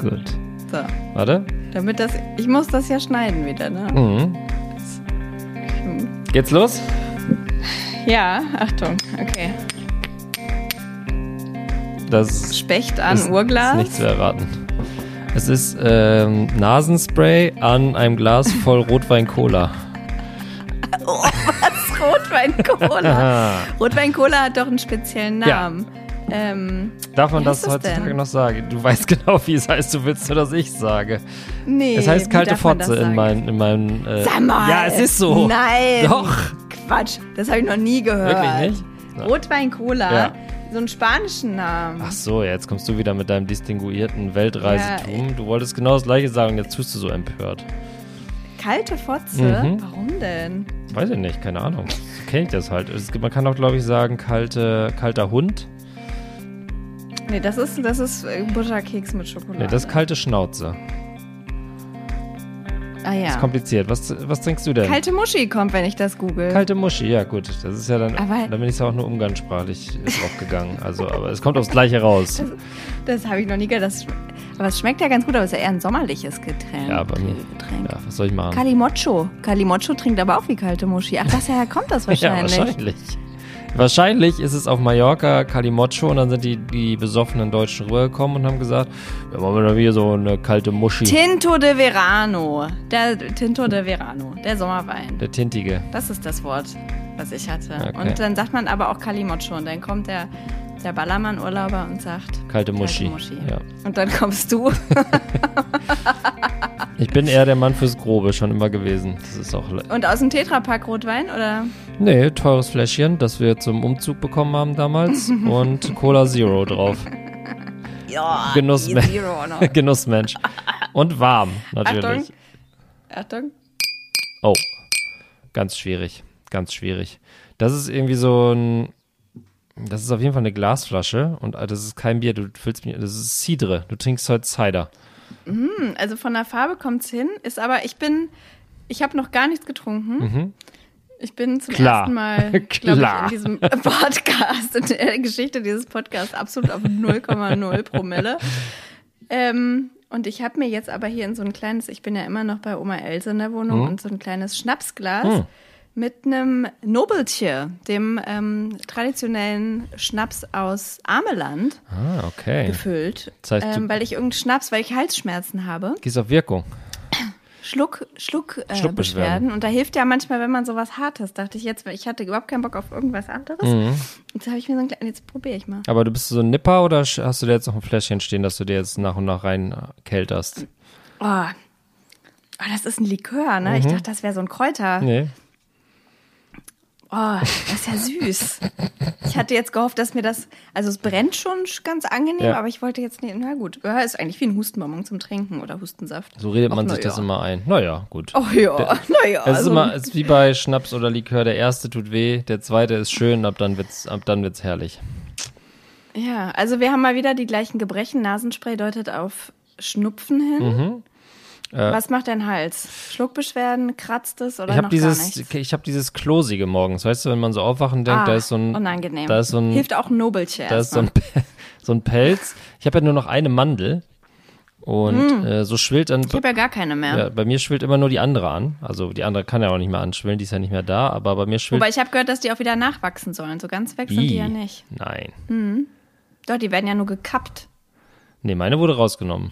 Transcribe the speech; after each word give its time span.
Gut. 0.00 0.22
So, 0.70 0.78
Warte. 1.14 1.44
damit 1.72 2.00
das, 2.00 2.12
ich 2.36 2.46
muss 2.48 2.66
das 2.66 2.88
ja 2.88 2.98
schneiden 3.00 3.46
wieder, 3.46 3.70
ne? 3.70 3.86
Mhm. 3.92 4.36
Geht's 6.32 6.50
los? 6.50 6.80
Ja, 8.06 8.40
Achtung, 8.58 8.96
okay. 9.20 9.50
Das 12.10 12.56
Specht 12.58 13.00
an 13.00 13.16
ist, 13.16 13.30
Urglas. 13.30 13.72
ist 13.76 13.78
nicht 13.78 13.94
zu 13.94 14.06
erraten. 14.06 14.46
Es 15.34 15.48
ist 15.48 15.76
ähm, 15.82 16.46
Nasenspray 16.56 17.52
an 17.60 17.96
einem 17.96 18.16
Glas 18.16 18.50
voll 18.52 18.80
Rotwein-Cola. 18.90 19.70
Oh, 21.04 21.22
was? 21.22 22.00
Rotwein-Cola. 22.00 23.52
Rotwein-Cola 23.80 24.44
hat 24.44 24.56
doch 24.56 24.66
einen 24.66 24.78
speziellen 24.78 25.42
Ja. 25.42 25.70
Ähm, 26.30 26.92
Darf 27.14 27.32
man 27.32 27.44
das 27.44 27.66
heutzutage 27.66 28.06
denn? 28.08 28.16
noch 28.16 28.26
sagen? 28.26 28.66
Du 28.68 28.82
weißt 28.82 29.06
genau, 29.08 29.40
wie 29.46 29.54
es 29.54 29.68
heißt. 29.68 29.94
Du 29.94 30.04
willst 30.04 30.28
nur, 30.28 30.36
dass 30.36 30.52
ich 30.52 30.72
sage. 30.72 31.20
nee. 31.66 31.96
Es 31.96 32.08
heißt 32.08 32.30
kalte 32.30 32.56
Fotze 32.56 32.96
in 32.96 33.14
meinen. 33.14 33.48
In 33.48 33.56
meinen 33.56 34.06
äh, 34.06 34.24
Sag 34.24 34.40
mal. 34.40 34.68
Ja, 34.68 34.86
es 34.86 34.98
ist 34.98 35.18
so. 35.18 35.46
Nein. 35.46 36.08
Doch. 36.08 36.36
Quatsch, 36.86 37.18
das 37.34 37.48
habe 37.48 37.60
ich 37.60 37.66
noch 37.66 37.76
nie 37.76 38.02
gehört. 38.02 38.36
Wirklich 38.36 38.70
nicht? 38.70 38.84
Ja. 39.18 39.24
Rotwein-Cola. 39.24 40.12
Ja. 40.14 40.32
So 40.72 40.78
einen 40.78 40.88
spanischen 40.88 41.56
Namen. 41.56 42.00
Ach 42.04 42.12
so, 42.12 42.42
jetzt 42.42 42.68
kommst 42.68 42.88
du 42.88 42.98
wieder 42.98 43.14
mit 43.14 43.30
deinem 43.30 43.46
distinguierten 43.46 44.34
Weltreisetum. 44.34 45.36
du 45.36 45.46
wolltest 45.46 45.74
genau 45.74 45.94
das 45.94 46.02
gleiche 46.04 46.28
sagen 46.28 46.58
jetzt 46.58 46.76
tust 46.76 46.94
du 46.94 46.98
so 46.98 47.08
empört. 47.08 47.64
Kalte 48.60 48.96
Fotze? 48.96 49.42
Mhm. 49.42 49.80
Warum 49.80 50.08
denn? 50.20 50.66
Weiß 50.92 51.10
ich 51.10 51.18
nicht, 51.18 51.40
keine 51.40 51.60
Ahnung. 51.60 51.86
So 51.88 52.30
kenne 52.30 52.44
ich 52.44 52.48
das 52.48 52.70
halt. 52.70 52.90
Man 53.20 53.30
kann 53.30 53.46
auch, 53.46 53.54
glaube 53.54 53.76
ich, 53.76 53.84
sagen, 53.84 54.16
kalte, 54.16 54.92
kalter 54.98 55.30
Hund. 55.30 55.68
Nee, 57.28 57.40
das 57.40 57.58
ist, 57.58 57.84
das 57.84 57.98
ist 57.98 58.24
äh, 58.24 58.44
Butterkeks 58.54 59.12
mit 59.14 59.28
Schokolade. 59.28 59.58
Nee, 59.64 59.68
das 59.70 59.84
ist 59.84 59.90
kalte 59.90 60.14
Schnauze. 60.14 60.74
ah 63.04 63.12
ja. 63.12 63.24
Das 63.24 63.34
ist 63.34 63.40
kompliziert. 63.40 63.88
Was, 63.90 64.14
was 64.28 64.40
trinkst 64.40 64.66
du 64.66 64.72
denn? 64.72 64.88
Kalte 64.88 65.12
Muschi 65.12 65.48
kommt, 65.48 65.72
wenn 65.72 65.84
ich 65.84 65.96
das 65.96 66.16
google. 66.18 66.50
Kalte 66.52 66.74
Muschi, 66.74 67.06
ja 67.08 67.24
gut. 67.24 67.48
Das 67.48 67.64
ist 67.74 67.88
ja 67.88 67.98
dann, 67.98 68.16
Aber- 68.16 68.46
da 68.48 68.56
bin 68.56 68.68
ich 68.68 68.78
ja 68.78 68.86
auch 68.86 68.92
nur 68.92 69.06
umgangssprachlich 69.06 69.90
drauf 70.04 70.38
gegangen. 70.38 70.78
Also, 70.82 71.08
aber 71.08 71.30
es 71.30 71.42
kommt 71.42 71.58
aufs 71.58 71.68
Gleiche 71.70 72.00
raus. 72.00 72.42
Das 73.06 73.26
habe 73.26 73.40
ich 73.40 73.48
noch 73.48 73.56
nie 73.56 73.66
gehört. 73.66 73.84
Das, 73.84 74.06
aber 74.58 74.68
es 74.68 74.78
schmeckt 74.78 75.00
ja 75.00 75.08
ganz 75.08 75.26
gut, 75.26 75.34
aber 75.34 75.44
es 75.44 75.52
ist 75.52 75.58
ja 75.58 75.64
eher 75.64 75.70
ein 75.70 75.80
sommerliches 75.80 76.40
Getränk. 76.40 76.88
Ja, 76.88 77.02
bei 77.02 77.18
mir. 77.20 77.34
Getränk. 77.34 77.90
Ja, 77.90 77.98
was 78.06 78.16
soll 78.16 78.26
ich 78.28 78.32
machen? 78.32 78.54
Kalimocho. 78.54 79.28
Kalimocho 79.42 79.94
trinkt 79.94 80.18
aber 80.20 80.38
auch 80.38 80.48
wie 80.48 80.56
kalte 80.56 80.86
Muschi. 80.86 81.18
Ach, 81.18 81.26
daher 81.26 81.66
kommt 81.66 81.90
das 81.90 82.06
wahrscheinlich. 82.08 82.52
Ja, 82.56 82.66
wahrscheinlich. 82.66 82.94
Wahrscheinlich 83.76 84.40
ist 84.40 84.54
es 84.54 84.66
auf 84.66 84.80
Mallorca 84.80 85.44
Calimocho 85.44 86.08
und 86.08 86.16
dann 86.16 86.30
sind 86.30 86.44
die, 86.44 86.56
die 86.56 86.96
besoffenen 86.96 87.50
Deutschen 87.50 87.86
rübergekommen 87.86 88.38
und 88.38 88.46
haben 88.46 88.58
gesagt, 88.58 88.90
ja, 89.32 89.38
machen 89.38 89.54
wir 89.54 89.68
doch 89.68 89.74
hier 89.76 89.92
so 89.92 90.12
eine 90.12 90.38
kalte 90.38 90.72
Muschi. 90.72 91.04
Tinto 91.04 91.58
de 91.58 91.76
Verano. 91.76 92.68
Der 92.90 93.18
Tinto 93.18 93.68
de 93.68 93.84
Verano. 93.84 94.34
Der 94.42 94.56
Sommerwein. 94.56 95.18
der 95.18 95.30
Tintige. 95.30 95.82
Das 95.92 96.08
ist 96.08 96.24
das 96.24 96.42
Wort, 96.42 96.66
was 97.18 97.32
ich 97.32 97.50
hatte. 97.50 97.74
Okay. 97.74 98.00
Und 98.00 98.18
dann 98.18 98.34
sagt 98.34 98.54
man 98.54 98.66
aber 98.66 98.90
auch 98.90 98.98
Kalimocho. 98.98 99.54
Und 99.56 99.66
dann 99.66 99.82
kommt 99.82 100.06
der, 100.06 100.26
der 100.82 100.94
Ballermann-Urlauber 100.94 101.86
und 101.90 102.00
sagt 102.00 102.48
Kalte 102.48 102.72
Muschi. 102.72 103.10
Muschi. 103.10 103.36
Ja. 103.48 103.58
Und 103.84 103.98
dann 103.98 104.10
kommst 104.10 104.50
du. 104.52 104.72
Ich 106.98 107.08
bin 107.08 107.26
eher 107.26 107.44
der 107.44 107.56
Mann 107.56 107.74
fürs 107.74 107.96
Grobe 107.98 108.32
schon 108.32 108.50
immer 108.50 108.70
gewesen. 108.70 109.16
Das 109.20 109.36
ist 109.36 109.54
auch. 109.54 109.68
Und 109.70 110.06
aus 110.06 110.20
dem 110.20 110.30
Tetrapack 110.30 110.86
Rotwein, 110.88 111.26
oder? 111.26 111.64
Nee, 111.98 112.30
teures 112.30 112.70
Fläschchen, 112.70 113.18
das 113.18 113.38
wir 113.38 113.58
zum 113.58 113.84
Umzug 113.84 114.20
bekommen 114.20 114.56
haben 114.56 114.76
damals. 114.76 115.28
und 115.48 115.94
Cola 115.94 116.26
Zero 116.26 116.64
drauf. 116.64 116.96
Ja, 118.08 118.52
Genuss- 118.54 118.86
die 118.88 118.94
Zero 119.12 119.46
noch. 119.46 119.60
Genussmensch. 119.72 120.34
Und 120.94 121.20
warm, 121.20 121.50
natürlich. 121.72 122.04
Achtung. 122.04 122.34
Achtung. 123.10 123.50
Oh, 124.42 124.54
ganz 125.52 125.76
schwierig, 125.76 126.24
ganz 126.50 126.72
schwierig. 126.72 127.20
Das 127.58 127.72
ist 127.74 127.88
irgendwie 127.90 128.14
so 128.14 128.52
ein, 128.52 128.88
das 129.76 130.02
ist 130.02 130.10
auf 130.12 130.20
jeden 130.20 130.32
Fall 130.32 130.40
eine 130.40 130.52
Glasflasche 130.52 131.36
und 131.40 131.56
äh, 131.56 131.66
das 131.66 131.84
ist 131.84 131.94
kein 131.96 132.20
Bier, 132.20 132.32
du 132.32 132.48
füllst 132.58 132.86
mir, 132.86 132.98
das 132.98 133.10
ist 133.14 133.42
Cidre, 133.42 133.84
du 133.88 133.96
trinkst 133.96 134.28
heute 134.30 134.46
Cider. 134.46 134.90
Also 135.96 136.16
von 136.16 136.34
der 136.34 136.44
Farbe 136.44 136.76
kommt's 136.76 137.08
hin, 137.10 137.28
ist 137.42 137.58
aber, 137.58 137.84
ich 137.84 137.96
bin, 137.96 138.28
ich 138.88 139.02
habe 139.02 139.16
noch 139.16 139.30
gar 139.30 139.46
nichts 139.48 139.66
getrunken. 139.66 140.52
Ich 141.18 141.34
bin 141.34 141.60
zum 141.60 141.72
Mhm. 141.72 141.76
Klar. 141.76 141.98
ersten 142.00 142.14
Mal, 142.14 142.50
glaube 142.68 143.02
ich, 143.26 143.32
in 143.32 143.58
diesem 143.58 143.60
Podcast, 143.60 144.76
in 144.76 144.86
der 144.86 145.18
Geschichte 145.20 145.62
dieses 145.62 145.86
Podcasts 145.86 146.34
absolut 146.34 146.70
auf 146.70 146.82
0,0 146.82 147.82
Promille. 147.84 148.38
Ähm, 149.30 149.90
und 150.10 150.26
ich 150.26 150.42
habe 150.42 150.58
mir 150.58 150.68
jetzt 150.68 150.88
aber 150.88 151.06
hier 151.06 151.24
in 151.24 151.34
so 151.34 151.42
ein 151.42 151.52
kleines, 151.52 151.88
ich 151.88 152.02
bin 152.02 152.14
ja 152.14 152.24
immer 152.24 152.44
noch 152.44 152.58
bei 152.58 152.76
Oma 152.76 152.96
Else 152.98 153.30
in 153.30 153.38
der 153.38 153.52
Wohnung, 153.52 153.80
Mhm. 153.82 153.88
und 153.88 154.00
so 154.00 154.08
ein 154.08 154.18
kleines 154.18 154.58
Schnapsglas 154.58 155.24
Hm. 155.24 155.44
Mit 155.96 156.26
einem 156.26 156.68
Nobeltier, 156.82 157.70
dem 157.88 158.20
ähm, 158.26 158.76
traditionellen 158.86 159.88
Schnaps 159.96 160.44
aus 160.52 160.98
Ameland, 161.04 161.80
Ah, 161.90 162.26
okay. 162.26 162.66
gefüllt. 162.68 163.32
Das 163.42 163.50
heißt, 163.52 163.76
ähm, 163.78 163.88
weil 163.88 164.02
ich 164.02 164.12
irgendeinen 164.12 164.38
Schnaps, 164.38 164.70
weil 164.70 164.82
ich 164.82 164.92
Halsschmerzen 164.94 165.64
habe. 165.66 165.94
Gehst 166.02 166.18
auf 166.18 166.28
Wirkung. 166.28 166.64
Schluck, 167.62 168.06
Schluck, 168.16 168.58
äh, 168.68 168.76
Schluckbeschwerden. 168.76 168.94
Beschwerden. 168.94 169.50
Und 169.50 169.64
da 169.64 169.68
hilft 169.68 169.96
ja 169.96 170.04
manchmal, 170.04 170.38
wenn 170.38 170.52
man 170.52 170.64
sowas 170.64 170.98
Hartes, 170.98 171.32
dachte 171.34 171.58
ich 171.58 171.64
jetzt, 171.64 171.84
weil 171.84 171.94
ich 171.94 172.06
hatte 172.06 172.22
überhaupt 172.22 172.46
keinen 172.46 172.62
Bock 172.62 172.76
auf 172.76 172.92
irgendwas 172.92 173.28
anderes. 173.28 173.68
Mhm. 173.68 173.92
Jetzt 174.34 174.46
habe 174.46 174.58
ich 174.58 174.68
mir 174.68 174.76
so 174.76 174.82
ein 174.82 174.88
kleines, 174.88 175.06
jetzt 175.06 175.26
probiere 175.26 175.56
ich 175.56 175.66
mal. 175.66 175.82
Aber 175.88 176.04
du 176.04 176.12
bist 176.12 176.28
so 176.28 176.38
ein 176.40 176.50
Nipper 176.50 176.84
oder 176.84 177.00
hast 177.00 177.42
du 177.42 177.46
dir 177.46 177.52
jetzt 177.52 177.66
noch 177.66 177.74
ein 177.74 177.82
Fläschchen 177.82 178.20
stehen, 178.20 178.44
dass 178.44 178.56
du 178.56 178.64
dir 178.64 178.76
jetzt 178.76 178.98
nach 178.98 179.16
und 179.16 179.24
nach 179.24 179.42
rein 179.42 179.72
äh, 179.72 179.76
kälterst? 180.04 180.66
Oh. 181.18 181.24
oh, 181.24 182.64
das 182.70 182.86
ist 182.86 183.00
ein 183.00 183.06
Likör, 183.06 183.58
ne? 183.58 183.78
Ich 183.78 183.86
dachte, 183.86 184.02
das 184.02 184.22
wäre 184.22 184.32
so 184.34 184.40
ein 184.40 184.48
Kräuter. 184.48 185.00
Nee. 185.00 185.28
Oh, 187.18 187.38
das 187.40 187.72
ist 187.72 187.86
ja 187.86 187.96
süß. 187.96 188.60
ich 189.26 189.36
hatte 189.38 189.54
jetzt 189.54 189.72
gehofft, 189.72 189.98
dass 189.98 190.12
mir 190.12 190.20
das, 190.20 190.48
also 190.74 190.90
es 190.90 190.98
brennt 190.98 191.34
schon 191.34 191.64
ganz 191.82 192.04
angenehm, 192.04 192.44
Ja. 192.44 192.58
aber 192.58 192.68
ich 192.68 192.82
wollte 192.82 193.00
jetzt 193.00 193.22
nicht, 193.22 193.34
na 193.38 193.54
gut, 193.54 193.76
ist 193.76 194.20
eigentlich 194.20 194.38
wie 194.40 194.44
ein 194.46 194.56
Hustenbonbon 194.56 195.06
zum 195.06 195.18
Trinken 195.18 195.62
oder 195.62 195.80
Hustensaft. 195.80 196.38
So 196.38 196.50
redet 196.50 196.72
Ach, 196.72 196.76
man 196.76 196.90
sich 196.90 197.00
das 197.00 197.16
ja. 197.16 197.22
immer 197.22 197.40
ein. 197.40 197.62
Naja, 197.64 198.06
gut. 198.10 198.32
Oh 198.34 198.44
ja, 198.54 198.98
naja. 199.24 199.42
Es 199.46 199.52
ist 199.52 199.56
also, 199.58 199.70
immer, 199.70 199.94
es 199.94 200.02
ist 200.08 200.14
wie 200.14 200.24
bei 200.24 200.52
Schnaps 200.52 200.92
oder 200.92 201.08
Likör. 201.08 201.44
Der 201.44 201.56
erste 201.56 201.88
tut 201.88 202.10
weh, 202.10 202.42
der 202.42 202.60
zweite 202.60 202.94
ist 202.94 203.12
schön, 203.12 203.46
ab 203.46 203.56
dann 203.56 203.78
wird's, 203.78 204.06
ab 204.06 204.26
dann 204.26 204.42
wird's 204.42 204.62
herrlich. 204.62 205.00
Ja, 206.14 206.50
also 206.50 206.80
wir 206.80 206.92
haben 206.92 207.02
mal 207.02 207.14
wieder 207.14 207.34
die 207.34 207.46
gleichen 207.46 207.78
Gebrechen. 207.78 208.20
Nasenspray 208.20 208.76
deutet 208.76 209.08
auf 209.10 209.52
Schnupfen 209.78 210.40
hin. 210.40 210.76
Mhm. 210.76 211.02
Äh, 211.76 211.92
Was 211.92 212.08
macht 212.08 212.26
dein 212.28 212.46
Hals? 212.46 212.88
Schluckbeschwerden, 213.12 213.96
kratzt 213.98 214.40
es 214.40 214.58
oder 214.58 214.70
Ich 214.70 214.76
habe 214.78 214.86
noch 214.86 214.90
gar 214.90 215.10
dieses, 215.10 215.36
nichts? 215.36 215.54
ich 215.54 215.72
habe 215.74 215.82
dieses 215.82 216.12
Klosige 216.14 216.66
morgens, 216.66 217.04
weißt 217.04 217.26
du, 217.26 217.30
wenn 217.30 217.38
man 217.40 217.52
so 217.52 217.60
aufwachen 217.60 218.04
denkt, 218.04 218.22
Ah, 218.22 218.24
da 218.24 218.34
ist 218.36 218.48
so 218.48 218.54
ein, 218.56 218.74
unangenehm. 218.74 219.26
da 219.26 219.38
ist 219.40 219.48
so 219.48 219.58
ein, 219.58 219.72
Hilft 219.72 219.94
auch 219.94 220.08
ein 220.08 220.16
Nobelchair. 220.16 220.68
da 220.70 220.78
ist 220.78 220.92
so 220.92 221.00
ein, 221.00 221.10
so 221.82 221.92
ein 221.92 222.02
Pelz. 222.02 222.54
Ich 222.80 222.86
habe 222.86 222.98
ja 222.98 223.04
nur 223.04 223.12
noch 223.12 223.26
eine 223.26 223.48
Mandel 223.50 224.02
und 224.80 225.44
äh, 225.44 225.64
so 225.64 225.76
schwillt 225.76 226.10
dann, 226.10 226.20
Mm. 226.20 226.26
ich 226.28 226.34
habe 226.34 226.48
ja 226.48 226.54
gar 226.54 226.68
keine 226.68 226.94
mehr. 226.96 227.18
ja, 227.18 227.28
bei 227.28 227.44
mir 227.44 227.58
schwillt 227.58 227.82
immer 227.82 227.98
nur 227.98 228.08
die 228.08 228.20
andere 228.20 228.48
an. 228.48 228.76
Also 228.80 229.12
die 229.12 229.24
andere 229.24 229.44
kann 229.44 229.60
ja 229.60 229.68
auch 229.70 229.78
nicht 229.78 229.90
mehr 229.90 230.00
anschwillen, 230.00 230.38
die 230.38 230.44
ist 230.44 230.52
ja 230.52 230.58
nicht 230.60 230.70
mehr 230.72 230.82
da, 230.84 231.10
aber 231.10 231.34
bei 231.36 231.44
mir 231.46 231.58
schwillt. 231.58 231.80
Wobei 231.82 231.88
ich 231.90 231.98
habe 231.98 232.10
gehört, 232.10 232.28
dass 232.28 232.40
die 232.40 232.52
auch 232.52 232.58
wieder 232.58 232.76
nachwachsen 232.76 233.34
sollen. 233.34 233.58
So 233.60 233.68
ganz 233.68 233.98
weg 233.98 234.08
sind 234.08 234.20
die 234.20 234.36
ja 234.36 234.48
nicht. 234.48 234.84
Nein. 234.90 235.86
Doch, 236.46 236.56
die 236.58 236.70
werden 236.70 236.86
ja 236.86 236.94
nur 236.94 237.06
gekappt. 237.06 237.68
Nee, 238.42 238.54
meine 238.54 238.78
wurde 238.78 238.96
rausgenommen. 238.96 239.50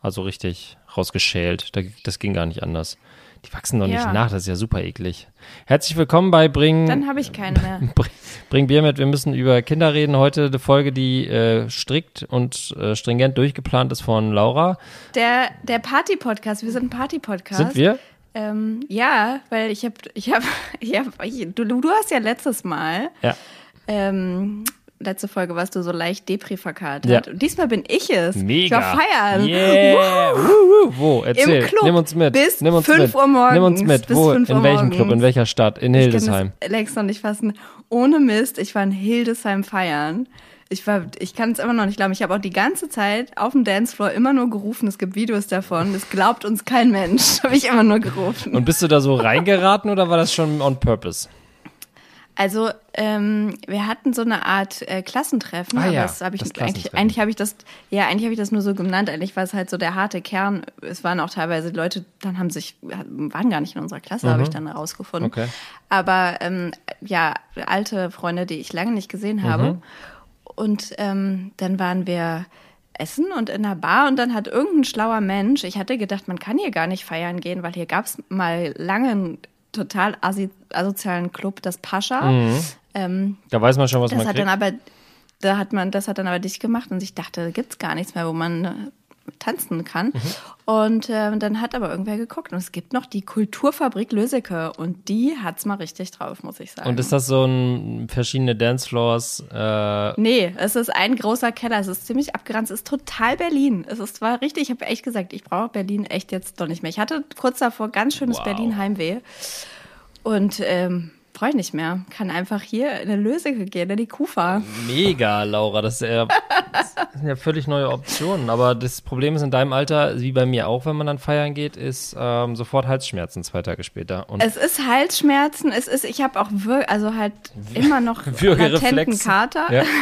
Also 0.00 0.22
richtig 0.22 0.76
rausgeschält. 0.96 1.74
Da- 1.76 1.82
Das 2.04 2.18
ging 2.18 2.32
gar 2.34 2.46
nicht 2.46 2.62
anders. 2.62 2.98
Die 3.44 3.52
wachsen 3.52 3.78
doch 3.78 3.86
nicht 3.86 3.94
Ja. 4.00 4.12
nach, 4.12 4.30
das 4.30 4.42
ist 4.42 4.48
ja 4.48 4.56
super 4.56 4.82
eklig. 4.82 5.28
Herzlich 5.66 5.96
willkommen 5.96 6.32
bei 6.32 6.48
Bring, 6.48 6.86
Dann 6.86 7.06
habe 7.06 7.20
ich 7.20 7.32
keine 7.32 7.60
mehr. 7.60 7.80
Bring, 7.94 8.10
Bring 8.50 8.66
Bier 8.66 8.82
mit. 8.82 8.98
Wir 8.98 9.06
müssen 9.06 9.32
über 9.32 9.62
Kinder 9.62 9.94
reden. 9.94 10.16
Heute 10.16 10.46
eine 10.46 10.58
Folge, 10.58 10.92
die 10.92 11.26
äh, 11.28 11.68
strikt 11.70 12.24
und 12.24 12.74
äh, 12.76 12.96
stringent 12.96 13.38
durchgeplant 13.38 13.92
ist 13.92 14.00
von 14.00 14.32
Laura. 14.32 14.76
Der, 15.14 15.50
der 15.62 15.78
Party-Podcast, 15.78 16.62
wir 16.64 16.72
sind 16.72 16.84
ein 16.86 16.90
Party-Podcast. 16.90 17.58
Sind 17.58 17.74
wir? 17.76 17.98
Ähm, 18.34 18.80
ja, 18.88 19.40
weil 19.50 19.70
ich 19.70 19.84
habe, 19.84 19.94
ich 20.14 20.32
habe, 20.32 20.44
ich 20.80 20.96
hab, 20.98 21.24
ich, 21.24 21.46
du, 21.54 21.64
du 21.64 21.88
hast 21.90 22.10
ja 22.10 22.18
letztes 22.18 22.64
Mal 22.64 23.10
Ja. 23.22 23.36
ähm, 23.86 24.64
letzte 25.00 25.28
Folge 25.28 25.54
warst 25.54 25.76
du 25.76 25.82
so 25.82 25.92
leicht 25.92 26.28
Depri 26.28 26.56
verkatert. 26.56 27.10
Ja. 27.26 27.32
Und 27.32 27.40
diesmal 27.40 27.68
bin 27.68 27.84
ich 27.88 28.10
es. 28.10 28.36
Mega. 28.36 28.64
Ich 28.64 28.70
war 28.84 28.96
feiern. 28.98 29.46
Yeah. 29.46 30.34
Woo. 30.34 30.92
Wo? 30.96 31.22
Erzähl. 31.24 31.62
Im 31.62 31.66
Club 31.68 31.82
Nimm 31.84 31.94
uns 31.96 32.14
mit. 32.14 32.32
bis 32.32 32.60
Nimm 32.60 32.74
uns 32.74 32.86
5 32.86 32.98
mit. 32.98 33.14
Uhr 33.14 33.26
morgens. 33.26 33.54
Nimm 33.54 33.62
uns 33.64 33.82
mit. 33.82 34.06
Bis 34.06 34.16
Wo? 34.16 34.32
5 34.32 34.48
In 34.48 34.62
welchem 34.62 34.74
morgens. 34.76 34.96
Club? 34.96 35.10
In 35.12 35.22
welcher 35.22 35.46
Stadt? 35.46 35.78
In 35.78 35.94
Ich 35.94 36.00
kann 36.00 36.10
Hildesheim. 36.10 36.52
längst 36.66 36.96
noch 36.96 37.02
nicht 37.04 37.20
fassen. 37.20 37.52
Ohne 37.88 38.20
Mist, 38.20 38.58
ich 38.58 38.74
war 38.74 38.82
in 38.82 38.90
Hildesheim 38.90 39.64
feiern. 39.64 40.28
Ich 40.70 40.86
war, 40.86 41.06
ich 41.18 41.34
kann 41.34 41.52
es 41.52 41.58
immer 41.60 41.72
noch 41.72 41.86
nicht 41.86 41.96
glauben. 41.96 42.12
Ich 42.12 42.22
habe 42.22 42.34
auch 42.34 42.38
die 42.38 42.50
ganze 42.50 42.90
Zeit 42.90 43.38
auf 43.38 43.52
dem 43.52 43.64
Dancefloor 43.64 44.10
immer 44.10 44.34
nur 44.34 44.50
gerufen. 44.50 44.86
Es 44.86 44.98
gibt 44.98 45.14
Videos 45.14 45.46
davon. 45.46 45.94
Das 45.94 46.10
glaubt 46.10 46.44
uns 46.44 46.66
kein 46.66 46.90
Mensch. 46.90 47.38
Habe 47.42 47.56
ich 47.56 47.68
immer 47.68 47.82
nur 47.84 48.00
gerufen. 48.00 48.54
Und 48.54 48.66
bist 48.66 48.82
du 48.82 48.86
da 48.88 49.00
so 49.00 49.14
reingeraten 49.14 49.90
oder 49.90 50.10
war 50.10 50.18
das 50.18 50.34
schon 50.34 50.60
on 50.60 50.78
purpose? 50.78 51.28
Also 52.38 52.70
ähm, 52.94 53.58
wir 53.66 53.88
hatten 53.88 54.12
so 54.12 54.22
eine 54.22 54.46
Art 54.46 54.82
äh, 54.82 55.02
Klassentreffen, 55.02 55.76
Ah 55.76 55.82
aber 55.82 55.92
ja, 55.92 56.02
das 56.02 56.20
habe 56.20 56.36
ich 56.36 56.42
das 56.42 56.52
eigentlich, 56.56 56.94
eigentlich 56.94 57.18
habe 57.18 57.30
ich 57.30 57.34
das, 57.34 57.56
ja, 57.90 58.06
eigentlich 58.06 58.22
habe 58.22 58.32
ich 58.32 58.38
das 58.38 58.52
nur 58.52 58.62
so 58.62 58.76
genannt. 58.76 59.10
Eigentlich 59.10 59.34
war 59.34 59.42
es 59.42 59.54
halt 59.54 59.68
so 59.68 59.76
der 59.76 59.96
harte 59.96 60.20
Kern. 60.20 60.62
Es 60.80 61.02
waren 61.02 61.18
auch 61.18 61.30
teilweise 61.30 61.70
Leute, 61.70 62.04
dann 62.20 62.38
haben 62.38 62.50
sich, 62.50 62.76
waren 62.80 63.50
gar 63.50 63.60
nicht 63.60 63.74
in 63.74 63.82
unserer 63.82 63.98
Klasse, 63.98 64.30
habe 64.30 64.44
ich 64.44 64.50
dann 64.50 64.68
herausgefunden. 64.68 65.32
Mhm. 65.34 65.42
Okay. 65.42 65.48
Aber 65.88 66.36
ähm, 66.38 66.70
ja, 67.00 67.34
alte 67.66 68.12
Freunde, 68.12 68.46
die 68.46 68.60
ich 68.60 68.72
lange 68.72 68.92
nicht 68.92 69.10
gesehen 69.10 69.42
habe. 69.42 69.72
Mhm. 69.72 69.82
Und 70.44 70.94
ähm, 70.98 71.50
dann 71.56 71.80
waren 71.80 72.06
wir 72.06 72.46
essen 72.92 73.32
und 73.36 73.48
in 73.48 73.64
einer 73.64 73.74
Bar 73.74 74.06
und 74.06 74.16
dann 74.16 74.32
hat 74.32 74.46
irgendein 74.46 74.84
schlauer 74.84 75.20
Mensch, 75.20 75.64
ich 75.64 75.76
hatte 75.76 75.98
gedacht, 75.98 76.28
man 76.28 76.38
kann 76.38 76.56
hier 76.56 76.70
gar 76.70 76.86
nicht 76.86 77.04
feiern 77.04 77.40
gehen, 77.40 77.64
weil 77.64 77.72
hier 77.72 77.86
gab 77.86 78.04
es 78.04 78.22
mal 78.28 78.74
lange 78.76 79.38
total 79.72 80.16
asi 80.20 80.50
asozialen 80.72 81.32
Club, 81.32 81.62
das 81.62 81.78
Pascha. 81.78 82.30
Ähm, 82.94 83.36
Da 83.50 83.60
weiß 83.60 83.76
man 83.76 83.88
schon, 83.88 84.00
was 84.00 84.10
das 84.10 84.18
man 84.18 84.26
hat 84.28 84.34
kriegt. 84.36 84.48
dann 84.48 84.62
aber, 84.62 84.76
da 85.40 85.56
hat 85.58 85.72
man, 85.72 85.90
das 85.90 86.08
hat 86.08 86.18
dann 86.18 86.26
aber 86.26 86.38
dicht 86.38 86.60
gemacht 86.60 86.90
und 86.90 87.02
ich 87.02 87.14
dachte, 87.14 87.44
da 87.44 87.50
gibt's 87.50 87.78
gar 87.78 87.94
nichts 87.94 88.14
mehr, 88.14 88.26
wo 88.26 88.32
man 88.32 88.90
tanzen 89.38 89.84
kann. 89.84 90.08
Mhm. 90.08 90.20
Und 90.64 91.08
äh, 91.08 91.36
dann 91.38 91.60
hat 91.60 91.74
aber 91.74 91.90
irgendwer 91.90 92.18
geguckt 92.18 92.52
und 92.52 92.58
es 92.58 92.72
gibt 92.72 92.92
noch 92.92 93.06
die 93.06 93.22
Kulturfabrik 93.22 94.12
Löseke 94.12 94.72
und 94.74 95.08
die 95.08 95.34
hat's 95.42 95.64
mal 95.64 95.76
richtig 95.76 96.10
drauf, 96.10 96.42
muss 96.42 96.60
ich 96.60 96.72
sagen. 96.72 96.88
Und 96.88 97.00
ist 97.00 97.10
das 97.10 97.26
so 97.26 97.44
ein 97.44 98.08
verschiedene 98.08 98.54
Dancefloors? 98.54 99.44
Äh, 99.52 100.20
Nee, 100.20 100.52
es 100.58 100.76
ist 100.76 100.94
ein 100.94 101.16
großer 101.16 101.52
Keller. 101.52 101.78
Es 101.78 101.86
ist 101.86 102.06
ziemlich 102.06 102.34
abgeranzt. 102.34 102.70
Es 102.70 102.80
ist 102.80 102.86
total 102.86 103.36
Berlin. 103.36 103.86
Es 103.88 103.98
ist 103.98 104.16
zwar 104.16 104.40
richtig, 104.42 104.64
ich 104.64 104.70
habe 104.70 104.84
echt 104.86 105.02
gesagt, 105.04 105.32
ich 105.32 105.44
brauche 105.44 105.68
Berlin 105.68 106.04
echt 106.04 106.32
jetzt 106.32 106.60
doch 106.60 106.66
nicht 106.66 106.82
mehr. 106.82 106.90
Ich 106.90 106.98
hatte 106.98 107.24
kurz 107.38 107.58
davor 107.60 107.88
ganz 107.88 108.14
schönes 108.14 108.36
Wow. 108.38 108.44
Berlin-Heimweh. 108.44 109.18
Und 110.22 110.60
ähm, 110.62 111.12
brauche 111.38 111.50
ich 111.50 111.56
nicht 111.56 111.72
mehr. 111.72 112.00
Kann 112.10 112.30
einfach 112.30 112.62
hier 112.62 113.00
in 113.00 113.08
eine 113.10 113.20
Löseke 113.20 113.64
gehen, 113.66 113.88
in 113.90 113.96
die 113.96 114.06
Kufa. 114.08 114.60
mega, 114.88 115.44
Laura. 115.44 115.82
Das, 115.82 116.00
ja, 116.00 116.26
das 116.72 116.94
sind 117.14 117.28
ja 117.28 117.36
völlig 117.36 117.68
neue 117.68 117.90
Optionen. 117.90 118.50
Aber 118.50 118.74
das 118.74 119.00
Problem 119.00 119.36
ist 119.36 119.42
in 119.42 119.52
deinem 119.52 119.72
Alter, 119.72 120.20
wie 120.20 120.32
bei 120.32 120.46
mir 120.46 120.66
auch, 120.66 120.84
wenn 120.84 120.96
man 120.96 121.06
dann 121.06 121.18
feiern 121.18 121.54
geht, 121.54 121.76
ist 121.76 122.16
ähm, 122.18 122.56
sofort 122.56 122.88
Halsschmerzen 122.88 123.44
zwei 123.44 123.62
Tage 123.62 123.84
später. 123.84 124.28
Und 124.28 124.42
Es 124.42 124.56
ist 124.56 124.84
Halsschmerzen, 124.84 125.70
es 125.70 125.86
ist, 125.86 126.04
ich 126.04 126.22
habe 126.22 126.40
auch 126.40 126.48
wir 126.50 126.90
also 126.90 127.14
halt 127.14 127.32
immer 127.74 128.00
noch 128.00 128.26
latenten. 128.40 129.18
Kater. 129.18 129.72
Ja. 129.72 129.84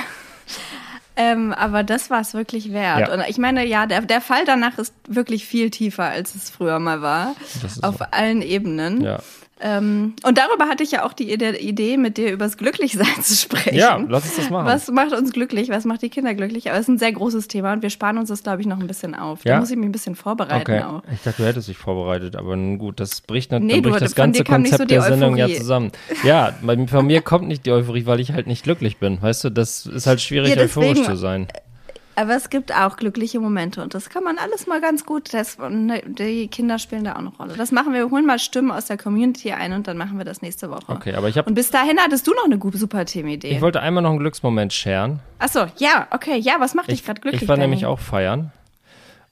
Ähm, 1.18 1.54
aber 1.54 1.82
das 1.82 2.10
war 2.10 2.20
es 2.20 2.34
wirklich 2.34 2.74
wert. 2.74 3.08
Ja. 3.08 3.14
Und 3.14 3.24
ich 3.26 3.38
meine, 3.38 3.64
ja, 3.64 3.86
der, 3.86 4.02
der 4.02 4.20
Fall 4.20 4.44
danach 4.44 4.76
ist 4.76 4.92
wirklich 5.08 5.46
viel 5.46 5.70
tiefer, 5.70 6.04
als 6.04 6.34
es 6.34 6.50
früher 6.50 6.78
mal 6.78 7.00
war. 7.00 7.34
Auf 7.80 7.96
so. 7.96 8.04
allen 8.10 8.42
Ebenen. 8.42 9.02
Ja. 9.02 9.20
Ähm, 9.58 10.14
und 10.22 10.36
darüber 10.36 10.66
hatte 10.68 10.82
ich 10.82 10.90
ja 10.90 11.04
auch 11.06 11.14
die 11.14 11.32
Ide- 11.32 11.58
Idee, 11.58 11.96
mit 11.96 12.18
dir 12.18 12.30
übers 12.30 12.58
Glücklichsein 12.58 13.06
zu 13.22 13.34
sprechen. 13.34 13.74
ja, 13.74 13.96
lass 14.08 14.24
uns 14.24 14.36
das 14.36 14.50
machen. 14.50 14.66
Was 14.66 14.88
macht 14.90 15.12
uns 15.12 15.32
glücklich? 15.32 15.70
Was 15.70 15.84
macht 15.86 16.02
die 16.02 16.10
Kinder 16.10 16.34
glücklich? 16.34 16.68
Aber 16.68 16.76
es 16.78 16.82
ist 16.82 16.88
ein 16.88 16.98
sehr 16.98 17.12
großes 17.12 17.48
Thema 17.48 17.72
und 17.72 17.82
wir 17.82 17.88
sparen 17.88 18.18
uns 18.18 18.28
das, 18.28 18.42
glaube 18.42 18.60
ich, 18.60 18.66
noch 18.66 18.78
ein 18.78 18.86
bisschen 18.86 19.14
auf. 19.14 19.44
Ja? 19.44 19.54
Da 19.54 19.60
muss 19.60 19.70
ich 19.70 19.76
mich 19.78 19.86
ein 19.86 19.92
bisschen 19.92 20.14
vorbereiten 20.14 20.72
Okay, 20.72 20.82
auch. 20.82 21.02
ich 21.10 21.22
dachte, 21.22 21.40
du 21.42 21.48
hättest 21.48 21.68
dich 21.68 21.78
vorbereitet, 21.78 22.36
aber 22.36 22.54
nun 22.54 22.76
gut, 22.78 23.00
das 23.00 23.22
bricht, 23.22 23.50
nat- 23.50 23.62
Nee, 23.62 23.74
dann 23.74 23.82
du- 23.84 23.90
bricht 23.90 24.02
das 24.02 24.12
von 24.14 24.32
dir 24.32 24.44
ganze 24.44 24.70
so 24.70 24.76
Konzept 24.76 24.90
die 24.90 24.94
der 24.94 25.02
Sendung 25.02 25.36
ja 25.36 25.46
Euphorie. 25.46 25.58
zusammen. 25.60 25.92
Ja, 26.22 26.54
bei- 26.60 26.86
von 26.86 27.06
mir 27.06 27.22
kommt 27.22 27.48
nicht 27.48 27.64
die 27.64 27.72
Euphorie, 27.72 28.04
weil 28.04 28.20
ich 28.20 28.32
halt 28.32 28.46
nicht 28.46 28.62
glücklich 28.62 28.98
bin. 28.98 29.22
Weißt 29.22 29.42
du, 29.44 29.50
das 29.50 29.86
ist 29.86 30.06
halt 30.06 30.20
schwierig, 30.20 30.50
Ja, 30.50 30.56
deswegen- 30.56 30.86
euphorisch 30.90 31.06
zu 31.06 31.16
sein. 31.16 31.46
Aber 32.18 32.34
es 32.34 32.48
gibt 32.48 32.74
auch 32.74 32.96
glückliche 32.96 33.38
Momente 33.40 33.82
und 33.82 33.92
das 33.94 34.08
kann 34.08 34.24
man 34.24 34.38
alles 34.38 34.66
mal 34.66 34.80
ganz 34.80 35.04
gut. 35.04 35.34
Das, 35.34 35.58
ne, 35.58 36.02
die 36.06 36.48
Kinder 36.48 36.78
spielen 36.78 37.04
da 37.04 37.12
auch 37.12 37.18
eine 37.18 37.28
Rolle. 37.28 37.54
Das 37.58 37.72
machen 37.72 37.92
wir. 37.92 38.00
Wir 38.06 38.10
holen 38.10 38.24
mal 38.24 38.38
Stimmen 38.38 38.70
aus 38.70 38.86
der 38.86 38.96
Community 38.96 39.52
ein 39.52 39.74
und 39.74 39.86
dann 39.86 39.98
machen 39.98 40.16
wir 40.16 40.24
das 40.24 40.40
nächste 40.40 40.70
Woche. 40.70 40.84
Okay, 40.88 41.14
aber 41.14 41.28
ich 41.28 41.36
habe 41.36 41.48
Und 41.48 41.54
bis 41.54 41.70
dahin 41.70 41.98
hattest 42.00 42.26
du 42.26 42.32
noch 42.32 42.46
eine 42.46 42.56
gute, 42.58 42.78
super 42.78 43.04
Themenidee. 43.04 43.48
Ich 43.50 43.60
wollte 43.60 43.80
einmal 43.80 44.02
noch 44.02 44.10
einen 44.10 44.18
Glücksmoment 44.18 44.72
scheren. 44.72 45.20
Achso, 45.38 45.66
ja, 45.76 46.06
okay, 46.10 46.38
ja, 46.38 46.54
was 46.58 46.74
macht 46.74 46.88
dich 46.88 47.00
Ich, 47.00 47.04
gerade 47.04 47.20
glücklich? 47.20 47.42
ich 47.42 47.48
war 47.48 47.58
nämlich 47.58 47.84
auch 47.84 47.98
feiern. 48.00 48.50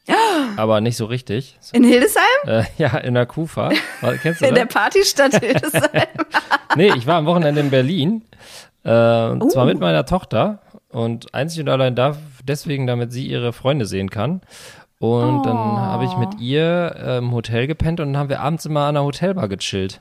Aber 0.56 0.82
nicht 0.82 0.98
so 0.98 1.06
richtig. 1.06 1.56
In 1.72 1.84
Hildesheim? 1.84 2.22
Äh, 2.46 2.64
ja, 2.76 2.98
in 2.98 3.14
der 3.14 3.24
Kufa. 3.24 3.70
Kennst 4.22 4.42
du 4.42 4.46
In 4.46 4.54
der? 4.54 4.66
Partystadt 4.66 5.34
Hildesheim. 5.40 5.90
Nee, 6.76 6.92
ich 6.96 7.06
war 7.06 7.16
am 7.18 7.26
Wochenende 7.26 7.60
in 7.60 7.70
Berlin. 7.70 8.22
Äh, 8.84 8.90
und 9.28 9.42
Uh. 9.44 9.48
zwar 9.48 9.64
mit 9.64 9.78
meiner 9.78 10.04
Tochter. 10.04 10.58
Und 10.94 11.34
einzig 11.34 11.60
und 11.60 11.68
allein 11.68 11.94
da, 11.94 12.16
deswegen, 12.44 12.86
damit 12.86 13.12
sie 13.12 13.26
ihre 13.26 13.52
Freunde 13.52 13.84
sehen 13.84 14.10
kann. 14.10 14.40
Und 14.98 15.44
dann 15.44 15.56
Oh. 15.56 15.76
habe 15.76 16.04
ich 16.04 16.16
mit 16.16 16.40
ihr 16.40 16.94
äh, 16.96 17.18
im 17.18 17.32
Hotel 17.32 17.66
gepennt 17.66 18.00
und 18.00 18.12
dann 18.12 18.16
haben 18.16 18.28
wir 18.30 18.40
abends 18.40 18.64
immer 18.64 18.82
an 18.86 18.94
der 18.94 19.04
Hotelbar 19.04 19.48
gechillt. 19.48 20.00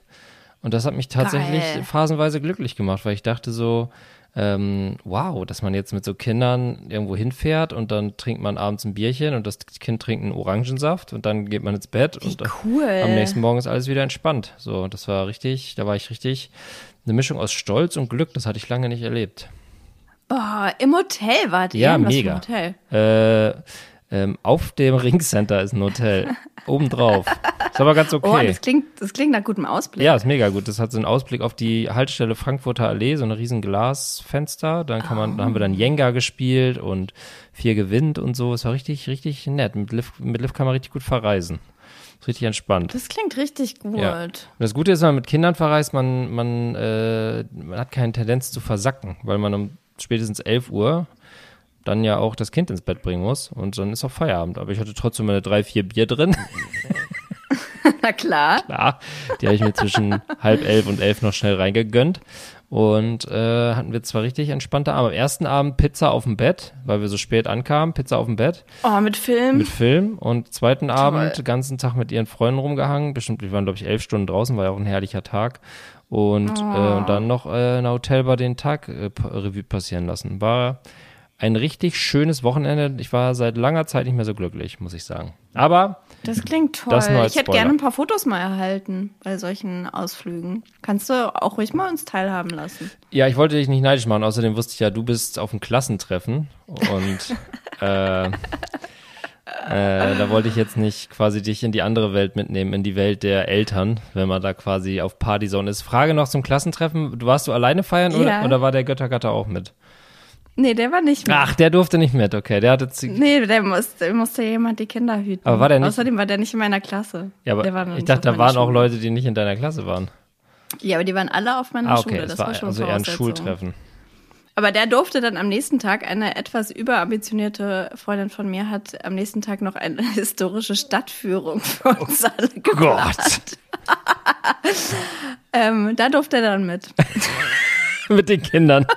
Und 0.61 0.73
das 0.73 0.85
hat 0.85 0.93
mich 0.95 1.09
tatsächlich 1.09 1.61
Geil. 1.61 1.83
phasenweise 1.83 2.39
glücklich 2.39 2.75
gemacht, 2.77 3.03
weil 3.05 3.13
ich 3.15 3.23
dachte 3.23 3.51
so, 3.51 3.89
ähm, 4.35 4.95
wow, 5.03 5.45
dass 5.45 5.61
man 5.61 5.73
jetzt 5.73 5.93
mit 5.93 6.05
so 6.05 6.13
Kindern 6.13 6.85
irgendwo 6.89 7.15
hinfährt 7.15 7.73
und 7.73 7.91
dann 7.91 8.15
trinkt 8.17 8.41
man 8.41 8.57
abends 8.57 8.85
ein 8.85 8.93
Bierchen 8.93 9.33
und 9.35 9.45
das 9.45 9.57
Kind 9.79 10.01
trinkt 10.01 10.23
einen 10.23 10.31
Orangensaft 10.31 11.11
und 11.11 11.25
dann 11.25 11.49
geht 11.49 11.63
man 11.63 11.75
ins 11.75 11.87
Bett 11.87 12.17
und 12.17 12.39
dann- 12.39 12.49
cool. 12.63 12.87
am 13.03 13.13
nächsten 13.15 13.41
Morgen 13.41 13.57
ist 13.59 13.67
alles 13.67 13.87
wieder 13.87 14.03
entspannt. 14.03 14.53
So, 14.57 14.87
das 14.87 15.07
war 15.07 15.27
richtig, 15.27 15.75
da 15.75 15.85
war 15.85 15.95
ich 15.95 16.09
richtig 16.09 16.49
eine 17.05 17.13
Mischung 17.13 17.39
aus 17.39 17.51
Stolz 17.51 17.97
und 17.97 18.09
Glück, 18.09 18.33
das 18.33 18.45
hatte 18.45 18.57
ich 18.57 18.69
lange 18.69 18.89
nicht 18.89 19.01
erlebt. 19.03 19.49
Boah, 20.33 20.71
im 20.79 20.95
Hotel 20.95 21.51
wart 21.51 21.75
ihr? 21.75 21.81
Ja, 21.81 22.01
was 22.01 22.11
mega. 22.11 22.41
Äh, 22.91 23.53
ähm, 24.09 24.39
auf 24.41 24.71
dem 24.71 24.95
Ringcenter 24.95 25.61
ist 25.61 25.73
ein 25.73 25.81
Hotel. 25.83 26.35
Obendrauf. 26.65 27.27
Ist 27.71 27.79
aber 27.79 27.93
ganz 27.93 28.11
Oh, 28.13 28.19
okay. 28.19 28.47
das 28.47 28.61
klingt, 28.61 28.99
das 28.99 29.13
klingt 29.13 29.31
nach 29.31 29.43
gutem 29.43 29.67
Ausblick. 29.67 30.03
ja, 30.03 30.15
ist 30.15 30.25
mega 30.25 30.49
gut. 30.49 30.67
Das 30.67 30.79
hat 30.79 30.91
so 30.91 30.97
einen 30.97 31.05
Ausblick 31.05 31.41
auf 31.41 31.53
die 31.53 31.87
Haltestelle 31.87 32.33
Frankfurter 32.33 32.87
Allee, 32.87 33.15
so 33.15 33.25
ein 33.25 33.31
riesen 33.31 33.61
Glasfenster. 33.61 34.83
Dann 34.83 35.03
kann 35.03 35.17
man, 35.17 35.37
da 35.37 35.45
haben 35.45 35.53
wir 35.53 35.59
dann 35.59 35.75
Jenga 35.75 36.09
gespielt 36.09 36.79
und 36.79 37.13
vier 37.51 37.75
gewinnt 37.75 38.17
und 38.17 38.35
so. 38.35 38.55
Es 38.55 38.65
war 38.65 38.73
richtig, 38.73 39.07
richtig 39.07 39.45
nett. 39.45 39.75
Mit 39.75 39.91
Liv, 39.91 40.13
mit 40.17 40.41
Liv 40.41 40.53
kann 40.53 40.65
man 40.65 40.73
richtig 40.73 40.93
gut 40.93 41.03
verreisen. 41.03 41.59
Ist 42.19 42.27
richtig 42.27 42.47
entspannt. 42.47 42.95
Das 42.95 43.07
klingt 43.07 43.37
richtig 43.37 43.79
gut. 43.79 43.99
Ja. 43.99 44.23
Und 44.23 44.47
das 44.57 44.73
Gute 44.73 44.93
ist, 44.93 45.01
wenn 45.01 45.09
man 45.09 45.15
mit 45.15 45.27
Kindern 45.27 45.53
verreist, 45.53 45.93
man, 45.93 46.31
man, 46.31 46.73
äh, 46.73 47.43
man 47.51 47.77
hat 47.77 47.91
keine 47.91 48.13
Tendenz 48.13 48.49
zu 48.51 48.61
versacken, 48.61 49.17
weil 49.21 49.37
man 49.37 49.53
um 49.53 49.77
spätestens 49.99 50.39
11 50.39 50.69
Uhr 50.71 51.07
dann 51.85 52.03
ja 52.03 52.17
auch 52.17 52.35
das 52.35 52.51
Kind 52.51 52.69
ins 52.71 52.81
Bett 52.81 53.01
bringen 53.01 53.21
muss 53.23 53.51
und 53.51 53.77
dann 53.77 53.91
ist 53.91 54.03
auch 54.05 54.11
Feierabend. 54.11 54.57
Aber 54.57 54.71
ich 54.71 54.79
hatte 54.79 54.93
trotzdem 54.93 55.25
meine 55.25 55.41
drei, 55.41 55.63
vier 55.63 55.83
Bier 55.87 56.05
drin. 56.07 56.35
Na 58.01 58.11
klar. 58.13 58.61
Klar, 58.65 58.99
die 59.41 59.45
habe 59.47 59.55
ich 59.55 59.61
mir 59.61 59.73
zwischen 59.73 60.21
halb 60.39 60.63
elf 60.65 60.87
und 60.87 61.01
elf 61.01 61.21
noch 61.21 61.33
schnell 61.33 61.55
reingegönnt. 61.55 62.21
Und 62.69 63.27
äh, 63.29 63.75
hatten 63.75 63.93
wir 63.93 64.01
zwar 64.01 64.23
richtig 64.23 64.49
entspannte 64.49 64.93
Abend. 64.93 65.11
Am 65.11 65.15
ersten 65.15 65.45
Abend 65.45 65.77
Pizza 65.77 66.09
auf 66.11 66.23
dem 66.23 66.37
Bett, 66.37 66.73
weil 66.85 67.01
wir 67.01 67.07
so 67.07 67.17
spät 67.17 67.45
ankamen, 67.45 67.93
Pizza 67.93 68.17
auf 68.17 68.25
dem 68.25 68.35
Bett 68.35 68.65
Oh, 68.83 68.99
mit 68.99 69.15
Film. 69.15 69.59
mit 69.59 69.67
Film. 69.67 70.17
Und 70.17 70.51
zweiten 70.53 70.89
Abend 70.89 71.37
den 71.37 71.43
ganzen 71.43 71.77
Tag 71.77 71.95
mit 71.95 72.11
ihren 72.11 72.25
Freunden 72.25 72.59
rumgehangen. 72.59 73.13
Bestimmt, 73.13 73.41
wir 73.43 73.51
waren, 73.51 73.65
glaube 73.65 73.77
ich, 73.77 73.85
elf 73.85 74.01
Stunden 74.01 74.25
draußen, 74.25 74.57
war 74.57 74.63
ja 74.65 74.71
auch 74.71 74.77
ein 74.79 74.87
herrlicher 74.87 75.21
Tag. 75.21 75.59
Und, 76.13 76.59
äh, 76.59 76.61
und 76.61 77.09
dann 77.09 77.25
noch 77.25 77.47
äh, 77.47 77.79
in 77.79 77.85
der 77.85 77.93
Hotelbar 77.93 78.37
den 78.37 78.55
Tag 78.55 78.87
äh, 78.87 79.09
Revue 79.23 79.63
passieren 79.63 80.05
lassen. 80.05 80.41
War 80.41 80.81
ein 81.39 81.55
richtig 81.55 81.97
schönes 81.97 82.43
Wochenende. 82.43 83.01
Ich 83.01 83.11
war 83.11 83.33
seit 83.33 83.57
langer 83.57 83.87
Zeit 83.87 84.05
nicht 84.05 84.13
mehr 84.13 84.23
so 84.23 84.35
glücklich, 84.35 84.79
muss 84.79 84.93
ich 84.93 85.05
sagen. 85.05 85.33
Aber 85.55 86.03
Das 86.23 86.45
klingt 86.45 86.75
toll. 86.75 86.91
Das 86.93 87.07
ich 87.07 87.13
hätte 87.15 87.39
Spoiler. 87.39 87.57
gerne 87.57 87.69
ein 87.71 87.77
paar 87.77 87.91
Fotos 87.91 88.27
mal 88.27 88.37
erhalten 88.39 89.15
bei 89.23 89.39
solchen 89.39 89.89
Ausflügen. 89.89 90.63
Kannst 90.83 91.09
du 91.09 91.33
auch 91.33 91.57
ruhig 91.57 91.73
mal 91.73 91.89
uns 91.89 92.05
teilhaben 92.05 92.51
lassen. 92.51 92.91
Ja, 93.09 93.27
ich 93.27 93.35
wollte 93.35 93.55
dich 93.55 93.67
nicht 93.67 93.81
neidisch 93.81 94.05
machen. 94.05 94.23
Außerdem 94.23 94.55
wusste 94.55 94.73
ich 94.73 94.79
ja, 94.81 94.91
du 94.91 95.01
bist 95.01 95.39
auf 95.39 95.49
dem 95.49 95.61
Klassentreffen 95.61 96.47
und 96.67 97.35
äh, 97.81 98.29
äh, 99.45 100.15
da 100.17 100.29
wollte 100.29 100.47
ich 100.47 100.55
jetzt 100.55 100.77
nicht 100.77 101.09
quasi 101.09 101.41
dich 101.41 101.63
in 101.63 101.71
die 101.71 101.81
andere 101.81 102.13
Welt 102.13 102.35
mitnehmen, 102.35 102.73
in 102.73 102.83
die 102.83 102.95
Welt 102.95 103.23
der 103.23 103.49
Eltern, 103.49 103.99
wenn 104.13 104.27
man 104.27 104.41
da 104.41 104.53
quasi 104.53 105.01
auf 105.01 105.19
Partyzone 105.19 105.69
ist. 105.69 105.81
Frage 105.81 106.13
noch 106.13 106.27
zum 106.29 106.43
Klassentreffen. 106.43 107.19
Du 107.19 107.25
warst 107.25 107.47
du 107.47 107.51
alleine 107.51 107.83
feiern 107.83 108.15
oder, 108.15 108.29
Ja. 108.29 108.45
oder 108.45 108.61
war 108.61 108.71
der 108.71 108.83
Göttergatter 108.83 109.31
auch 109.31 109.47
mit? 109.47 109.73
Nee, 110.55 110.75
der 110.75 110.91
war 110.91 111.01
nicht 111.01 111.27
mit. 111.27 111.35
Ach, 111.35 111.55
der 111.55 111.71
durfte 111.71 111.97
nicht 111.97 112.13
mit. 112.13 112.35
Okay, 112.35 112.59
der 112.59 112.71
hatte 112.73 112.87
Nee, 113.07 113.45
der 113.45 113.63
musste, 113.63 114.13
musste 114.13 114.43
jemand 114.43 114.79
die 114.79 114.85
Kinder 114.85 115.17
hüten. 115.17 115.41
Aber 115.47 115.59
war 115.59 115.67
der 115.69 115.79
nicht- 115.79 115.89
Außerdem 115.89 116.15
war 116.17 116.25
der 116.27 116.37
nicht 116.37 116.53
in 116.53 116.59
meiner 116.59 116.79
Klasse. 116.79 117.31
ja, 117.43 117.53
aber 117.53 117.97
ich 117.97 118.05
dachte, 118.05 118.21
da 118.31 118.37
waren 118.37 118.55
auch 118.57 118.67
Schule. 118.67 118.73
Leute, 118.79 118.97
die 118.97 119.09
nicht 119.09 119.25
in 119.25 119.33
deiner 119.33 119.55
Klasse 119.55 119.85
waren. 119.87 120.09
Ja, 120.79 120.97
aber 120.97 121.03
die 121.03 121.15
waren 121.15 121.29
alle 121.29 121.59
auf 121.59 121.73
meiner 121.73 121.89
Ah, 121.91 121.99
okay, 121.99 122.09
Schule. 122.09 122.21
das 122.21 122.29
Das 122.31 122.39
war 122.39 122.47
war 122.47 122.53
schon 122.53 122.67
also 122.69 122.83
eher 122.85 122.95
ein. 122.95 123.03
Schultreffen. 123.05 123.73
Aber 124.55 124.71
der 124.71 124.85
durfte 124.85 125.19
dann 125.19 125.35
am 125.37 125.49
nächsten 125.49 125.79
Tag, 125.79 126.07
eine 126.07 126.35
etwas 126.35 126.69
überambitionierte 126.69 127.89
Freundin 127.95 128.29
von 128.29 128.47
mir 128.47 128.69
hat 128.69 129.03
am 129.03 129.15
nächsten 129.15 129.41
Tag 129.41 129.61
noch 129.61 129.75
eine 129.75 130.01
historische 130.13 130.75
Stadtführung 130.75 131.59
für 131.59 131.89
uns 131.89 132.23
alle 132.23 132.49
geplant. 132.49 133.57
Ähm, 135.53 135.95
da 135.95 136.09
durfte 136.09 136.37
er 136.37 136.41
dann 136.41 136.65
mit. 136.65 136.89
mit 138.09 138.27
den 138.27 138.41
Kindern. 138.41 138.87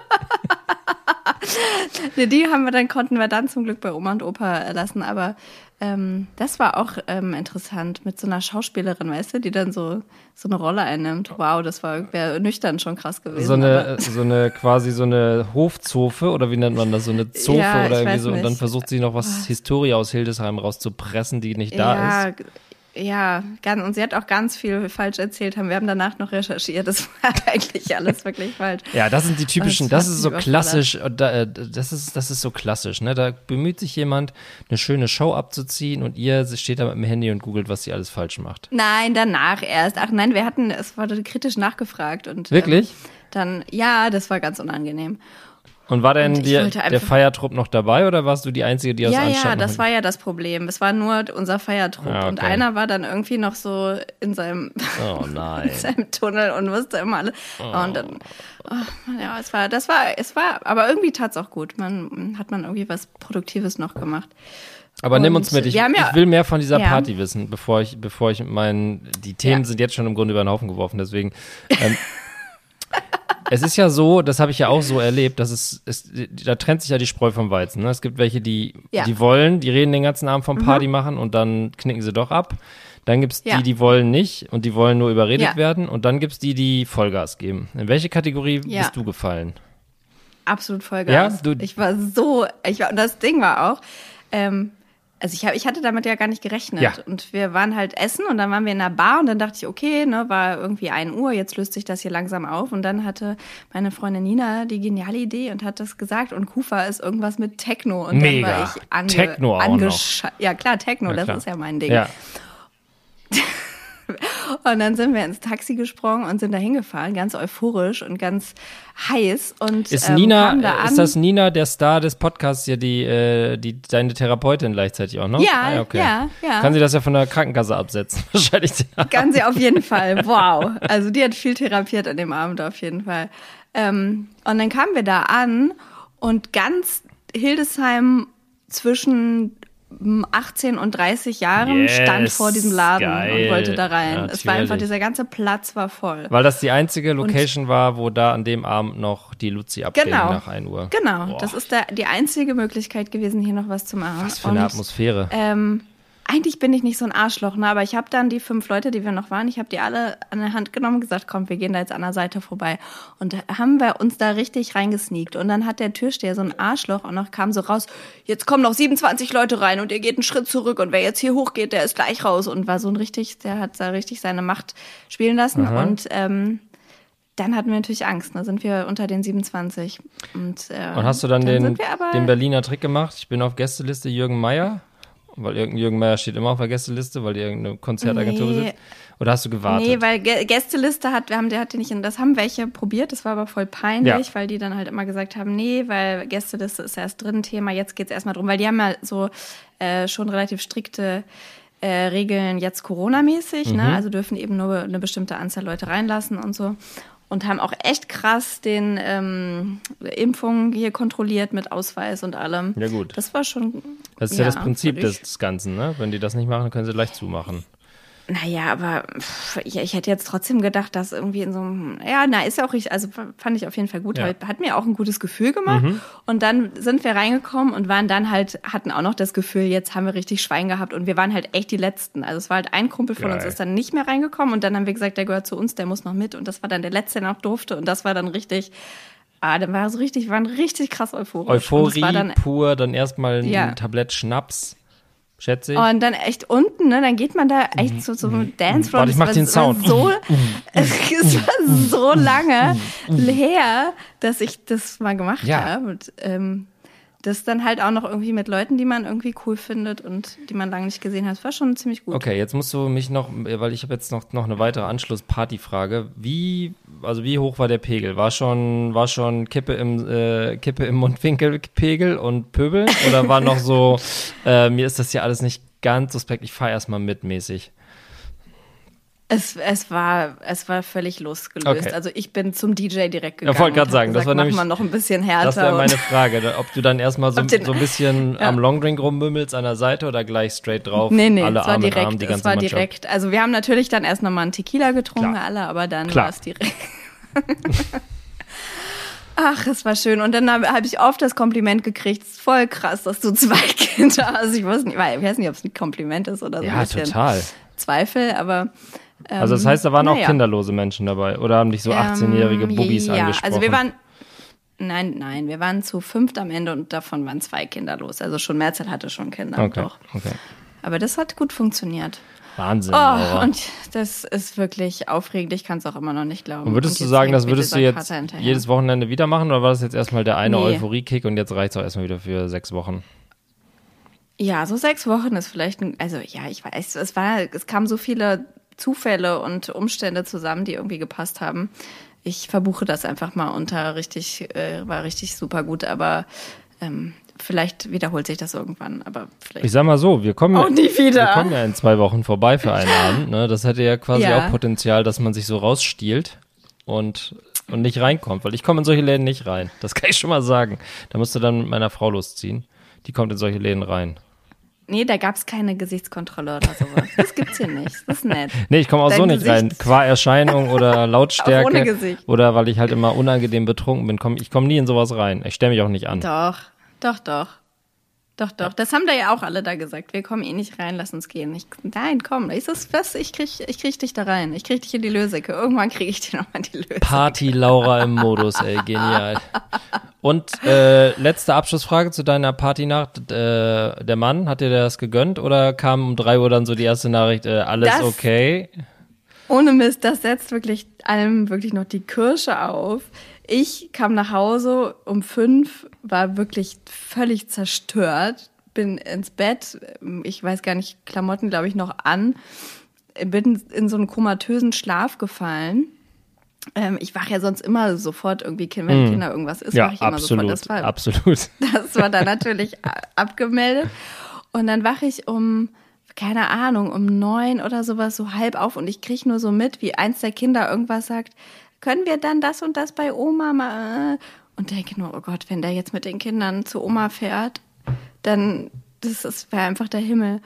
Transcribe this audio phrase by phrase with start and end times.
[2.16, 5.36] Die haben wir dann, konnten wir dann zum Glück bei Oma und Opa lassen, aber
[5.78, 10.00] Ähm, das war auch ähm, interessant mit so einer Schauspielerin, weißt du, die dann so,
[10.34, 11.32] so eine Rolle einnimmt.
[11.36, 13.46] Wow, das war wäre nüchtern schon krass gewesen.
[13.46, 17.04] So eine, so eine quasi so eine Hofzofe oder wie nennt man das?
[17.04, 18.30] So eine Zofe Ja, oder irgendwie so.
[18.30, 18.58] Und dann nicht.
[18.58, 22.44] versucht sie noch was Historie aus Hildesheim rauszupressen, die nicht da ja, ist.
[22.96, 25.56] Ja, ganz, und sie hat auch ganz viel falsch erzählt.
[25.56, 26.86] Haben wir haben danach noch recherchiert.
[26.86, 28.82] Das war eigentlich alles wirklich falsch.
[28.92, 32.16] Ja, das sind die typischen, Das das ist so klassisch, äh, da, äh, das ist,
[32.16, 33.14] das ist so klassisch, ne?
[33.14, 34.32] Da bemüht sich jemand,
[34.68, 37.92] eine schöne Show abzuziehen und ihr steht da mit dem Handy und googelt, was sie
[37.92, 38.68] alles falsch macht.
[38.70, 39.98] Nein, danach erst.
[39.98, 42.90] Ach nein, wir hatten, es wurde kritisch nachgefragt und Wirklich?
[42.90, 45.18] Ähm, dann, ja, das war ganz unangenehm.
[45.88, 46.50] Und war denn Und die,
[46.90, 49.70] der Feiertrupp noch dabei oder warst du die Einzige, die aus Ja, Anstand ja, das
[49.72, 50.66] mit- war ja das Problem.
[50.66, 52.46] Es war nur unser Feiertrupp Ah, und okay.
[52.52, 55.24] einer war dann irgendwie noch so in seinem, Oh
[55.64, 57.32] in seinem Tunnel und wusste immer alle.
[57.60, 58.18] Und dann,
[58.68, 58.74] oh,
[59.20, 61.78] ja, es war, das war, es war, aber irgendwie tat's auch gut.
[61.78, 64.28] Man hat man irgendwie was Produktives noch gemacht.
[65.02, 65.66] Aber nimm Und uns mit.
[65.66, 66.88] Ich, ja- ich will mehr von dieser Ja.
[66.88, 69.08] Party wissen, bevor ich, bevor ich meinen.
[69.24, 69.68] Die Themen Ja.
[69.68, 71.32] sind jetzt schon im Grunde über den Haufen geworfen, deswegen.
[71.70, 71.96] Ähm,
[73.50, 76.10] es ist ja so, das habe ich ja auch so erlebt, dass es, es,
[76.44, 77.82] da trennt sich ja die Spreu vom Weizen.
[77.82, 77.90] Ne?
[77.90, 79.02] Es gibt welche, die, Ja.
[79.02, 79.06] Mhm.
[79.06, 82.30] die wollen, die reden den ganzen Abend vom Party machen und dann knicken sie doch
[82.30, 82.54] ab.
[83.04, 83.58] Dann gibt's Ja.
[83.58, 85.56] die, die wollen nicht und die wollen nur überredet Ja.
[85.56, 85.88] werden.
[85.88, 87.68] Und dann gibt's die, die Vollgas geben.
[87.74, 89.52] In welche Kategorie bist du gefallen?
[90.44, 91.12] Absolut Vollgas.
[91.44, 93.80] Ja, du- ich war so, ich war, und das Ding war auch,
[94.32, 94.70] ähm,
[95.18, 96.82] also ich, hab, ich hatte damit ja gar nicht gerechnet.
[96.82, 96.92] Ja.
[97.06, 99.56] Und wir waren halt essen und dann waren wir in einer Bar und dann dachte
[99.56, 102.70] ich, okay, ne, war irgendwie 1 Uhr, jetzt löst sich das hier langsam auf.
[102.70, 103.36] Und dann hatte
[103.72, 107.56] meine Freundin Nina die geniale Idee und hat das gesagt und Kufa ist irgendwas mit
[107.58, 108.06] Techno.
[108.08, 108.46] Und Mega.
[108.48, 111.36] dann war ich ange, Techno auch angesche- Ja klar, Techno, Ja, das klar.
[111.38, 111.92] ist ja mein Ding.
[111.92, 112.08] Ja.
[114.64, 118.54] Und dann sind wir ins Taxi gesprungen und sind da hingefahren, ganz euphorisch und ganz
[119.08, 119.56] heiß.
[119.58, 123.56] Und, Ist ähm, Nina, da ist das Nina, der Star des Podcasts hier, die, äh,
[123.56, 125.40] die deine Therapeutin gleichzeitig auch noch?
[125.40, 126.60] Ja, ja, ja.
[126.60, 128.22] Kann sie das ja von der Krankenkasse absetzen?
[128.32, 128.72] Wahrscheinlich.
[129.10, 130.24] Kann sie auf jeden Fall.
[130.24, 130.72] Wow.
[130.80, 133.28] Also die hat viel therapiert an dem Abend auf jeden Fall.
[133.74, 135.72] Ähm, und dann kamen wir da an
[136.18, 137.02] und ganz
[137.34, 138.28] Hildesheim
[138.68, 139.55] zwischen
[140.32, 143.44] 18 und 30 Jahren Yes, stand vor diesem Laden geil.
[143.44, 144.28] und wollte da rein.
[144.30, 144.82] Es war einfach, Natürlich.
[144.82, 146.26] dieser ganze Platz war voll.
[146.28, 150.04] Weil das die einzige Location war, wo da an dem Abend noch die Luzi abging
[150.04, 150.32] Genau.
[150.32, 150.88] nach 1 Uhr.
[150.90, 154.22] Genau, Boah, das ist da die einzige Möglichkeit gewesen, hier noch was zu machen.
[154.26, 155.28] Was für eine Und, Atmosphäre.
[155.30, 155.82] Ähm,
[156.28, 157.68] eigentlich bin ich nicht so ein Arschloch, ne?
[157.68, 160.18] aber ich habe dann die fünf Leute, die wir noch waren, ich habe die alle
[160.30, 162.78] an der Hand genommen und gesagt, komm, wir gehen da jetzt an der Seite vorbei.
[163.20, 165.36] Und da haben wir uns da richtig reingesneakt.
[165.36, 167.86] Und dann hat der Türsteher so ein Arschloch und noch kam so raus,
[168.24, 171.20] jetzt kommen noch 27 Leute rein und ihr geht einen Schritt zurück und wer jetzt
[171.20, 172.48] hier hochgeht, der ist gleich raus.
[172.48, 174.74] Und war so ein richtig, der hat da richtig seine Macht
[175.08, 175.66] spielen lassen.
[175.66, 176.60] Und ähm,
[177.36, 178.44] dann hatten wir natürlich Angst, ne?
[178.44, 180.00] sind wir unter den 27.
[180.34, 183.14] Und, äh, Und hast du dann, den, wir aber, den Berliner Trick gemacht?
[183.18, 184.80] Ich bin auf Gästeliste Jürgen Meier.
[185.36, 188.54] Weil irgendein Jürgen Meier steht immer auf der Gästeliste, weil die irgendeine Konzertagentur Nee.
[188.60, 188.74] besitzt.
[189.18, 189.86] Oder hast du gewartet?
[189.88, 193.12] Nee, weil Gä- Gästeliste hat, wir haben, der hatte nicht, in- das haben welche probiert,
[193.12, 194.34] das war aber voll peinlich, Ja.
[194.34, 197.96] weil die dann halt immer gesagt haben, nee, weil Gästeliste ist erst drin Thema, jetzt
[197.96, 199.28] geht's erstmal drum, weil die haben ja so
[199.78, 201.22] äh, schon relativ strikte
[201.82, 203.76] äh, Regeln jetzt Corona-mäßig, Mhm.
[203.76, 203.94] ne?
[203.94, 206.74] Also dürfen eben nur eine bestimmte Anzahl Leute reinlassen und so.
[207.28, 212.72] Und haben auch echt krass den ähm, Impfungen hier kontrolliert mit Ausweis und allem.
[212.78, 213.16] Ja, gut.
[213.16, 213.82] Das war schon.
[214.16, 215.96] Das ist ja, das ja, Prinzip würde ich- des Ganzen, ne?
[215.98, 217.64] Wenn die das nicht machen, dann können sie leicht zumachen.
[218.28, 219.04] Naja, aber
[219.64, 222.66] ich, ich hätte jetzt trotzdem gedacht, dass irgendwie in so einem, ja, na, ist ja
[222.66, 223.06] auch richtig, also
[223.38, 224.26] fand ich auf jeden Fall gut, Ja.
[224.46, 225.84] hat, mir auch ein gutes Gefühl gemacht.
[226.26, 229.94] Und dann sind wir reingekommen und waren dann halt, hatten auch noch das Gefühl, jetzt
[229.94, 232.24] haben wir richtig Schwein gehabt und wir waren halt echt die Letzten.
[232.24, 233.48] Also es war halt ein Kumpel von uns Geil.
[233.48, 235.86] ist dann nicht mehr reingekommen und dann haben wir gesagt, der gehört zu uns, der
[235.86, 238.12] muss noch mit und das war dann der Letzte, der noch durfte und das war
[238.14, 238.72] dann richtig,
[239.40, 241.50] ah, dann war so richtig, wir waren richtig krass euphorisch.
[241.72, 243.70] Euphorie war dann pur, dann erstmal ein Ja.
[243.72, 244.76] Tablett Schnaps,
[245.38, 245.78] schätze ich.
[245.78, 249.00] Und dann echt unten, ne, dann geht man da echt so zum Dancefloor.
[249.00, 249.82] Warte, ich mach Das den war- Sound.
[249.82, 250.10] war So,
[250.72, 252.76] es war so lange
[253.08, 255.64] her, dass ich das mal gemacht Ja.
[255.64, 255.86] habe.
[255.88, 256.66] Und, ähm,
[257.26, 260.54] das dann halt auch noch irgendwie mit Leuten, die man irgendwie cool findet und die
[260.54, 261.36] man lange nicht gesehen hat.
[261.36, 262.14] Das war schon ziemlich gut.
[262.14, 266.08] Okay, jetzt musst du mich noch, weil ich habe jetzt noch, noch eine weitere Anschluss-Party-Frage.
[266.14, 268.16] Wie, also wie hoch war der Pegel?
[268.16, 272.86] War schon, war schon Kippe im, äh, Kippe im Mundwinkelpegel und Pöbel?
[273.08, 273.98] Oder war noch so,
[274.46, 277.72] äh, mir ist das hier alles nicht ganz suspekt, ich fahre erstmal mit mäßig?
[279.28, 281.86] Es, es, war, es war völlig losgelöst.
[281.86, 281.92] Okay.
[281.92, 283.58] Also ich bin zum DJ direkt Ja, gegangen.
[283.58, 285.46] wollte grad und hab sagen, das gesagt, war mach nämlich- noch ein bisschen härter.
[285.46, 288.48] Das wäre und- meine Frage, ob du dann erstmal so, den- so ein bisschen Ja.
[288.48, 291.72] am Longdrink rummümmelst an der Seite oder gleich straight drauf, Nee, nee, alle es war
[291.74, 292.06] Arme direkt.
[292.06, 292.72] Arm, die es ganze war Mannschaft.
[292.72, 293.06] direkt.
[293.08, 295.44] Also wir haben natürlich dann erst nochmal einen Tequila getrunken, Klar.
[295.44, 296.72] alle, aber dann war es direkt.
[299.38, 300.20] Ach, es war schön.
[300.22, 303.32] Und dann habe hab ich oft das Kompliment gekriegt, es ist voll krass, dass du
[303.32, 304.54] zwei Kinder hast.
[304.54, 306.64] Ich weiß nicht, ich weiß nicht ob es ein Kompliment ist oder so.
[306.64, 307.42] Ja, total.
[307.76, 308.68] Zweifel, aber.
[309.28, 310.26] Ähm, Also das heißt, da waren auch naja.
[310.26, 313.44] kinderlose Menschen dabei oder haben dich so 18-jährige Ähm, Bubis ja, angesprochen?
[313.52, 313.92] Also wir waren,
[314.78, 318.20] nein, nein, wir waren zu fünft am Ende und davon waren zwei Kinder los.
[318.20, 319.58] Also schon Mehrzahl hatte schon Kinder.
[319.62, 319.98] Okay, Doch.
[320.14, 320.32] okay.
[320.82, 322.20] Aber das hat gut funktioniert.
[322.58, 323.42] Wahnsinn, Oh, Laura.
[323.42, 323.58] und
[323.92, 325.52] das ist wirklich aufregend.
[325.52, 326.68] Ich kann es auch immer noch nicht glauben.
[326.68, 329.70] Und würdest du jetzt sagen, das würdest du jetzt jedes Wochenende wieder machen oder war
[329.70, 330.62] das jetzt erstmal der eine Nee.
[330.62, 333.02] Euphorie-Kick und jetzt reicht es auch erstmal wieder für sechs Wochen?
[334.38, 337.86] Ja, so sechs Wochen ist vielleicht ein, also ja, ich weiß, es war, es kamen
[337.86, 341.70] so viele Zufälle und Umstände zusammen, die irgendwie gepasst haben.
[342.22, 346.26] Ich verbuche das einfach mal unter richtig, äh, war richtig super gut, aber
[346.80, 349.64] ähm, vielleicht wiederholt sich das irgendwann, aber vielleicht.
[349.66, 351.26] Ich sag mal so, wir kommen, Auch nie wieder.
[351.26, 353.30] wir kommen ja in zwei Wochen vorbei für einen Abend.
[353.30, 353.46] Ne?
[353.48, 354.46] Das hätte ja quasi Ja.
[354.46, 356.38] auch Potenzial, dass man sich so rausstiehlt
[356.84, 357.34] und,
[357.70, 358.44] und nicht reinkommt.
[358.44, 359.70] Weil ich komme in solche Läden nicht rein.
[359.80, 360.78] Das kann ich schon mal sagen.
[361.10, 362.64] Da musst du dann mit meiner Frau losziehen.
[363.06, 364.18] Die kommt in solche Läden rein.
[364.88, 367.08] Nee, da gab's keine Gesichtskontrolle oder sowas.
[367.16, 367.96] Das gibt's hier nicht.
[368.06, 368.52] Das ist nett.
[368.68, 369.68] Nee, ich komme auch Dein so nicht rein.
[369.68, 371.66] Gesicht- Qua Erscheinung oder Lautstärke.
[371.66, 372.22] ohne Gesicht.
[372.28, 374.18] Oder weil ich halt immer unangenehm betrunken bin.
[374.18, 375.42] Komm, ich komme nie in sowas rein.
[375.44, 376.20] Ich stelle mich auch nicht an.
[376.20, 376.58] Doch,
[377.00, 377.48] doch, doch.
[378.38, 378.74] Doch, doch.
[378.74, 380.12] Das haben da ja auch alle da gesagt.
[380.12, 381.54] Wir kommen eh nicht rein, lass uns gehen.
[381.54, 382.50] Ich, nein, komm.
[382.50, 384.52] Ich, das, was, ich, krieg, ich krieg dich da rein.
[384.52, 385.52] Ich krieg dich in die Lösecke.
[385.52, 387.00] Irgendwann krieg ich dir nochmal die Lösecke.
[387.00, 389.38] Party Laura im Modus, ey, genial.
[390.20, 393.30] Und äh, letzte Abschlussfrage zu deiner Partynacht.
[393.30, 396.84] Äh, der Mann, hat dir das gegönnt oder kam um drei Uhr dann so die
[396.84, 398.68] erste Nachricht, äh, alles Das- okay?
[399.48, 403.02] Ohne Mist, das setzt wirklich allem wirklich noch die Kirsche auf.
[403.46, 409.80] Ich kam nach Hause um fünf, war wirklich völlig zerstört, bin ins Bett,
[410.24, 412.34] ich weiß gar nicht, Klamotten glaube ich noch an,
[413.24, 415.86] bin in so einen komatösen Schlaf gefallen.
[416.74, 419.74] Ähm, ich wache ja sonst immer sofort irgendwie, wenn die Kinder irgendwas ist.
[419.74, 420.50] Ja, wache ich immer absolut, sofort.
[420.50, 421.50] Das war absolut.
[421.72, 422.72] das war dann natürlich
[423.14, 423.88] abgemeldet.
[424.52, 425.68] Und dann wache ich um,
[426.16, 429.82] keine Ahnung, um neun oder sowas so halb auf und ich kriege nur so mit,
[429.82, 431.34] wie eins der Kinder irgendwas sagt,
[431.80, 434.18] können wir dann das und das bei Oma mal?
[434.56, 437.60] Und denke nur, oh Gott, wenn der jetzt mit den Kindern zu Oma fährt,
[438.22, 438.70] dann,
[439.02, 440.40] das, das wäre einfach der Himmel.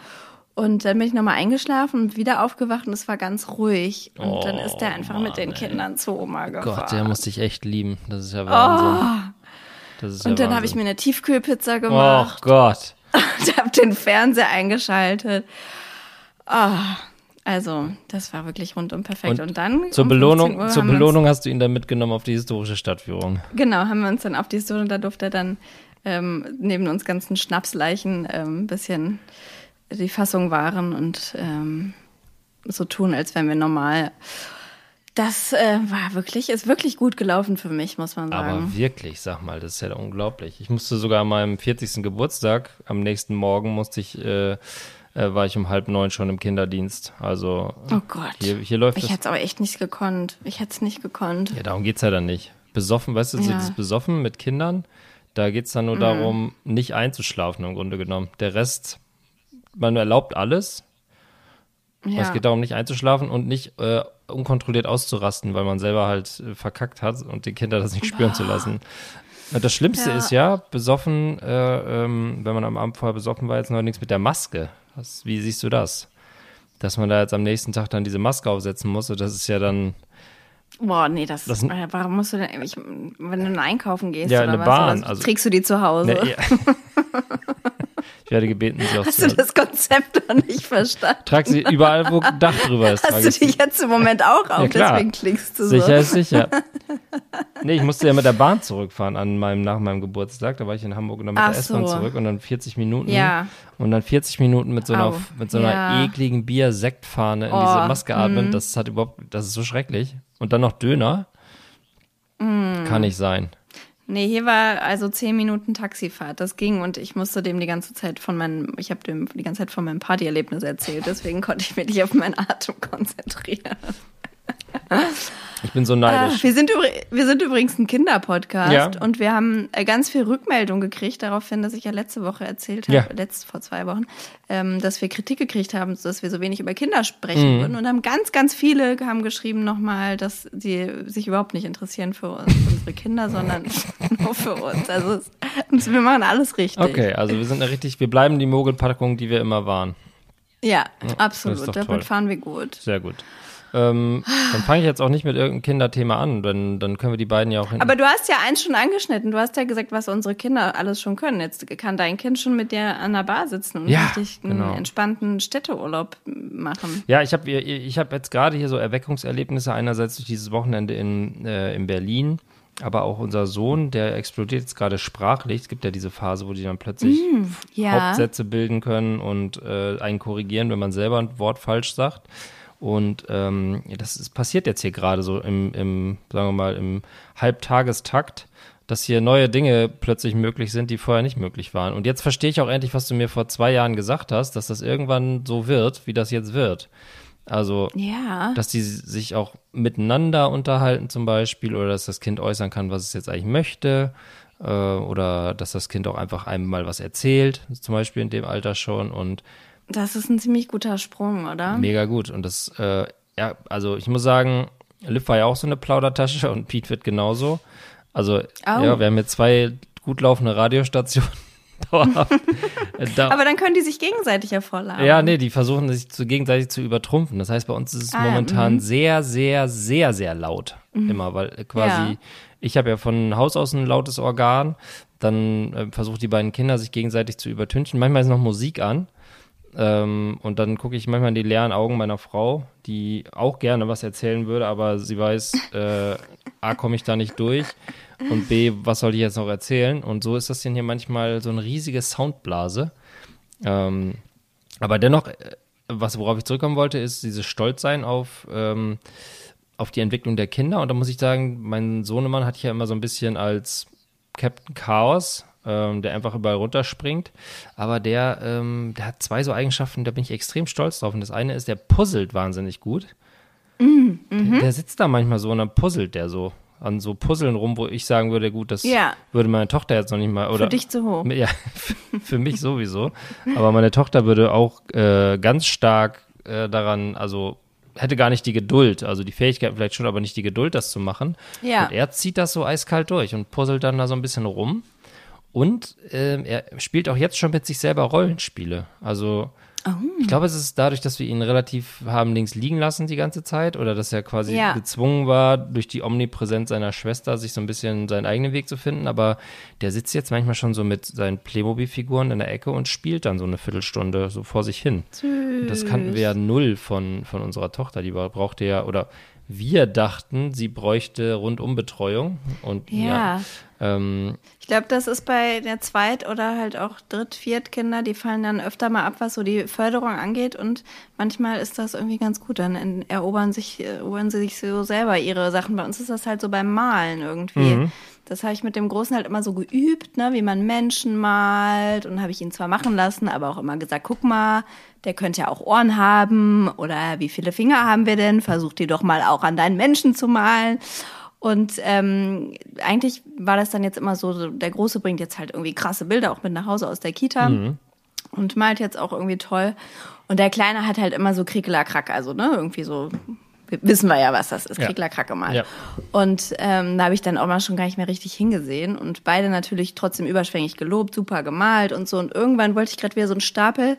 [0.56, 4.10] Und dann bin ich nochmal eingeschlafen und wieder aufgewacht und es war ganz ruhig.
[4.18, 6.76] Und dann ist der einfach mit den Kindern zu Oma gefahren.
[6.80, 7.96] Gott, der muss dich echt lieben.
[8.08, 9.32] Das ist ja Wahnsinn.
[10.00, 10.28] Das ist Oh.
[10.28, 12.42] und ja dann habe ich mir eine Tiefkühlpizza Oh gemacht.
[12.42, 12.94] Gott.
[13.12, 15.44] Und habe den Fernseher eingeschaltet.
[16.46, 16.96] Ah,
[17.44, 19.40] also, das war wirklich rundum perfekt.
[19.40, 22.22] Und Und, dann Zur um 15 Belohnung, zur Belohnung hast du ihn dann mitgenommen auf
[22.22, 23.40] die historische Stadtführung.
[23.54, 25.56] Genau, haben wir uns dann auf die Story, da durfte er dann
[26.04, 29.18] ähm, neben uns ganzen Schnapsleichen ähm, ein bisschen
[29.90, 31.94] die Fassung wahren und ähm,
[32.64, 34.12] so tun, als wären wir normal.
[35.22, 38.48] Das äh, war wirklich, ist wirklich gut gelaufen für mich, muss man sagen.
[38.48, 40.62] Aber wirklich, sag mal, das ist ja unglaublich.
[40.62, 42.02] Ich musste sogar an meinem 40.
[42.02, 44.56] Geburtstag, am nächsten Morgen musste ich, äh, äh,
[45.14, 47.12] war ich um halb neun schon im Kinderdienst.
[47.18, 48.30] Also oh Gott.
[48.40, 49.10] hier, hier läuft ich es.
[49.10, 50.38] hätte es aber echt nicht gekonnt.
[50.42, 51.50] Ich hätte es nicht gekonnt.
[51.54, 52.52] Ja, darum geht's ja dann nicht.
[52.72, 53.42] Besoffen, weißt du, Ja.
[53.58, 54.84] dieses Besoffen mit Kindern,
[55.34, 56.00] da geht's dann nur Mhm.
[56.00, 58.30] darum, nicht einzuschlafen im Grunde genommen.
[58.40, 58.98] Der Rest,
[59.76, 60.82] man erlaubt alles.
[62.06, 62.22] Ja.
[62.22, 64.02] Es geht darum, nicht einzuschlafen und nicht äh,
[64.34, 68.34] unkontrolliert auszurasten, weil man selber halt äh, verkackt hat und die Kinder das nicht spüren
[68.34, 68.80] zu lassen.
[69.52, 70.16] Und das Schlimmste Ja.
[70.16, 74.10] ist ja, besoffen, äh, ähm, wenn man am Abend vorher besoffen war, jetzt neuerdings mit
[74.10, 74.68] der Maske.
[74.94, 76.08] Was, wie siehst du das?
[76.78, 79.46] Dass man da jetzt am nächsten Tag dann diese Maske aufsetzen muss, und das ist
[79.48, 79.94] ja dann,
[80.80, 84.38] Boah, nee, das, Das- äh, warum musst du denn, ich, wenn du einkaufen gehst Ja,
[84.38, 86.12] oder in eine was, Bahn, oder also- trägst du die zu Hause?
[86.12, 86.36] Ne, ja.
[88.24, 91.20] ich werde gebeten, sie Hast du das Konzept noch nicht verstanden?
[91.24, 93.04] Trag sie überall, wo Dach drüber ist.
[93.04, 94.92] Hast du die jetzt im Moment auch auf, Ja, klar.
[94.92, 95.92] deswegen klingst du Sicher so.
[95.94, 96.48] ist sicher.
[97.62, 100.56] Nee, ich musste ja mit der Bahn zurückfahren an meinem, nach meinem Geburtstag.
[100.56, 101.94] Da war ich in Hamburg und dann mit Ach der S-Bahn so.
[101.96, 103.10] zurück und dann 40 Minuten.
[103.10, 103.46] Ja.
[103.78, 105.14] Und dann 40 Minuten mit so einer, Au.
[105.38, 106.04] mit so einer Ja.
[106.04, 108.46] ekligen Bier-Sektfahne in Oh, diese Maske atmen.
[108.46, 108.50] mhm.
[108.52, 110.16] Das hat überhaupt, das ist so schrecklich.
[110.38, 111.26] Und dann noch Döner.
[112.38, 112.84] Mhm.
[112.86, 113.50] Kann nicht sein.
[114.10, 116.40] Nee, hier war also zehn Minuten Taxifahrt.
[116.40, 119.44] Das ging und ich musste dem die ganze Zeit von meinem, ich habe dem die
[119.44, 121.06] ganze Zeit von meinem Partyerlebnis erzählt.
[121.06, 123.76] Deswegen konnte ich mich nicht auf meinen Atem konzentrieren.
[125.62, 126.42] Ich bin so neidisch.
[126.42, 126.70] wir, sind
[127.10, 128.90] wir sind übrigens ein Kinderpodcast Ja.
[129.00, 132.88] und wir haben äh, ganz viel Rückmeldung gekriegt daraufhin, dass ich ja letzte Woche erzählt
[132.88, 133.06] habe, Ja.
[133.14, 134.06] letzt vor zwei Wochen,
[134.48, 137.60] ähm, dass wir Kritik gekriegt haben, dass wir so wenig über Kinder sprechen Mhm.
[137.60, 137.76] würden.
[137.76, 142.30] Und haben ganz, ganz viele haben geschrieben nochmal, dass sie sich überhaupt nicht interessieren für
[142.30, 143.64] uns, unsere Kinder, sondern
[144.18, 144.88] nur für uns.
[144.88, 145.20] Also
[145.72, 146.82] es, wir machen alles richtig.
[146.82, 149.94] Okay, also wir sind richtig, wir bleiben die Mogelpackung, die wir immer waren.
[150.62, 151.74] Ja, ist absolut.
[151.74, 152.74] Damit fahren wir gut.
[152.74, 153.14] Sehr gut.
[153.72, 157.18] Ähm, dann fange ich jetzt auch nicht mit irgendeinem Kinderthema an, denn dann können wir
[157.18, 157.80] die beiden ja auch hin.
[157.80, 159.30] Aber du hast ja eins schon angeschnitten.
[159.30, 161.40] Du hast ja gesagt, was unsere Kinder alles schon können.
[161.40, 164.58] Jetzt kann dein Kind schon mit dir an der Bar sitzen und Ja, richtig einen
[164.58, 164.74] genau.
[164.74, 167.02] entspannten Städteurlaub machen.
[167.06, 171.44] Ja, ich habe ich hab jetzt gerade hier so Erweckungserlebnisse, einerseits durch dieses Wochenende in,
[171.46, 172.38] äh, in Berlin,
[172.82, 175.62] aber auch unser Sohn, der explodiert jetzt gerade sprachlich.
[175.62, 177.18] Es gibt ja diese Phase, wo die dann plötzlich
[177.74, 178.08] ja.
[178.08, 182.22] Hauptsätze bilden können und äh, einen korrigieren, wenn man selber ein Wort falsch sagt.
[182.80, 187.02] Und ähm, das ist, passiert jetzt hier gerade so im, im, sagen wir mal, im
[187.36, 188.48] Halbtagestakt,
[188.86, 191.92] dass hier neue Dinge plötzlich möglich sind, die vorher nicht möglich waren.
[191.92, 194.66] Und jetzt verstehe ich auch endlich, was du mir vor zwei Jahren gesagt hast, dass
[194.66, 196.88] das irgendwann so wird, wie das jetzt wird.
[197.46, 198.52] Also, Ja.
[198.54, 203.02] dass die sich auch miteinander unterhalten zum Beispiel oder dass das Kind äußern kann, was
[203.02, 204.12] es jetzt eigentlich möchte
[204.60, 208.44] äh, oder dass das Kind auch einfach einem mal was erzählt, zum Beispiel in dem
[208.44, 209.42] Alter schon und
[209.90, 211.76] Das ist ein ziemlich guter Sprung, oder?
[211.78, 213.06] mega gut und das, äh,
[213.38, 214.68] ja, also ich muss sagen,
[215.00, 217.58] Liv war ja auch so eine Plaudertasche und Pete wird genauso.
[218.12, 218.44] Also, Oh.
[218.66, 219.72] ja, wir haben jetzt zwei
[220.02, 221.28] gut laufende Radiostationen.
[222.98, 225.02] Äh, da, Aber dann können die sich gegenseitig hervorladen.
[225.04, 227.38] ja, nee, die versuchen sich zu, gegenseitig zu übertrumpfen.
[227.38, 230.76] Das heißt, bei uns ist es Ah, momentan sehr, sehr, sehr, sehr laut.
[230.92, 232.16] Immer, weil äh, quasi, Ja.
[232.60, 234.74] ich habe ja von Haus aus ein lautes Organ.
[235.20, 237.98] Dann äh, versuchen die beiden Kinder sich gegenseitig zu übertünchen.
[237.98, 239.08] Manchmal ist noch Musik an.
[239.76, 243.86] Ähm, und dann gucke ich manchmal in die leeren Augen meiner Frau, die auch gerne
[243.86, 246.16] was erzählen würde, aber sie weiß, äh,
[246.60, 247.66] A, komme ich da nicht durch
[248.30, 250.02] und B, was soll ich jetzt noch erzählen?
[250.02, 252.90] Und so ist das denn hier manchmal so eine riesige Soundblase.
[253.64, 254.14] Ähm,
[254.80, 255.34] aber dennoch, äh,
[255.88, 258.98] was worauf ich zurückkommen wollte, ist dieses Stolzsein auf, ähm,
[259.76, 260.80] auf die Entwicklung der Kinder.
[260.80, 263.86] Und da muss ich sagen, mein Sohnemann ich ja immer so ein bisschen als
[264.36, 265.44] Captain Chaos,
[265.90, 267.30] ähm, der einfach überall runterspringt.
[267.76, 271.14] Aber der, ähm, der hat zwei so Eigenschaften, da bin ich extrem stolz drauf.
[271.14, 273.06] Und das eine ist, der puzzelt wahnsinnig gut.
[273.78, 277.76] Der, der sitzt da manchmal so und dann puzzelt der so an so Puzzeln rum,
[277.76, 279.12] wo ich sagen würde, gut, das Ja.
[279.32, 281.24] würde meine Tochter jetzt noch nicht mal oder Für dich zu hoch.
[281.26, 281.46] ja,
[282.22, 283.12] für mich sowieso.
[283.54, 287.58] Aber meine Tochter würde auch äh, ganz stark äh, daran, also
[287.96, 290.90] hätte gar nicht die Geduld, also die Fähigkeit vielleicht schon, aber nicht die Geduld, das
[290.90, 291.36] zu machen.
[291.60, 291.86] Ja.
[291.86, 294.82] Und er zieht das so eiskalt durch und puzzelt dann da so ein bisschen rum.
[295.52, 298.86] Und ähm, er spielt auch jetzt schon mit sich selber Rollenspiele.
[299.00, 299.50] Also
[299.86, 299.92] Oh.
[300.20, 303.42] ich glaube, es ist dadurch, dass wir ihn relativ haben links liegen lassen die ganze
[303.42, 304.74] Zeit oder dass er quasi Ja.
[304.74, 308.76] gezwungen war, durch die Omnipräsenz seiner Schwester sich so ein bisschen seinen eigenen Weg zu
[308.76, 309.06] finden.
[309.06, 309.38] Aber
[309.80, 313.38] der sitzt jetzt manchmal schon so mit seinen Playmobil-Figuren in der Ecke und spielt dann
[313.38, 315.04] so eine Viertelstunde so vor sich hin.
[315.22, 318.02] Und Das kannten wir ja null von, von unserer Tochter.
[318.02, 319.08] Die brauchte ja, oder
[319.48, 322.36] wir dachten, sie bräuchte Rundumbetreuung.
[322.60, 323.40] Und ja, Ja.
[323.80, 328.42] Ähm, Ich glaube, das ist bei der Zweit- oder halt auch Dritt-, Viertkinder, die fallen
[328.42, 330.54] dann öfter mal ab, was so die Förderung angeht.
[330.54, 330.84] Und
[331.18, 332.58] manchmal ist das irgendwie ganz gut.
[332.58, 335.76] Dann erobern, sich, erobern sie sich so selber ihre Sachen.
[335.76, 337.90] Bei uns ist das halt so beim Malen irgendwie.
[338.26, 342.06] Das habe ich mit dem Großen halt immer so geübt, ne, wie man Menschen malt.
[342.06, 344.62] Und habe ich ihn zwar machen lassen, aber auch immer gesagt, guck mal,
[345.02, 346.68] der könnte ja auch Ohren haben.
[346.76, 348.40] Oder wie viele Finger haben wir denn?
[348.40, 350.78] Versuch die doch mal auch an deinen Menschen zu malen.
[351.40, 352.52] Und ähm,
[352.84, 356.32] eigentlich war das dann jetzt immer so, der Große bringt jetzt halt irgendwie krasse Bilder
[356.32, 357.48] auch mit nach Hause aus der Kita
[358.32, 359.74] und malt jetzt auch irgendwie toll.
[360.28, 363.08] Und der Kleine hat halt immer so Krickelakrack, also ne, irgendwie so,
[363.68, 364.86] wissen wir ja, was das ist, Ja.
[364.86, 365.54] Krickelakrack gemalt.
[365.54, 365.64] Ja.
[366.12, 369.24] Und ähm, da habe ich dann auch mal schon gar nicht mehr richtig hingesehen und
[369.24, 372.18] beide natürlich trotzdem überschwänglich gelobt, super gemalt und so.
[372.18, 373.96] Und irgendwann wollte ich gerade wieder so einen Stapel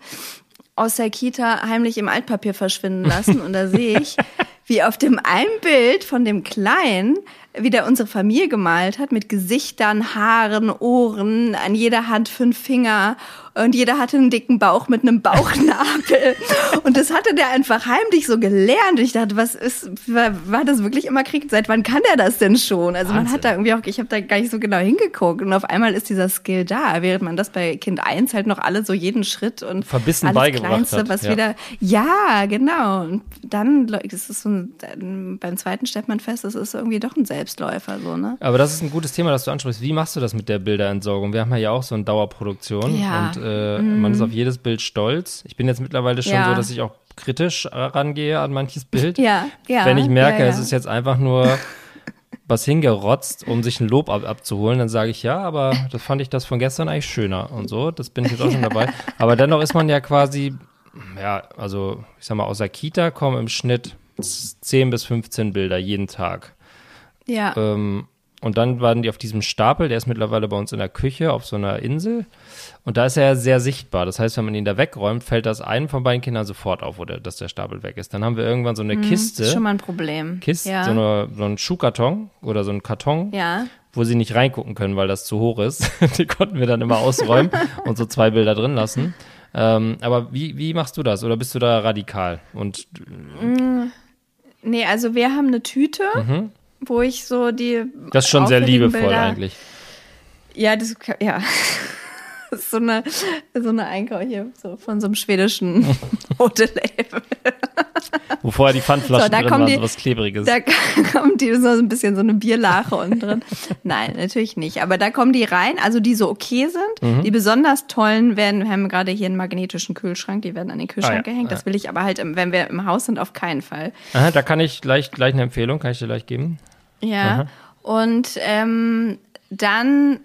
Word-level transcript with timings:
aus 0.75 0.95
der 0.95 1.09
Kita 1.09 1.67
heimlich 1.67 1.97
im 1.97 2.07
Altpapier 2.07 2.53
verschwinden 2.53 3.03
lassen 3.03 3.41
und 3.45 3.53
da 3.53 3.67
sehe 3.67 3.99
ich, 3.99 4.15
wie 4.65 4.83
auf 4.83 4.97
dem 4.97 5.19
einen 5.23 5.59
Bild 5.61 6.03
von 6.03 6.25
dem 6.25 6.43
Kleinen 6.43 7.17
wieder 7.57 7.85
unsere 7.85 8.07
Familie 8.07 8.47
gemalt 8.47 8.97
hat 8.99 9.11
mit 9.11 9.27
Gesichtern, 9.27 10.15
Haaren, 10.15 10.69
Ohren, 10.69 11.55
an 11.55 11.75
jeder 11.75 12.07
Hand 12.07 12.29
fünf 12.29 12.57
Finger 12.57 13.17
und 13.53 13.75
jeder 13.75 13.97
hatte 13.97 14.17
einen 14.17 14.29
dicken 14.29 14.59
Bauch 14.59 14.87
mit 14.87 15.01
einem 15.01 15.21
Bauchnabel 15.21 16.35
und 16.83 16.95
das 16.95 17.11
hatte 17.11 17.35
der 17.35 17.49
einfach 17.49 17.85
heimlich 17.85 18.27
so 18.27 18.39
gelernt. 18.39 18.99
Ich 18.99 19.11
dachte, 19.11 19.35
was 19.35 19.55
ist, 19.55 19.89
war, 20.07 20.31
war 20.45 20.65
das 20.65 20.83
wirklich 20.83 21.05
immer 21.05 21.23
Krieg? 21.23 21.47
Seit 21.49 21.67
wann 21.69 21.83
kann 21.83 22.01
der 22.07 22.17
das 22.23 22.37
denn 22.37 22.57
schon? 22.57 22.95
Also 22.95 23.13
man 23.13 23.23
Wahnsinn. 23.23 23.33
hat 23.33 23.45
da 23.45 23.51
irgendwie 23.51 23.73
auch, 23.73 23.79
ich 23.85 23.99
habe 23.99 24.07
da 24.09 24.19
gar 24.21 24.39
nicht 24.39 24.51
so 24.51 24.59
genau 24.59 24.77
hingeguckt 24.77 25.41
und 25.41 25.51
auf 25.53 25.65
einmal 25.65 25.93
ist 25.93 26.09
dieser 26.09 26.29
Skill 26.29 26.65
da, 26.65 27.01
während 27.01 27.23
man 27.23 27.35
das 27.35 27.49
bei 27.49 27.75
Kind 27.77 28.01
1 28.01 28.33
halt 28.33 28.47
noch 28.47 28.57
alle 28.57 28.85
so 28.85 28.93
jeden 28.93 29.23
Schritt 29.23 29.63
und 29.63 29.85
Verbissen 29.85 30.27
alles 30.27 30.35
beigebracht 30.35 30.71
Kleinste, 30.71 30.97
hat, 30.97 31.09
was 31.09 31.23
ja. 31.23 31.31
wieder, 31.31 31.55
ja, 31.79 32.45
genau. 32.47 33.01
Und 33.01 33.23
dann 33.43 33.87
ist 33.87 34.29
es 34.29 34.43
so 34.43 34.49
ein, 34.49 35.37
beim 35.39 35.57
zweiten 35.57 35.85
stellt 35.85 36.07
man 36.07 36.19
fest, 36.19 36.45
es 36.45 36.55
ist 36.55 36.73
irgendwie 36.73 36.99
doch 36.99 37.15
ein 37.15 37.25
Selbstläufer, 37.25 37.99
so, 37.99 38.15
ne? 38.15 38.37
Aber 38.39 38.57
das 38.57 38.73
ist 38.73 38.81
ein 38.81 38.91
gutes 38.91 39.13
Thema, 39.13 39.31
das 39.31 39.45
du 39.45 39.51
ansprichst. 39.51 39.81
Wie 39.81 39.93
machst 39.93 40.15
du 40.15 40.19
das 40.19 40.33
mit 40.33 40.47
der 40.49 40.59
Bilderentsorgung? 40.59 41.33
Wir 41.33 41.41
haben 41.41 41.55
ja 41.55 41.71
auch 41.71 41.83
so 41.83 41.95
eine 41.95 42.03
Dauerproduktion 42.03 42.99
Ja. 42.99 43.31
und 43.35 43.40
äh, 43.43 43.81
man 43.81 44.11
ist 44.13 44.21
auf 44.21 44.31
jedes 44.31 44.57
Bild 44.57 44.81
stolz. 44.81 45.43
Ich 45.45 45.55
bin 45.55 45.67
jetzt 45.67 45.81
mittlerweile 45.81 46.21
schon 46.23 46.33
Ja. 46.33 46.49
so, 46.49 46.55
dass 46.55 46.69
ich 46.69 46.81
auch 46.81 46.91
kritisch 47.15 47.65
äh, 47.65 47.69
rangehe 47.75 48.39
an 48.39 48.51
manches 48.53 48.85
Bild. 48.85 49.17
Ja, 49.17 49.45
ja. 49.67 49.85
Wenn 49.85 49.97
ich 49.97 50.07
merke, 50.07 50.43
ja. 50.43 50.49
es 50.49 50.59
ist 50.59 50.71
jetzt 50.71 50.87
einfach 50.87 51.17
nur 51.17 51.57
was 52.47 52.65
hingerotzt, 52.65 53.47
um 53.47 53.63
sich 53.63 53.79
ein 53.79 53.87
Lob 53.87 54.09
ab 54.09 54.27
abzuholen, 54.27 54.77
dann 54.79 54.89
sage 54.89 55.09
ich 55.09 55.23
ja, 55.23 55.39
aber 55.39 55.73
das 55.91 56.01
fand 56.01 56.21
ich 56.21 56.29
das 56.29 56.45
von 56.45 56.59
gestern 56.59 56.89
eigentlich 56.89 57.05
schöner 57.05 57.51
und 57.51 57.69
so. 57.69 57.91
Das 57.91 58.09
bin 58.09 58.25
ich 58.25 58.31
jetzt 58.31 58.41
auch 58.41 58.51
schon 58.51 58.61
dabei. 58.61 58.89
Aber 59.17 59.35
dennoch 59.37 59.61
ist 59.61 59.73
man 59.73 59.87
ja 59.87 60.01
quasi, 60.01 60.53
ja, 61.19 61.43
also 61.57 62.03
ich 62.19 62.25
sag 62.25 62.35
mal, 62.35 62.43
aus 62.43 62.57
der 62.57 62.67
Kita 62.67 63.09
kommen 63.11 63.37
im 63.39 63.47
Schnitt 63.47 63.95
10 64.19 64.89
bis 64.89 65.05
15 65.05 65.53
Bilder 65.53 65.77
jeden 65.77 66.07
Tag. 66.07 66.53
Ja. 67.25 67.55
Ähm, 67.55 68.07
und 68.41 68.57
dann 68.57 68.81
waren 68.81 69.01
die 69.03 69.09
auf 69.09 69.17
diesem 69.17 69.41
Stapel, 69.41 69.87
der 69.87 69.97
ist 69.97 70.07
mittlerweile 70.07 70.47
bei 70.47 70.57
uns 70.57 70.71
in 70.71 70.79
der 70.79 70.89
Küche 70.89 71.31
auf 71.31 71.45
so 71.45 71.55
einer 71.55 71.79
Insel. 71.79 72.25
Und 72.83 72.97
da 72.97 73.05
ist 73.05 73.15
er 73.15 73.35
sehr 73.35 73.59
sichtbar. 73.59 74.05
Das 74.07 74.19
heißt, 74.19 74.35
wenn 74.37 74.45
man 74.45 74.55
ihn 74.55 74.65
da 74.65 74.75
wegräumt, 74.77 75.23
fällt 75.23 75.45
das 75.45 75.61
einem 75.61 75.87
von 75.87 76.01
beiden 76.03 76.21
Kindern 76.21 76.45
sofort 76.45 76.81
auf, 76.81 76.97
oder 76.97 77.19
dass 77.19 77.35
der 77.37 77.47
Stapel 77.47 77.83
weg 77.83 77.97
ist. 77.97 78.13
Dann 78.13 78.23
haben 78.25 78.37
wir 78.37 78.43
irgendwann 78.43 78.75
so 78.75 78.81
eine 78.81 78.95
Mhm, 78.95 79.01
Kiste. 79.03 79.43
ist 79.43 79.53
schon 79.53 79.61
mal 79.63 79.69
ein 79.69 79.77
Problem. 79.77 80.39
Kiste, 80.39 80.71
ja. 80.71 80.83
so, 80.83 80.91
eine, 80.91 81.29
so 81.35 81.43
einen 81.43 81.57
Schuhkarton 81.59 82.31
oder 82.41 82.63
so 82.63 82.71
einen 82.71 82.81
Karton, 82.81 83.31
ja. 83.31 83.65
wo 83.93 84.03
sie 84.03 84.15
nicht 84.15 84.33
reingucken 84.33 84.73
können, 84.73 84.95
weil 84.95 85.07
das 85.07 85.25
zu 85.25 85.37
hoch 85.39 85.59
ist. 85.59 85.91
Die 86.17 86.25
konnten 86.25 86.57
wir 86.59 86.65
dann 86.65 86.81
immer 86.81 86.97
ausräumen 86.97 87.51
und 87.85 87.97
so 87.97 88.05
zwei 88.05 88.31
Bilder 88.31 88.55
drin 88.55 88.73
lassen. 88.73 89.13
Ähm, 89.53 89.97
aber 90.01 90.33
wie, 90.33 90.57
wie 90.57 90.73
machst 90.73 90.97
du 90.97 91.03
das? 91.03 91.23
Oder 91.23 91.37
bist 91.37 91.53
du 91.53 91.59
da 91.59 91.79
radikal? 91.79 92.39
Und 92.53 92.87
Nee, 94.63 94.85
also 94.85 95.15
wir 95.15 95.29
haben 95.31 95.47
eine 95.47 95.61
Tüte, 95.63 96.03
wo 96.81 97.01
ich 97.01 97.25
so 97.25 97.51
die. 97.51 97.83
Das 98.11 98.25
ist 98.25 98.31
schon 98.31 98.47
sehr 98.47 98.59
liebevoll 98.59 99.01
Bilder, 99.01 99.21
eigentlich. 99.21 99.55
Ja, 100.53 100.75
das 100.75 100.95
ja. 101.21 101.39
Das 102.49 102.59
ist 102.59 102.71
so 102.71 102.77
eine, 102.77 103.03
so 103.53 103.69
eine 103.69 103.85
Einkauf 103.87 104.21
hier 104.23 104.47
so 104.61 104.75
von 104.75 104.99
so 104.99 105.07
einem 105.07 105.15
schwedischen 105.15 105.85
Modelabel. 106.37 107.21
Wo 108.41 108.51
vorher 108.51 108.73
die 108.73 108.81
Pfandflaschen 108.81 109.25
So, 109.25 109.29
da 109.31 109.39
drin 109.39 109.49
kommen 109.49 109.61
waren, 109.61 109.67
die- 109.69 109.75
so 109.75 109.81
was 109.83 109.95
Klebriges. 109.95 110.45
Da 110.45 110.57
kommt 111.13 111.39
die 111.39 111.53
so 111.55 111.69
ein 111.69 111.87
bisschen 111.87 112.15
so 112.15 112.21
eine 112.21 112.33
Bierlache 112.33 112.95
unten 112.95 113.19
drin. 113.19 113.41
Nein, 113.83 114.15
natürlich 114.17 114.57
nicht. 114.57 114.81
Aber 114.81 114.97
da 114.97 115.11
kommen 115.11 115.31
die 115.31 115.43
rein, 115.45 115.75
also 115.81 115.99
die 116.01 116.15
so 116.15 116.29
okay 116.29 116.67
sind. 116.67 117.01
Mhm. 117.17 117.23
Die 117.23 117.31
besonders 117.31 117.87
tollen 117.87 118.35
werden, 118.35 118.63
wir 118.65 118.71
haben 118.71 118.89
gerade 118.89 119.11
hier 119.11 119.27
einen 119.27 119.37
magnetischen 119.37 119.95
Kühlschrank, 119.95 120.41
die 120.41 120.55
werden 120.55 120.71
an 120.71 120.79
den 120.79 120.87
Kühlschrank 120.89 121.25
Ah, 121.25 121.29
ja. 121.29 121.33
gehängt. 121.33 121.51
Das 121.51 121.65
will 121.65 121.75
ich 121.75 121.87
aber 121.87 122.03
halt, 122.03 122.19
wenn 122.21 122.51
wir 122.51 122.67
im 122.69 122.85
Haus 122.85 123.05
sind, 123.05 123.19
auf 123.19 123.31
keinen 123.33 123.61
Fall. 123.61 123.93
Aha, 124.13 124.31
da 124.31 124.41
kann 124.41 124.59
ich 124.59 124.81
gleich, 124.81 125.11
gleich 125.11 125.33
eine 125.33 125.43
Empfehlung, 125.43 125.79
kann 125.79 125.91
ich 125.91 125.99
dir 125.99 126.07
gleich 126.07 126.25
geben. 126.25 126.57
Ja. 127.01 127.47
Und 127.81 128.37
ähm, 128.39 129.17
dann 129.49 130.19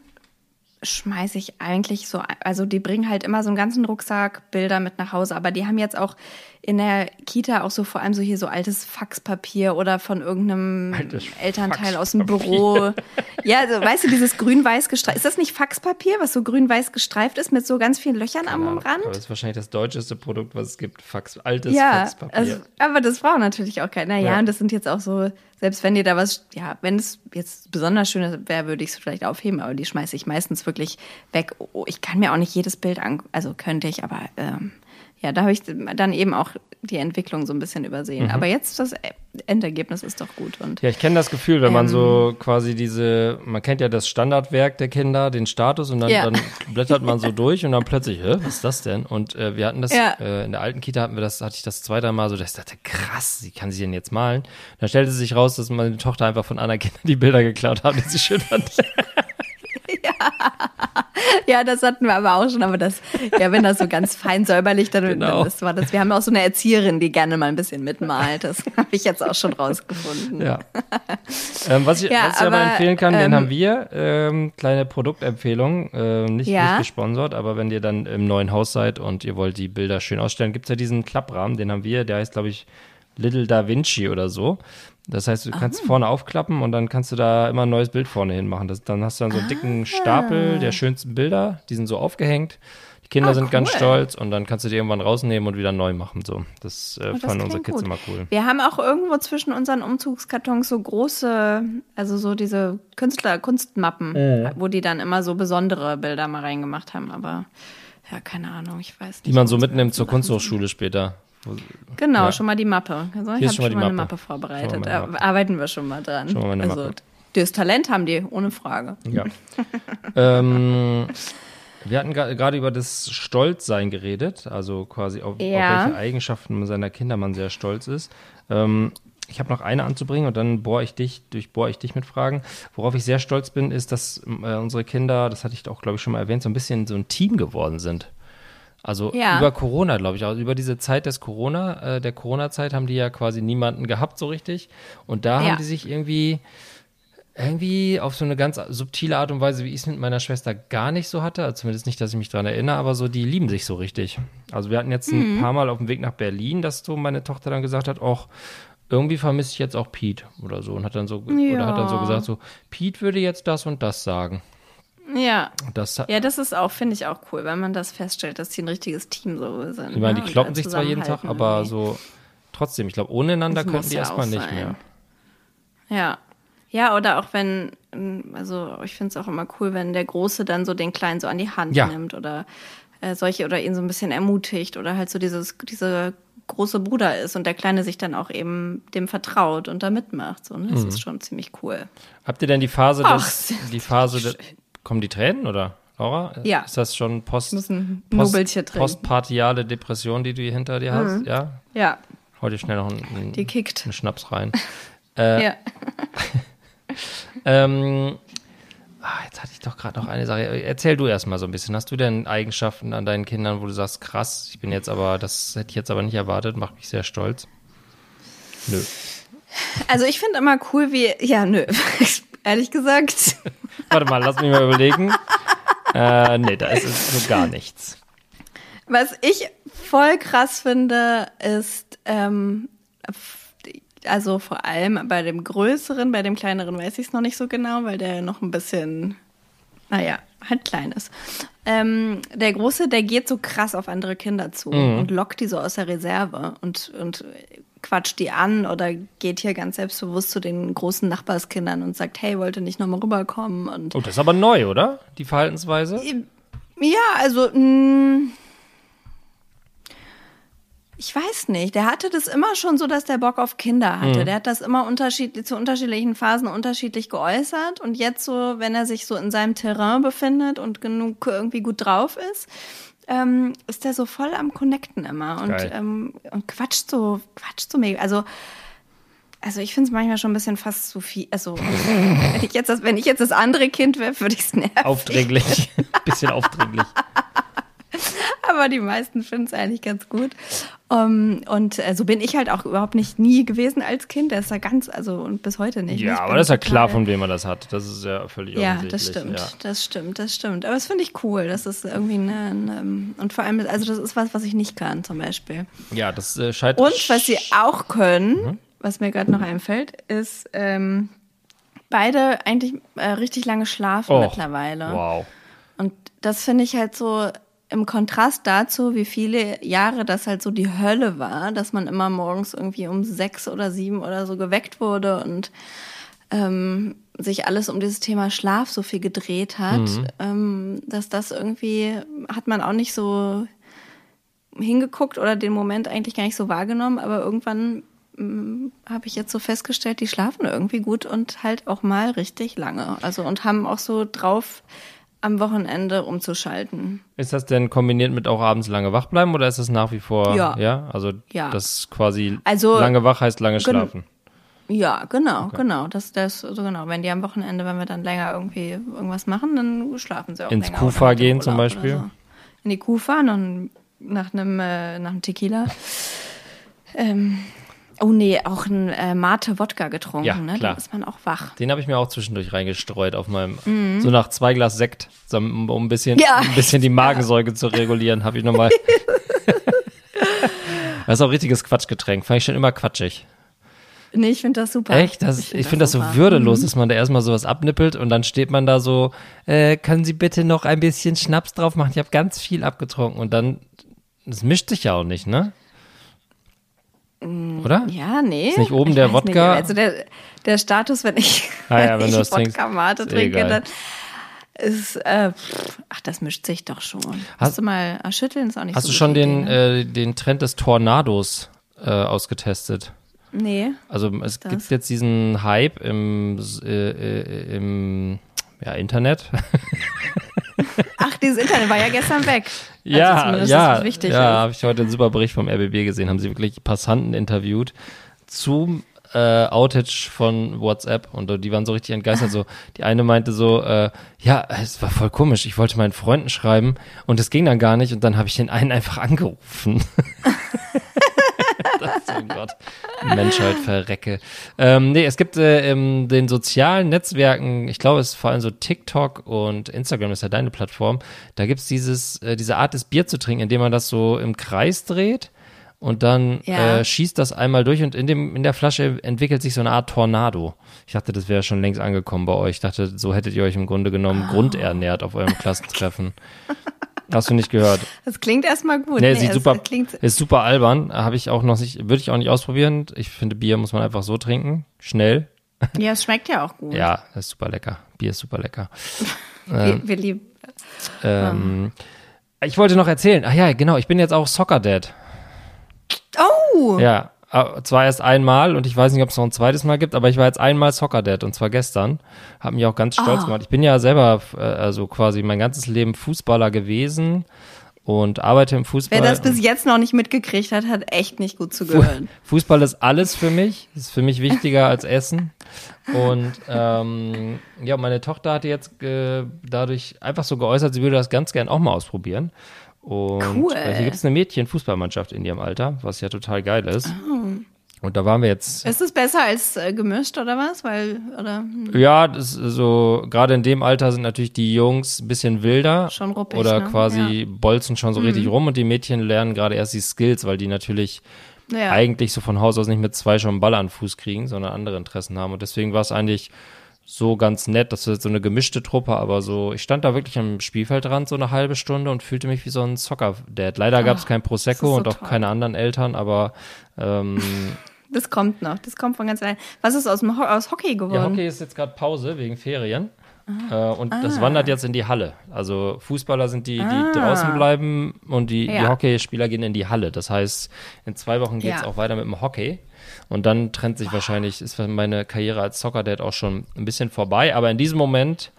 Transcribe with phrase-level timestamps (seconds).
[0.83, 4.99] schmeiße ich eigentlich so, also die bringen halt immer so einen ganzen Rucksack Bilder mit
[4.99, 6.17] nach Hause, aber die haben jetzt auch
[6.67, 10.95] in der Kita auch so vor allem so hier so altes Faxpapier oder von irgendeinem
[10.99, 12.93] Altes Elternteil aus dem Büro.
[13.45, 15.17] Ja, also weißt du, dieses grün-weiß gestreift.
[15.17, 18.67] Ist das nicht Faxpapier, was so grün-weiß gestreift ist mit so ganz vielen Löchern am
[18.67, 19.05] Aber Rand?
[19.07, 21.03] das ist wahrscheinlich das deutscheste Produkt, was es gibt.
[21.03, 22.37] Fax, altes Ja, Faxpapier.
[22.37, 24.17] also, aber das braucht natürlich auch keiner.
[24.19, 24.39] Ja, Ja.
[24.41, 27.71] und das sind jetzt auch so, selbst wenn dir da was, ja, wenn es jetzt
[27.71, 30.99] besonders schön wäre, würde ich es vielleicht aufheben, aber die schmeiße ich meistens wirklich
[31.33, 31.55] weg.
[31.59, 34.73] Oh, ich kann mir auch nicht jedes Bild an, also könnte ich, aber ähm,
[35.21, 36.51] ja, da habe ich dann eben auch
[36.83, 38.31] die Entwicklung so ein bisschen übersehen.
[38.31, 38.93] Aber jetzt das
[39.47, 41.91] Endergebnis ist doch gut und ja, ich kenne das Gefühl, wenn man Ähm.
[41.91, 46.25] so quasi diese, man kennt ja das Standardwerk der Kinder, den Status und dann, Ja.
[46.31, 46.41] dann
[46.73, 49.05] blättert man so durch und dann plötzlich, hä, was ist das denn?
[49.05, 50.13] Und äh, wir hatten das, Ja.
[50.21, 52.37] äh, in der alten Kita hatten wir das, hatte ich das zwei, drei Mal so,
[52.37, 54.43] dass ich dachte, krass, wie kann sie denn jetzt malen?
[54.79, 57.97] Dann stellte sich raus, dass meine Tochter einfach von anderen Kindern die Bilder geklaut hat,
[57.97, 58.65] die sie schön fand.
[61.47, 63.01] Ja, das hatten wir aber auch schon, aber das,
[63.39, 65.27] ja, wenn das so ganz fein säuberlich, dann, Genau.
[65.37, 65.93] dann das war das.
[65.93, 68.45] Wir haben auch so eine Erzieherin, die gerne mal ein bisschen mitmalt.
[68.45, 70.43] Das habe ich jetzt auch schon rausgefunden.
[70.45, 70.59] Ja.
[71.71, 73.89] ähm, was ich, Ja, was ich aber, aber, empfehlen kann, den ähm, haben wir.
[73.93, 75.91] Ähm, kleine Produktempfehlung.
[75.93, 76.71] Äh, nicht, Ja.
[76.73, 80.01] nicht gesponsert, aber wenn ihr dann im neuen Haus seid und ihr wollt die Bilder
[80.01, 82.05] schön ausstellen, gibt es ja diesen Klapprahmen, den haben wir.
[82.05, 82.67] Der heißt, glaube ich,
[83.17, 84.59] Little Da Vinci oder so.
[85.09, 85.87] Das heißt, du kannst Ah.
[85.87, 88.67] vorne aufklappen und dann kannst du da immer ein neues Bild vorne hin machen.
[88.67, 89.87] Das, dann hast du dann so einen dicken Ah.
[89.87, 91.61] Stapel der schönsten Bilder.
[91.69, 92.59] Die sind so aufgehängt.
[93.05, 93.77] Die Kinder Ah, sind ganz cool.
[93.77, 96.25] stolz und dann kannst du die irgendwann rausnehmen und wieder neu machen.
[96.27, 97.87] So, das äh, Oh, das fanden unsere Kids gut.
[97.87, 98.27] immer cool.
[98.31, 101.63] Wir haben auch irgendwo zwischen unseren Umzugskartons so große,
[101.95, 107.13] also so diese Künstler, Kunstmappen, wo die dann immer so besondere Bilder mal reingemacht haben.
[107.13, 107.45] Aber
[108.11, 109.27] ja, keine Ahnung, ich weiß nicht.
[109.27, 110.09] Die man so mitnimmt zur.
[110.09, 111.15] Kunsthochschule später.
[111.97, 112.33] Genau, Ja.
[112.33, 113.09] schon mal die Mappe.
[113.17, 114.15] Also ich habe schon, schon mal mal die eine Mappe.
[114.15, 114.71] Mappe vorbereitet.
[114.73, 115.23] Schon Mappe.
[115.23, 116.29] arbeiten wir schon mal dran.
[116.29, 116.95] Schon mal also Mappe.
[117.35, 118.97] das Talent haben die, ohne Frage.
[119.11, 119.25] Ja.
[120.17, 121.07] ähm,
[121.85, 125.79] wir hatten gerade über das Stolzsein geredet, also quasi auf, Ja.
[125.79, 128.11] auf welche Eigenschaften seiner Kinder man sehr stolz ist.
[128.51, 128.93] Ähm,
[129.29, 132.43] ich habe noch eine anzubringen und dann bohre ich dich, durchbohre ich dich mit Fragen.
[132.77, 135.97] Worauf ich sehr stolz bin, ist, dass äh, unsere Kinder, das hatte ich auch, glaube
[135.97, 138.11] ich, schon mal erwähnt, so ein bisschen so ein Team geworden sind.
[138.87, 139.37] Also Ja.
[139.39, 142.95] über Corona, glaube ich, also über diese Zeit des Corona, äh, der Corona-Zeit haben die
[142.95, 144.69] ja quasi niemanden gehabt so richtig.
[145.09, 145.51] Und da Ja.
[145.51, 146.39] haben die sich irgendwie
[147.39, 150.55] irgendwie auf so eine ganz subtile Art und Weise, wie ich es mit meiner Schwester
[150.55, 153.25] gar nicht so hatte, also zumindest nicht, dass ich mich daran erinnere, aber so, die
[153.25, 154.19] lieben sich so richtig.
[154.53, 157.25] Also wir hatten jetzt ein paar Mal auf dem Weg nach Berlin, dass so meine
[157.25, 158.29] Tochter dann gesagt hat, auch
[158.89, 161.89] irgendwie vermisse ich jetzt auch Pete oder so und hat dann so oder hat dann
[161.89, 162.01] so Ja.
[162.01, 162.39] gesagt so
[162.71, 164.43] Pete würde jetzt das und das sagen.
[165.15, 165.53] Ja.
[165.75, 168.63] Das Ja, das ist auch, finde ich auch cool, wenn man das feststellt, dass die
[168.63, 169.91] ein richtiges Team so sind.
[169.93, 170.25] ich meine, ne?
[170.25, 171.69] die kloppen sich zwar jeden Tag, aber irgendwie.
[171.71, 171.99] so
[172.53, 174.55] trotzdem, ich glaube, ohne einander Das könnten die ja erstmal nicht sein.
[174.55, 174.75] mehr.
[175.89, 176.19] Ja.
[176.71, 177.71] Ja, oder auch wenn,
[178.35, 181.29] also ich finde es auch immer cool, wenn der Große dann so den Kleinen so
[181.29, 181.87] an die Hand Ja.
[181.87, 182.45] nimmt oder
[183.01, 186.13] äh, solche oder ihn so ein bisschen ermutigt oder halt so dieses, diese
[186.49, 190.45] große Bruder ist und der Kleine sich dann auch eben dem vertraut und da mitmacht.
[190.45, 190.69] So, ne?
[190.73, 190.89] Das Mhm.
[190.89, 191.87] ist schon ziemlich cool.
[192.25, 194.37] Habt ihr denn die Phase Ach, des, die Phase des,
[194.87, 196.33] kommen die Tränen oder Laura?
[196.45, 196.61] Ja.
[196.61, 197.57] Ist das schon Post,
[198.11, 201.27] Post, postpartiale Depression, die du hier hinter dir hast?
[201.27, 201.61] Ja?
[201.75, 201.99] Ja,
[202.41, 203.83] Hau dir schnell noch einen, die kickt.
[203.85, 204.53] einen Schnaps rein.
[205.19, 205.55] Äh, Ja.
[207.47, 208.19] Ähm,
[209.01, 210.63] ah, jetzt hatte ich doch gerade noch eine Sache.
[210.63, 211.75] Erzähl du erst mal so ein bisschen.
[211.75, 215.19] Hast du denn Eigenschaften an deinen Kindern, wo du sagst, krass, ich bin jetzt aber,
[215.19, 217.49] das hätte ich jetzt aber nicht erwartet, macht mich sehr stolz?
[218.67, 218.83] Nö.
[219.89, 221.65] Also ich finde immer cool, wie, ja, nö,
[222.47, 223.37] ehrlich gesagt.
[223.91, 225.13] Warte mal, lass mich mal überlegen.
[225.95, 227.99] Äh, nee, da ist es so gar nichts.
[228.87, 229.49] Was ich
[229.85, 232.69] voll krass finde, ist, ähm,
[234.05, 237.49] also vor allem bei dem größeren, bei dem kleineren weiß ich es noch nicht so
[237.49, 239.17] genau, weil der noch ein bisschen,
[239.91, 241.11] naja, halt klein ist.
[241.65, 244.99] Ähm, der Große, der geht so krass auf andere Kinder zu Mhm.
[244.99, 247.25] und lockt die so aus der Reserve und, und
[247.83, 252.39] quatscht die an oder geht hier ganz selbstbewusst zu den großen Nachbarskindern und sagt, hey,
[252.39, 254.99] wollte nicht nochmal rüberkommen und Oh, das ist aber neu, oder?
[255.19, 256.01] Die Verhaltensweise?
[256.81, 258.31] ja, also mh,
[260.99, 261.75] ich weiß nicht.
[261.75, 264.25] Der hatte das immer schon so, dass der Bock auf Kinder hatte.
[264.25, 268.87] Der hat das immer unterschiedlich zu unterschiedlichen Phasen unterschiedlich geäußert und jetzt so, wenn er
[268.87, 272.49] sich so in seinem Terrain befindet und genug irgendwie gut drauf ist,
[273.09, 277.79] ähm, ist der so voll am Connecten immer und, ähm, und quatscht so, quatscht so
[277.79, 278.01] mega.
[278.01, 278.25] Also
[279.41, 281.29] also ich finde es manchmal schon ein bisschen fast zu viel.
[281.31, 284.55] Also wenn ich jetzt das, wenn ich jetzt das andere Kind wäre, würde ich es
[284.55, 284.85] nerven.
[284.85, 285.71] Aufdringlich.
[286.05, 286.87] Bisschen aufdringlich.
[288.51, 290.31] Aber die meisten finden es eigentlich ganz gut.
[290.89, 294.31] Um, und äh, so bin ich halt auch überhaupt nicht nie gewesen als Kind.
[294.31, 296.01] Das ist ja ganz, also und bis heute nicht.
[296.01, 297.73] Ja, aber das ist ja klar, von wem man das hat.
[297.73, 299.49] Das ist ja völlig Ja, das stimmt, Ja.
[299.63, 300.65] das stimmt, das stimmt.
[300.65, 301.49] Aber das finde ich cool.
[301.49, 304.77] Das ist irgendwie eine, eine, und vor allem, also das ist was, was ich nicht
[304.77, 305.67] kann, zum Beispiel.
[305.91, 306.81] Ja, das äh, scheitert.
[306.87, 308.59] Und was sie auch können, Mhm.
[308.79, 311.09] was mir gerade noch einfällt, ist ähm,
[311.91, 314.93] beide eigentlich äh, richtig lange schlafen Och, mittlerweile.
[314.93, 315.27] Wow.
[315.79, 317.29] Und das finde ich halt so
[317.69, 322.11] im Kontrast dazu, wie viele Jahre das halt so die Hölle war, dass man immer
[322.11, 325.51] morgens irgendwie um sechs oder sieben oder so geweckt wurde und
[326.31, 331.97] ähm, sich alles um dieses Thema Schlaf so viel gedreht hat, ähm, dass das irgendwie
[332.29, 333.47] hat man auch nicht so
[334.57, 337.83] hingeguckt oder den Moment eigentlich gar nicht so wahrgenommen, aber irgendwann
[338.19, 342.97] habe ich jetzt so festgestellt, die schlafen irgendwie gut und halt auch mal richtig lange.
[343.03, 344.63] Also und haben auch so drauf,
[345.27, 347.01] am Wochenende umzuschalten.
[347.17, 350.01] Ist das denn kombiniert mit auch abends lange wach bleiben oder ist das nach wie
[350.01, 350.35] vor?
[350.37, 350.57] Ja.
[350.59, 351.51] Ja, also Ja.
[351.51, 354.05] das quasi Also- lange wach heißt lange schlafen.
[354.69, 355.87] Ja, genau, genau.
[355.87, 356.89] Das, das, so genau.
[356.89, 360.51] Wenn die am Wochenende, wenn wir dann länger irgendwie irgendwas machen, dann schlafen sie auch
[360.51, 360.79] Ins länger.
[360.79, 361.99] Kufa gehen zum Beispiel?
[361.99, 362.11] So.
[362.65, 365.67] In die Kufa, dann nach einem, äh, nach einem Tequila.
[366.95, 367.39] ähm,
[368.01, 370.55] oh nee, auch ein äh, Mate-Wodka getrunken, Ja, ne?
[370.59, 370.73] klar.
[370.73, 371.55] Dann ist man auch wach.
[371.57, 373.59] Den habe ich mir auch zwischendurch reingestreut auf meinem,
[374.01, 376.23] so nach zwei Glas Sekt, so, um ein bisschen, Mhm.
[376.23, 376.37] Ja.
[376.39, 378.71] ein bisschen die Magensäure zu regulieren, habe ich nochmal.
[381.07, 383.27] das ist auch richtiges Quatschgetränk, fand ich schon immer quatschig.
[384.13, 384.95] Nee, ich finde das super.
[384.97, 385.21] Echt?
[385.23, 388.25] Das, ich find finde das so würdelos, dass man da erstmal sowas abnippelt und dann
[388.25, 389.13] steht man da so,
[389.47, 391.91] äh, können Sie bitte noch ein bisschen Schnaps drauf machen?
[391.91, 393.59] Ich habe ganz viel abgetrunken und dann,
[394.25, 395.53] das mischt sich ja auch nicht, ne?
[397.65, 397.87] Oder?
[397.91, 398.51] Ja, nee.
[398.51, 399.35] Ist nicht oben Ich der weiß nicht.
[399.37, 399.53] Wodka?
[399.55, 400.05] Also der,
[400.45, 403.49] der Status, wenn ich, Ah ja, wenn ich das trinkst, Wodka Mate trinke, geil.
[403.49, 403.63] dann
[404.59, 407.21] ist, äh, pff, ach, das mischt sich doch schon.
[407.39, 409.81] Hast du mal schütteln, ist auch nicht Hast so du schon den, ne?
[409.81, 411.51] äh, den Trend des Tornados
[411.85, 412.93] äh, ausgetestet?
[413.33, 413.73] Nee.
[413.89, 414.51] Also es Das?
[414.51, 418.19] gibt jetzt diesen Hype im, äh, äh, im
[418.65, 419.31] ja, Internet.
[420.99, 422.45] Ach, dieses Internet war ja gestern weg.
[422.85, 426.09] Also ja, zumindest, ja, wichtig ja, habe ich heute einen super Bericht vom RBB gesehen,
[426.09, 427.75] haben sie wirklich Passanten interviewt
[428.27, 432.31] zum äh, Outage von WhatsApp und die waren so richtig entgeistert.
[432.31, 432.45] So,
[432.77, 433.91] die eine meinte so, äh,
[434.21, 435.47] ja, es war voll komisch.
[435.47, 436.75] Ich wollte meinen Freunden schreiben
[437.07, 439.83] und es ging dann gar nicht und dann habe ich den einen einfach angerufen.
[442.31, 442.51] oh Gott,
[443.15, 444.19] Menschheit verrecke.
[444.59, 448.41] Ähm, nee, es gibt äh, in den sozialen Netzwerken, ich glaube, es ist vor allem
[448.41, 450.99] so TikTok und Instagram ist ja deine Plattform,
[451.35, 454.19] da gibt es dieses, äh, diese Art des Bier zu trinken, indem man das so
[454.19, 455.31] im Kreis dreht
[455.79, 456.79] und dann Ja.
[456.79, 459.71] äh, schießt das einmal durch und in, dem, in der Flasche entwickelt sich so eine
[459.73, 460.55] Art Tornado.
[460.87, 462.51] Ich dachte, das wäre schon längst angekommen bei euch.
[462.57, 466.15] Ich dachte, so hättet ihr euch im Grunde genommen grundernährt auf eurem Klassentreffen.
[467.13, 467.81] Hast du nicht gehört?
[468.05, 469.01] Das klingt erstmal gut.
[469.01, 469.59] Nee, Nee, sieht super,
[470.01, 470.93] ist super albern.
[470.93, 472.87] Habe ich auch noch nicht, würde ich auch nicht ausprobieren.
[472.97, 474.65] Ich finde, Bier muss man einfach so trinken.
[474.79, 475.29] Schnell.
[475.79, 476.75] ja, es schmeckt ja auch gut.
[476.75, 477.79] Ja, ist super lecker.
[477.99, 478.69] Bier ist super lecker.
[479.49, 480.21] Wir, wir lieben.
[481.05, 481.71] Ähm,
[482.43, 483.25] Ich wollte noch erzählen.
[483.25, 483.77] Ach ja, genau.
[483.77, 484.93] Ich bin jetzt auch Soccer Dad.
[486.19, 486.79] Oh!
[486.81, 487.13] Ja,
[487.65, 490.09] zwar erst einmal und ich weiß nicht, ob es noch ein zweites Mal gibt, aber
[490.09, 491.99] ich war jetzt einmal Soccer Dad und zwar gestern.
[492.41, 493.25] Hab mich auch ganz stolz Ah.
[493.27, 493.43] gemacht.
[493.43, 497.25] Ich bin ja selber, äh, also quasi mein ganzes Leben Fußballer gewesen
[497.83, 499.01] und arbeite im Fußball.
[499.01, 502.03] Wer das bis jetzt noch nicht mitgekriegt hat, hat echt nicht gut zugehört.
[502.25, 505.33] Fußball ist alles für mich, ist für mich wichtiger als Essen.
[505.95, 511.11] Und ähm, ja, meine Tochter hatte jetzt äh, dadurch einfach so geäußert, sie würde das
[511.11, 512.33] ganz gern auch mal ausprobieren.
[512.87, 513.53] Und Cool.
[513.57, 516.89] hier gibt es eine Mädchen-Fußballmannschaft in ihrem Alter, was ja total geil ist.
[517.83, 518.65] Und da waren wir jetzt.
[518.65, 520.63] Ist es besser als äh, gemischt oder was?
[520.63, 525.09] Weil, oder hm, Ja, das so, gerade in dem Alter sind natürlich die Jungs ein
[525.09, 525.91] bisschen wilder.
[525.91, 526.67] Schon ruppig, Oder ne?
[526.71, 530.37] quasi bolzen schon so richtig rum und die Mädchen lernen gerade erst die Skills, weil
[530.39, 531.03] die natürlich
[531.51, 531.73] Ja.
[531.73, 534.29] eigentlich so von Haus aus nicht mit zwei schon einen Ball an den Fuß kriegen,
[534.29, 535.33] sondern andere Interessen haben.
[535.33, 536.31] Und deswegen war es eigentlich
[536.89, 540.19] so ganz nett, das ist so eine gemischte Truppe, aber so, ich stand da wirklich
[540.19, 543.59] am Spielfeldrand so eine halbe Stunde und fühlte mich wie so ein Soccer-Dad.
[543.59, 545.09] Leider gab es kein Prosecco so und auch toll.
[545.09, 546.33] keine anderen Eltern, aber
[546.79, 547.19] ähm,
[547.91, 548.59] Das kommt noch.
[548.59, 549.37] Das kommt von ganz allein.
[549.63, 550.95] Was ist aus, dem Ho aus Hockey geworden?
[550.95, 552.91] ja, Hockey ist jetzt gerade Pause wegen Ferien.
[553.51, 555.15] Äh, und das wandert jetzt in die Halle.
[555.31, 556.93] Also Fußballer sind die, die Ah.
[556.93, 558.69] draußen bleiben und die, die Ja.
[558.69, 559.91] Hockeyspieler gehen in die Halle.
[559.91, 560.49] Das heißt,
[560.85, 561.67] in zwei Wochen geht es Ja.
[561.67, 562.61] auch weiter mit dem Hockey.
[563.09, 567.35] Und dann trennt sich wahrscheinlich, ist meine Karriere als Soccer-Dad auch schon ein bisschen vorbei.
[567.35, 568.31] Aber in diesem Moment,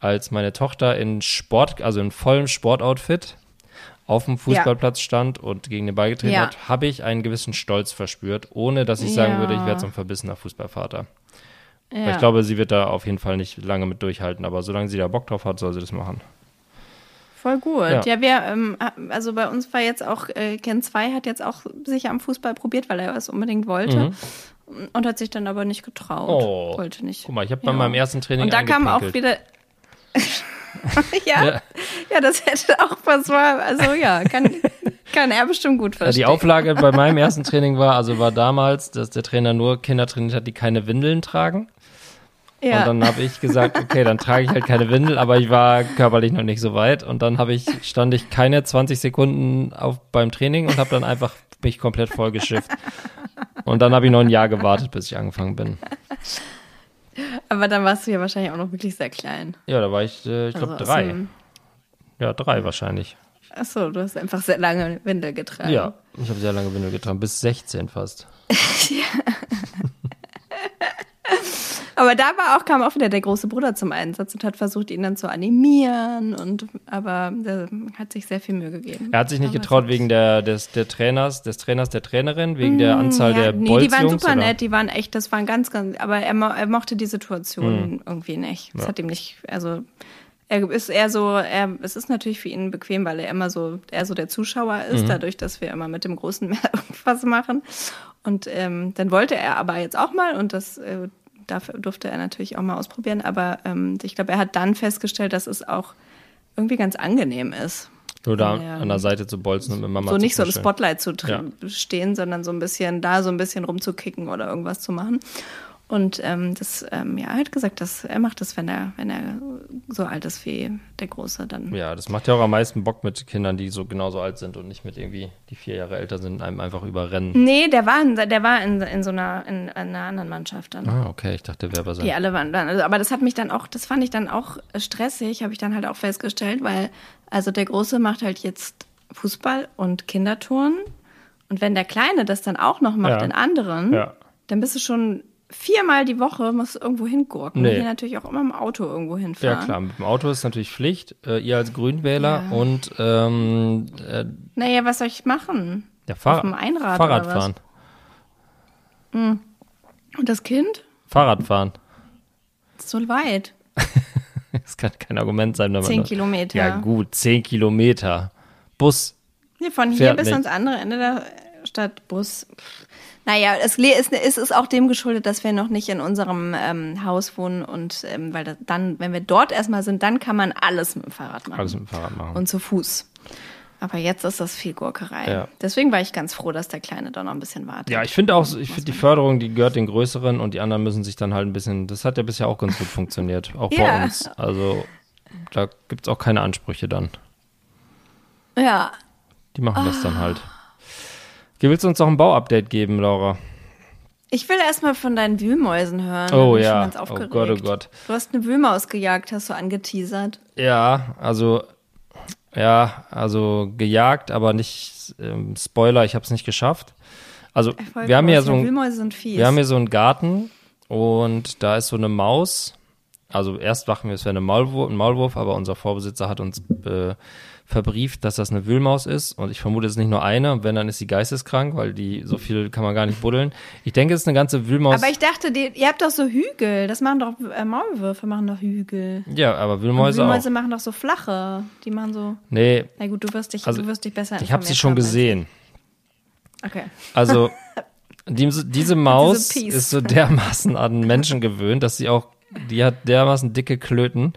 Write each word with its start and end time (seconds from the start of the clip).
als 0.00 0.32
meine 0.32 0.52
Tochter 0.52 0.96
in 0.96 1.22
Sport, 1.22 1.80
also 1.80 2.00
in 2.00 2.10
vollem 2.10 2.48
Sportoutfit 2.48 3.36
auf 4.08 4.24
dem 4.24 4.38
Fußballplatz 4.38 4.98
stand 4.98 5.38
und 5.38 5.70
gegen 5.70 5.86
den 5.86 5.94
Ball 5.94 6.10
getreten 6.10 6.34
Ja. 6.34 6.40
hat, 6.46 6.68
habe 6.68 6.86
ich 6.86 7.04
einen 7.04 7.22
gewissen 7.22 7.52
Stolz 7.52 7.92
verspürt, 7.92 8.48
ohne 8.50 8.84
dass 8.84 9.00
ich 9.02 9.14
sagen 9.14 9.34
Ja. 9.34 9.38
würde, 9.38 9.54
ich 9.54 9.64
werde 9.64 9.78
so 9.80 9.86
ein 9.86 9.92
verbissener 9.92 10.34
Fußballvater. 10.34 11.06
Ja. 11.94 12.10
Ich 12.12 12.18
glaube, 12.18 12.42
sie 12.42 12.56
wird 12.56 12.70
da 12.70 12.86
auf 12.86 13.06
jeden 13.06 13.18
Fall 13.18 13.36
nicht 13.36 13.64
lange 13.64 13.86
mit 13.86 14.02
durchhalten, 14.02 14.44
aber 14.44 14.62
solange 14.62 14.88
sie 14.88 14.98
da 14.98 15.08
Bock 15.08 15.26
drauf 15.26 15.44
hat, 15.44 15.58
soll 15.58 15.72
sie 15.72 15.80
das 15.80 15.92
machen. 15.92 16.20
Voll 17.36 17.58
gut. 17.58 17.82
Ja. 17.82 18.00
Ja, 18.04 18.20
wir, 18.20 18.42
ähm, 18.46 18.76
also 19.08 19.32
bei 19.32 19.48
uns 19.48 19.72
war 19.72 19.80
jetzt 19.80 20.06
auch, 20.06 20.28
äh, 20.28 20.58
Ken 20.58 20.80
2 20.80 21.12
hat 21.12 21.26
jetzt 21.26 21.42
auch 21.44 21.62
sich 21.84 22.08
am 22.08 22.20
Fußball 22.20 22.54
probiert, 22.54 22.88
weil 22.88 23.00
er 23.00 23.16
es 23.16 23.28
unbedingt 23.28 23.66
wollte. 23.66 24.12
Und 24.92 25.04
hat 25.06 25.18
sich 25.18 25.28
dann 25.28 25.46
aber 25.48 25.64
nicht 25.64 25.82
getraut. 25.82 26.28
Mhm. 26.28 26.46
Oh. 26.46 26.78
Wollte 26.78 27.04
nicht. 27.04 27.24
Guck 27.26 27.34
mal, 27.34 27.44
ich 27.44 27.50
habe 27.50 27.60
bei 27.62 27.72
Ja. 27.72 27.76
meinem 27.76 27.94
ersten 27.94 28.20
Training 28.20 28.44
Und 28.44 28.52
da 28.52 28.62
kam 28.62 28.86
auch 28.86 29.02
wieder. 29.12 29.36
ja, 31.26 31.44
Ja. 31.44 31.62
ja. 32.10 32.20
das 32.20 32.44
hätte 32.46 32.78
auch 32.80 32.96
was 33.04 33.28
war. 33.28 33.60
Also 33.60 33.92
ja, 33.92 34.22
kann, 34.24 34.50
kann 35.12 35.30
er 35.30 35.44
bestimmt 35.46 35.78
gut 35.78 35.94
Ja, 35.94 35.98
verstehen. 35.98 36.20
die 36.20 36.26
Auflage 36.26 36.74
bei 36.74 36.92
meinem 36.92 37.16
ersten 37.18 37.44
Training 37.44 37.76
war, 37.78 37.96
also 37.96 38.18
war 38.18 38.32
damals, 38.32 38.90
dass 38.90 39.10
der 39.10 39.22
Trainer 39.22 39.52
nur 39.52 39.82
Kinder 39.82 40.06
trainiert 40.06 40.34
hat, 40.34 40.46
die 40.46 40.52
keine 40.52 40.86
Windeln 40.86 41.22
tragen. 41.22 41.68
Ja. 42.62 42.80
Und 42.80 43.00
dann 43.00 43.08
habe 43.08 43.22
ich 43.22 43.40
gesagt, 43.40 43.78
okay, 43.78 44.04
dann 44.04 44.18
trage 44.18 44.44
ich 44.44 44.50
halt 44.50 44.66
keine 44.66 44.90
Windel, 44.90 45.18
aber 45.18 45.38
ich 45.38 45.50
war 45.50 45.84
körperlich 45.84 46.32
noch 46.32 46.42
nicht 46.42 46.60
so 46.60 46.74
weit. 46.74 47.02
Und 47.02 47.22
dann 47.22 47.38
habe 47.38 47.52
ich, 47.52 47.66
stand 47.82 48.14
ich 48.14 48.30
keine 48.30 48.62
20 48.62 48.98
Sekunden 48.98 49.72
auf 49.72 50.00
beim 50.12 50.30
Training 50.30 50.68
und 50.68 50.78
habe 50.78 50.90
dann 50.90 51.04
einfach 51.04 51.32
mich 51.62 51.78
komplett 51.78 52.10
vollgeschifft. 52.10 52.70
Und 53.64 53.82
dann 53.82 53.94
habe 53.94 54.06
ich 54.06 54.12
noch 54.12 54.20
ein 54.20 54.30
Jahr 54.30 54.48
gewartet, 54.48 54.90
bis 54.90 55.06
ich 55.06 55.16
angefangen 55.16 55.56
bin. 55.56 55.78
aber 57.48 57.68
dann 57.68 57.84
warst 57.84 58.06
du 58.06 58.12
ja 58.12 58.20
wahrscheinlich 58.20 58.52
auch 58.52 58.56
noch 58.56 58.72
wirklich 58.72 58.96
sehr 58.96 59.10
klein. 59.10 59.56
Ja, 59.66 59.80
da 59.80 59.90
war 59.90 60.02
ich, 60.02 60.26
äh, 60.26 60.48
ich 60.48 60.54
glaube, 60.54 60.74
Also 60.74 60.84
drei. 60.84 61.14
Ja, 62.18 62.32
drei 62.32 62.64
wahrscheinlich. 62.64 63.16
Achso, 63.54 63.90
du 63.90 64.00
hast 64.00 64.16
einfach 64.16 64.40
sehr 64.40 64.58
lange 64.58 65.00
Windel 65.04 65.32
getragen. 65.32 65.70
Ja, 65.70 65.94
ich 66.16 66.28
habe 66.30 66.40
sehr 66.40 66.52
lange 66.52 66.72
Windel 66.74 66.90
getragen, 66.90 67.20
bis 67.20 67.40
16 67.40 67.88
fast. 67.88 68.26
Aber 71.96 72.14
da 72.14 72.24
war 72.36 72.56
auch, 72.56 72.64
kam 72.64 72.82
auch 72.82 72.94
wieder 72.94 73.08
der 73.08 73.20
große 73.20 73.46
Bruder 73.48 73.74
zum 73.74 73.92
Einsatz 73.92 74.34
und 74.34 74.44
hat 74.44 74.56
versucht, 74.56 74.90
ihn 74.90 75.02
dann 75.02 75.16
zu 75.16 75.28
animieren. 75.28 76.34
Und, 76.34 76.66
aber 76.86 77.32
der 77.34 77.68
hat 77.98 78.12
sich 78.12 78.26
sehr 78.26 78.40
viel 78.40 78.54
Mühe 78.54 78.70
gegeben. 78.70 79.08
Er 79.12 79.20
hat 79.20 79.28
sich 79.30 79.40
nicht 79.40 79.50
Aber 79.50 79.58
getraut 79.58 79.88
wegen 79.88 80.08
der, 80.08 80.42
des, 80.42 80.70
der 80.70 80.88
Trainers, 80.88 81.42
des 81.42 81.56
Trainers, 81.58 81.90
der 81.90 82.02
Trainerin, 82.02 82.58
wegen 82.58 82.78
der 82.78 82.96
Anzahl 82.96 83.32
Mm, 83.32 83.36
ja, 83.36 83.42
der 83.42 83.52
Nee, 83.52 83.68
Bolzjungs. 83.68 83.84
die 83.84 83.92
waren 84.02 84.08
super 84.10 84.32
oder? 84.32 84.36
nett, 84.46 84.60
die 84.60 84.70
waren 84.70 84.88
echt, 84.88 85.14
das 85.14 85.30
waren 85.32 85.46
ganz, 85.46 85.70
ganz, 85.70 85.96
aber 85.98 86.18
er, 86.18 86.34
mo 86.34 86.46
er 86.46 86.66
mochte 86.66 86.96
die 86.96 87.06
Situation 87.06 87.74
Hm. 87.74 88.00
irgendwie 88.06 88.36
nicht. 88.36 88.70
Das 88.74 88.88
hat 88.88 88.98
ihm 88.98 89.06
nicht, 89.06 89.36
also 89.48 89.82
er 90.48 90.70
ist 90.70 90.90
eher 90.90 91.08
so, 91.08 91.30
er, 91.36 91.70
es 91.80 91.96
ist 91.96 92.10
natürlich 92.10 92.38
für 92.40 92.48
ihn 92.50 92.70
bequem, 92.70 93.04
weil 93.06 93.18
er 93.20 93.30
immer 93.30 93.48
so, 93.48 93.78
er 93.90 94.04
so 94.04 94.12
der 94.14 94.28
Zuschauer 94.28 94.82
Mhm. 94.88 94.94
ist, 94.96 95.08
dadurch, 95.08 95.36
dass 95.38 95.60
wir 95.62 95.70
immer 95.70 95.88
mit 95.88 96.04
dem 96.04 96.16
Großen 96.16 96.48
mehr 96.50 96.58
irgendwas 96.74 97.22
machen. 97.22 97.62
Und 98.22 98.46
ähm, 98.52 98.92
dann 98.94 99.10
wollte 99.10 99.34
er 99.34 99.56
aber 99.56 99.78
jetzt 99.78 99.96
auch 99.98 100.12
mal 100.12 100.36
und 100.36 100.52
das 100.52 100.78
äh, 100.78 101.08
dafür 101.46 101.78
durfte 101.78 102.08
er 102.10 102.18
natürlich 102.18 102.56
auch 102.58 102.62
mal 102.62 102.76
ausprobieren, 102.76 103.20
aber 103.20 103.58
ähm, 103.64 103.98
ich 104.02 104.14
glaube, 104.14 104.32
er 104.32 104.38
hat 104.38 104.56
dann 104.56 104.74
festgestellt, 104.74 105.32
dass 105.32 105.46
es 105.46 105.66
auch 105.66 105.94
irgendwie 106.56 106.76
ganz 106.76 106.96
angenehm 106.96 107.52
ist. 107.52 107.88
Nur 108.24 108.36
da 108.36 108.56
Ja. 108.56 108.76
an 108.76 108.88
der 108.88 108.98
Seite 109.00 109.26
zu 109.26 109.38
bolzen 109.38 109.74
und 109.74 109.80
mit 109.80 109.90
Mama 109.90 110.10
so 110.12 110.16
nicht 110.16 110.36
so 110.36 110.44
im. 110.44 110.52
Spotlight 110.52 111.00
zu 111.00 111.10
tr- 111.10 111.50
stehen, 111.68 112.14
sondern 112.14 112.44
so 112.44 112.52
ein 112.52 112.60
bisschen 112.60 113.00
da 113.00 113.22
so 113.22 113.30
ein 113.30 113.36
bisschen 113.36 113.64
rumzukicken 113.64 114.28
oder 114.28 114.46
irgendwas 114.48 114.80
zu 114.80 114.92
machen. 114.92 115.18
Und 115.92 116.20
ähm, 116.24 116.54
das, 116.54 116.86
ähm, 116.90 117.18
ja, 117.18 117.26
er 117.26 117.34
hat 117.40 117.52
gesagt, 117.52 117.82
dass 117.82 118.06
er 118.06 118.18
macht 118.18 118.40
das, 118.40 118.56
wenn 118.56 118.66
er, 118.66 118.92
wenn 118.96 119.10
er 119.10 119.20
so 119.88 120.06
alt 120.06 120.24
ist 120.24 120.46
wie 120.46 120.80
der 120.98 121.06
Große, 121.06 121.46
dann. 121.46 121.74
Ja, 121.74 121.94
das 121.94 122.08
macht 122.08 122.28
ja 122.28 122.32
auch 122.34 122.40
am 122.40 122.52
meisten 122.52 122.82
Bock 122.82 123.04
mit 123.04 123.26
Kindern, 123.26 123.58
die 123.58 123.68
so 123.68 123.84
genauso 123.84 124.18
alt 124.18 124.38
sind 124.38 124.56
und 124.56 124.68
nicht 124.68 124.86
mit 124.86 124.96
irgendwie, 124.96 125.30
die 125.50 125.54
vier 125.54 125.74
Jahre 125.74 125.98
älter 125.98 126.16
sind, 126.16 126.40
einem 126.40 126.60
einfach 126.60 126.82
überrennen. 126.82 127.32
Nee, 127.34 127.68
der 127.68 127.84
war 127.84 128.00
in, 128.00 128.16
der 128.16 128.42
war 128.42 128.62
in, 128.62 128.80
in 128.80 129.02
so 129.02 129.10
einer, 129.10 129.44
in, 129.46 129.68
einer 129.68 129.98
anderen 130.04 130.30
Mannschaft 130.30 130.72
dann. 130.72 130.88
Ah, 130.88 131.08
okay, 131.10 131.34
ich 131.34 131.42
dachte, 131.42 131.68
wer 131.70 131.84
war 131.84 131.94
sein. 131.94 132.06
Die 132.06 132.12
alle 132.14 132.32
waren 132.32 132.54
dann. 132.54 132.68
Also, 132.68 132.82
aber 132.84 132.96
das 132.96 133.10
hat 133.10 133.20
mich 133.20 133.34
dann 133.34 133.50
auch, 133.50 133.66
das 133.66 133.84
fand 133.84 134.02
ich 134.02 134.08
dann 134.08 134.28
auch 134.28 134.56
stressig, 134.78 135.42
habe 135.42 135.52
ich 135.52 135.58
dann 135.58 135.74
halt 135.74 135.84
auch 135.84 135.96
festgestellt, 135.96 136.64
weil, 136.64 136.88
also 137.28 137.50
der 137.50 137.66
Große 137.66 137.98
macht 137.98 138.22
halt 138.22 138.38
jetzt 138.38 138.86
Fußball 139.12 139.68
und 139.76 140.08
Kinderturnen. 140.08 140.78
Und 141.50 141.60
wenn 141.60 141.74
der 141.74 141.84
Kleine 141.84 142.24
das 142.24 142.40
dann 142.40 142.56
auch 142.56 142.80
noch 142.80 142.96
macht 142.96 143.20
Ja. 143.20 143.24
in 143.26 143.32
anderen, 143.32 143.92
Ja. 143.92 144.14
dann 144.46 144.60
bist 144.60 144.74
du 144.74 144.78
schon 144.78 145.22
viermal 145.52 146.04
die 146.04 146.18
Woche, 146.18 146.52
musst 146.52 146.74
du 146.74 146.80
irgendwo 146.80 147.06
hingurken. 147.06 147.62
Nee. 147.62 147.68
Und 147.70 147.74
hier 147.76 147.84
natürlich 147.84 148.18
auch 148.18 148.24
immer 148.24 148.40
im 148.40 148.52
Auto 148.52 148.84
irgendwo 148.84 149.16
Ja, 149.16 149.22
hinfahren. 149.22 149.64
klar, 149.64 149.80
mit 149.80 149.98
dem 149.98 150.04
Auto 150.04 150.30
ist 150.30 150.42
natürlich 150.44 150.70
Pflicht, 150.72 151.14
äh, 151.26 151.38
ihr 151.38 151.56
als 151.58 151.72
Grünwähler 151.72 152.44
Ja. 152.50 152.56
und 152.56 152.90
ähm, 152.98 153.86
äh, 154.06 154.24
Naja, 154.54 154.84
was 154.84 154.98
soll 154.98 155.06
ich 155.06 155.24
machen? 155.24 155.88
ja, 156.08 156.14
Fahr 156.14 156.36
Auf 156.36 156.40
dem 156.42 156.54
Einrad 156.54 156.96
Fahrradfahren. 156.96 157.54
Und 159.12 159.40
das 160.28 160.42
Kind? 160.42 160.84
Fahrradfahren. 161.06 161.72
Ist 162.78 162.90
so 162.90 163.08
weit. 163.08 163.54
Das 164.64 164.76
kann 164.76 164.90
kein 164.98 165.16
Argument 165.16 165.56
sein, 165.56 165.72
wenn 165.72 165.80
man. 165.80 165.84
Zehn 165.88 165.96
nur- 166.00 166.04
Kilometer. 166.06 166.58
Ja, 166.58 166.76
gut, 166.76 167.14
zehn 167.14 167.42
Kilometer. 167.42 168.30
Bus. 168.76 169.16
Nee, 169.60 169.70
von 169.70 169.90
hier 169.92 170.12
bis 170.12 170.26
nicht. 170.26 170.34
ans 170.34 170.46
andere 170.46 170.74
Ende 170.76 170.98
der 170.98 171.22
Stadt 171.64 172.06
Bus. 172.06 172.46
Naja, 173.24 173.54
es 173.62 173.78
ist, 173.78 174.12
es 174.12 174.36
ist 174.36 174.52
auch 174.54 174.66
dem 174.66 174.88
geschuldet, 174.88 175.26
dass 175.26 175.44
wir 175.44 175.52
noch 175.52 175.68
nicht 175.68 175.88
in 175.88 176.00
unserem 176.00 176.54
ähm, 176.58 177.04
Haus 177.04 177.38
wohnen 177.38 177.64
und 177.64 178.04
ähm, 178.08 178.34
weil 178.34 178.56
dann, 178.60 178.98
wenn 178.98 179.12
wir 179.12 179.20
dort 179.20 179.52
erstmal 179.52 179.84
sind, 179.84 180.02
dann 180.02 180.18
kann 180.18 180.34
man 180.34 180.50
alles 180.52 180.96
mit 180.96 181.04
dem 181.06 181.12
Fahrrad 181.12 181.46
machen. 181.46 181.60
Alles 181.60 181.74
mit 181.74 181.82
dem 181.84 181.86
Fahrrad 181.86 182.16
machen. 182.16 182.36
Und 182.36 182.48
zu 182.48 182.58
Fuß. 182.58 183.08
Aber 183.78 183.98
jetzt 183.98 184.24
ist 184.24 184.38
das 184.40 184.54
viel 184.54 184.74
Gurkerei. 184.74 185.28
Ja. 185.30 185.48
Deswegen 185.60 185.90
war 185.92 186.00
ich 186.00 186.12
ganz 186.12 186.34
froh, 186.34 186.52
dass 186.52 186.68
der 186.68 186.80
Kleine 186.80 187.10
da 187.12 187.22
noch 187.24 187.32
ein 187.32 187.40
bisschen 187.40 187.66
wartet. 187.66 187.90
Ja, 187.90 188.02
ich 188.02 188.12
finde 188.14 188.34
auch, 188.34 188.44
so- 188.44 188.58
ich 188.58 188.68
finde 188.70 188.84
die 188.84 188.92
Förderung, 188.92 189.38
die 189.40 189.52
gehört 189.54 189.74
den 189.76 189.86
Größeren 189.86 190.40
und 190.40 190.54
die 190.54 190.60
anderen 190.60 190.82
müssen 190.84 191.02
sich 191.04 191.14
dann 191.16 191.32
halt 191.34 191.46
ein 191.48 191.52
bisschen, 191.52 191.86
das 191.88 192.04
hat 192.04 192.16
ja 192.16 192.22
bisher 192.24 192.46
auch 192.48 192.58
ganz 192.58 192.78
gut 192.78 192.86
funktioniert, 192.88 193.52
auch 193.56 193.70
bei 193.70 193.76
Ja. 193.84 194.02
uns. 194.04 194.28
Also 194.36 194.84
da 195.52 195.68
gibt 195.88 196.06
es 196.06 196.08
auch 196.12 196.18
keine 196.18 196.40
Ansprüche 196.42 196.88
dann. 196.88 197.08
ja. 198.56 198.90
Die 199.56 199.60
machen 199.62 199.84
das 199.84 200.00
dann 200.02 200.16
halt. 200.18 200.40
Willst 201.70 201.84
du 201.84 201.88
uns 201.88 201.98
noch 201.98 202.08
ein 202.08 202.16
Bauupdate 202.16 202.70
geben, 202.70 202.98
Laura? 202.98 203.38
Ich 204.30 204.48
will 204.48 204.56
erstmal 204.66 204.94
von 204.94 205.14
deinen 205.14 205.40
Wühlmäusen 205.40 206.02
hören. 206.02 206.32
Oh 206.32 206.56
ja. 206.56 206.90
Oh. 206.98 207.14
Gott, 207.28 207.50
oh 207.50 207.56
Gott. 207.56 207.88
Du 208.06 208.12
hast 208.12 208.34
eine 208.34 208.44
Wühlmaus 208.44 208.88
gejagt, 208.88 209.30
hast 209.30 209.50
du 209.50 209.54
angeteasert. 209.54 210.40
Ja, 210.56 211.14
also 211.20 211.64
ja, 212.54 213.04
also 213.10 213.72
gejagt, 213.76 214.30
aber 214.30 214.52
nicht 214.52 215.14
ähm, 215.18 215.54
Spoiler, 215.56 216.04
ich 216.04 216.14
habe 216.14 216.24
es 216.24 216.30
nicht 216.30 216.44
geschafft. 216.44 216.94
Also 217.54 217.70
Erfolglos. 217.72 218.08
wir 218.08 218.16
haben 218.16 218.28
ja 218.28 218.42
so 218.42 218.52
ein, 218.54 218.64
wir 218.64 219.46
haben 219.46 219.54
hier 219.54 219.64
so 219.64 219.76
einen 219.76 219.90
Garten 219.90 220.50
und 220.88 221.62
da 221.62 221.76
ist 221.76 221.88
so 221.88 221.96
eine 221.96 222.08
Maus. 222.08 222.74
Also 223.28 223.58
erst 223.58 223.88
dachten 223.88 224.08
wir, 224.08 224.14
es 224.14 224.24
wäre 224.24 224.30
eine 224.30 224.40
Maulwurf, 224.40 224.90
Maulwurf, 224.90 225.36
aber 225.36 225.54
unser 225.54 225.74
Vorbesitzer 225.74 226.28
hat 226.28 226.40
uns 226.40 226.62
äh, 226.84 227.14
verbrieft, 227.72 228.24
dass 228.24 228.36
das 228.36 228.50
eine 228.50 228.66
Wühlmaus 228.66 229.06
ist. 229.06 229.32
Und 229.32 229.50
ich 229.50 229.60
vermute, 229.60 229.86
es 229.86 229.94
ist 229.94 229.98
nicht 229.98 230.10
nur 230.10 230.22
eine. 230.22 230.52
Und 230.52 230.62
wenn, 230.64 230.74
dann 230.74 230.88
ist 230.88 230.98
sie 230.98 231.06
geisteskrank, 231.06 231.74
weil 231.74 231.92
die 231.94 232.22
so 232.24 232.38
viel 232.38 232.70
kann 232.70 232.84
man 232.84 232.94
gar 232.94 233.06
nicht 233.06 233.20
buddeln. 233.20 233.52
Ich 233.84 233.92
denke, 233.92 234.14
es 234.14 234.22
ist 234.22 234.28
eine 234.28 234.34
ganze 234.34 234.68
Wühlmaus. 234.68 235.02
Aber 235.02 235.10
ich 235.10 235.18
dachte, 235.18 235.50
die, 235.50 235.72
ihr 235.74 235.88
habt 235.88 236.02
doch 236.02 236.10
so 236.10 236.24
Hügel. 236.26 236.86
Das 236.86 237.00
machen 237.00 237.18
doch 237.18 237.34
äh, 237.56 237.64
Maulwürfe, 237.64 238.26
machen 238.26 238.46
doch 238.46 238.60
Hügel. 238.60 239.24
ja, 239.34 239.54
aber 239.54 239.82
Wühlmäuse 239.82 240.18
Wühlmäuse 240.22 240.48
auch. 240.48 240.52
machen 240.52 240.70
doch 240.70 240.80
so 240.80 240.92
flache. 240.92 241.64
Die 241.84 241.90
machen 241.90 242.12
so. 242.12 242.36
Nee, 242.50 242.84
Na 242.98 243.06
gut, 243.08 243.24
du 243.24 243.32
wirst 243.32 243.52
dich, 243.54 243.66
Also, 243.66 243.82
du 243.82 243.88
wirst 243.88 244.04
dich 244.04 244.14
besser 244.14 244.40
ich 244.40 244.52
habe 244.52 244.64
sie 244.64 244.74
schon 244.74 244.94
gesehen. 244.94 245.46
Okay. 246.64 246.84
Also 247.14 247.50
diese, 248.28 248.64
diese 248.64 248.94
Maus 248.94 249.48
Piece. 249.48 249.74
ist 249.74 249.90
so 249.90 250.00
dermaßen 250.00 250.76
an 250.76 251.00
Menschen 251.00 251.40
gewöhnt, 251.40 251.82
dass 251.82 251.96
sie 251.96 252.08
auch, 252.08 252.28
die 252.70 252.84
hat 252.84 253.06
dermaßen 253.08 253.52
dicke 253.52 253.78
Klöten, 253.78 254.32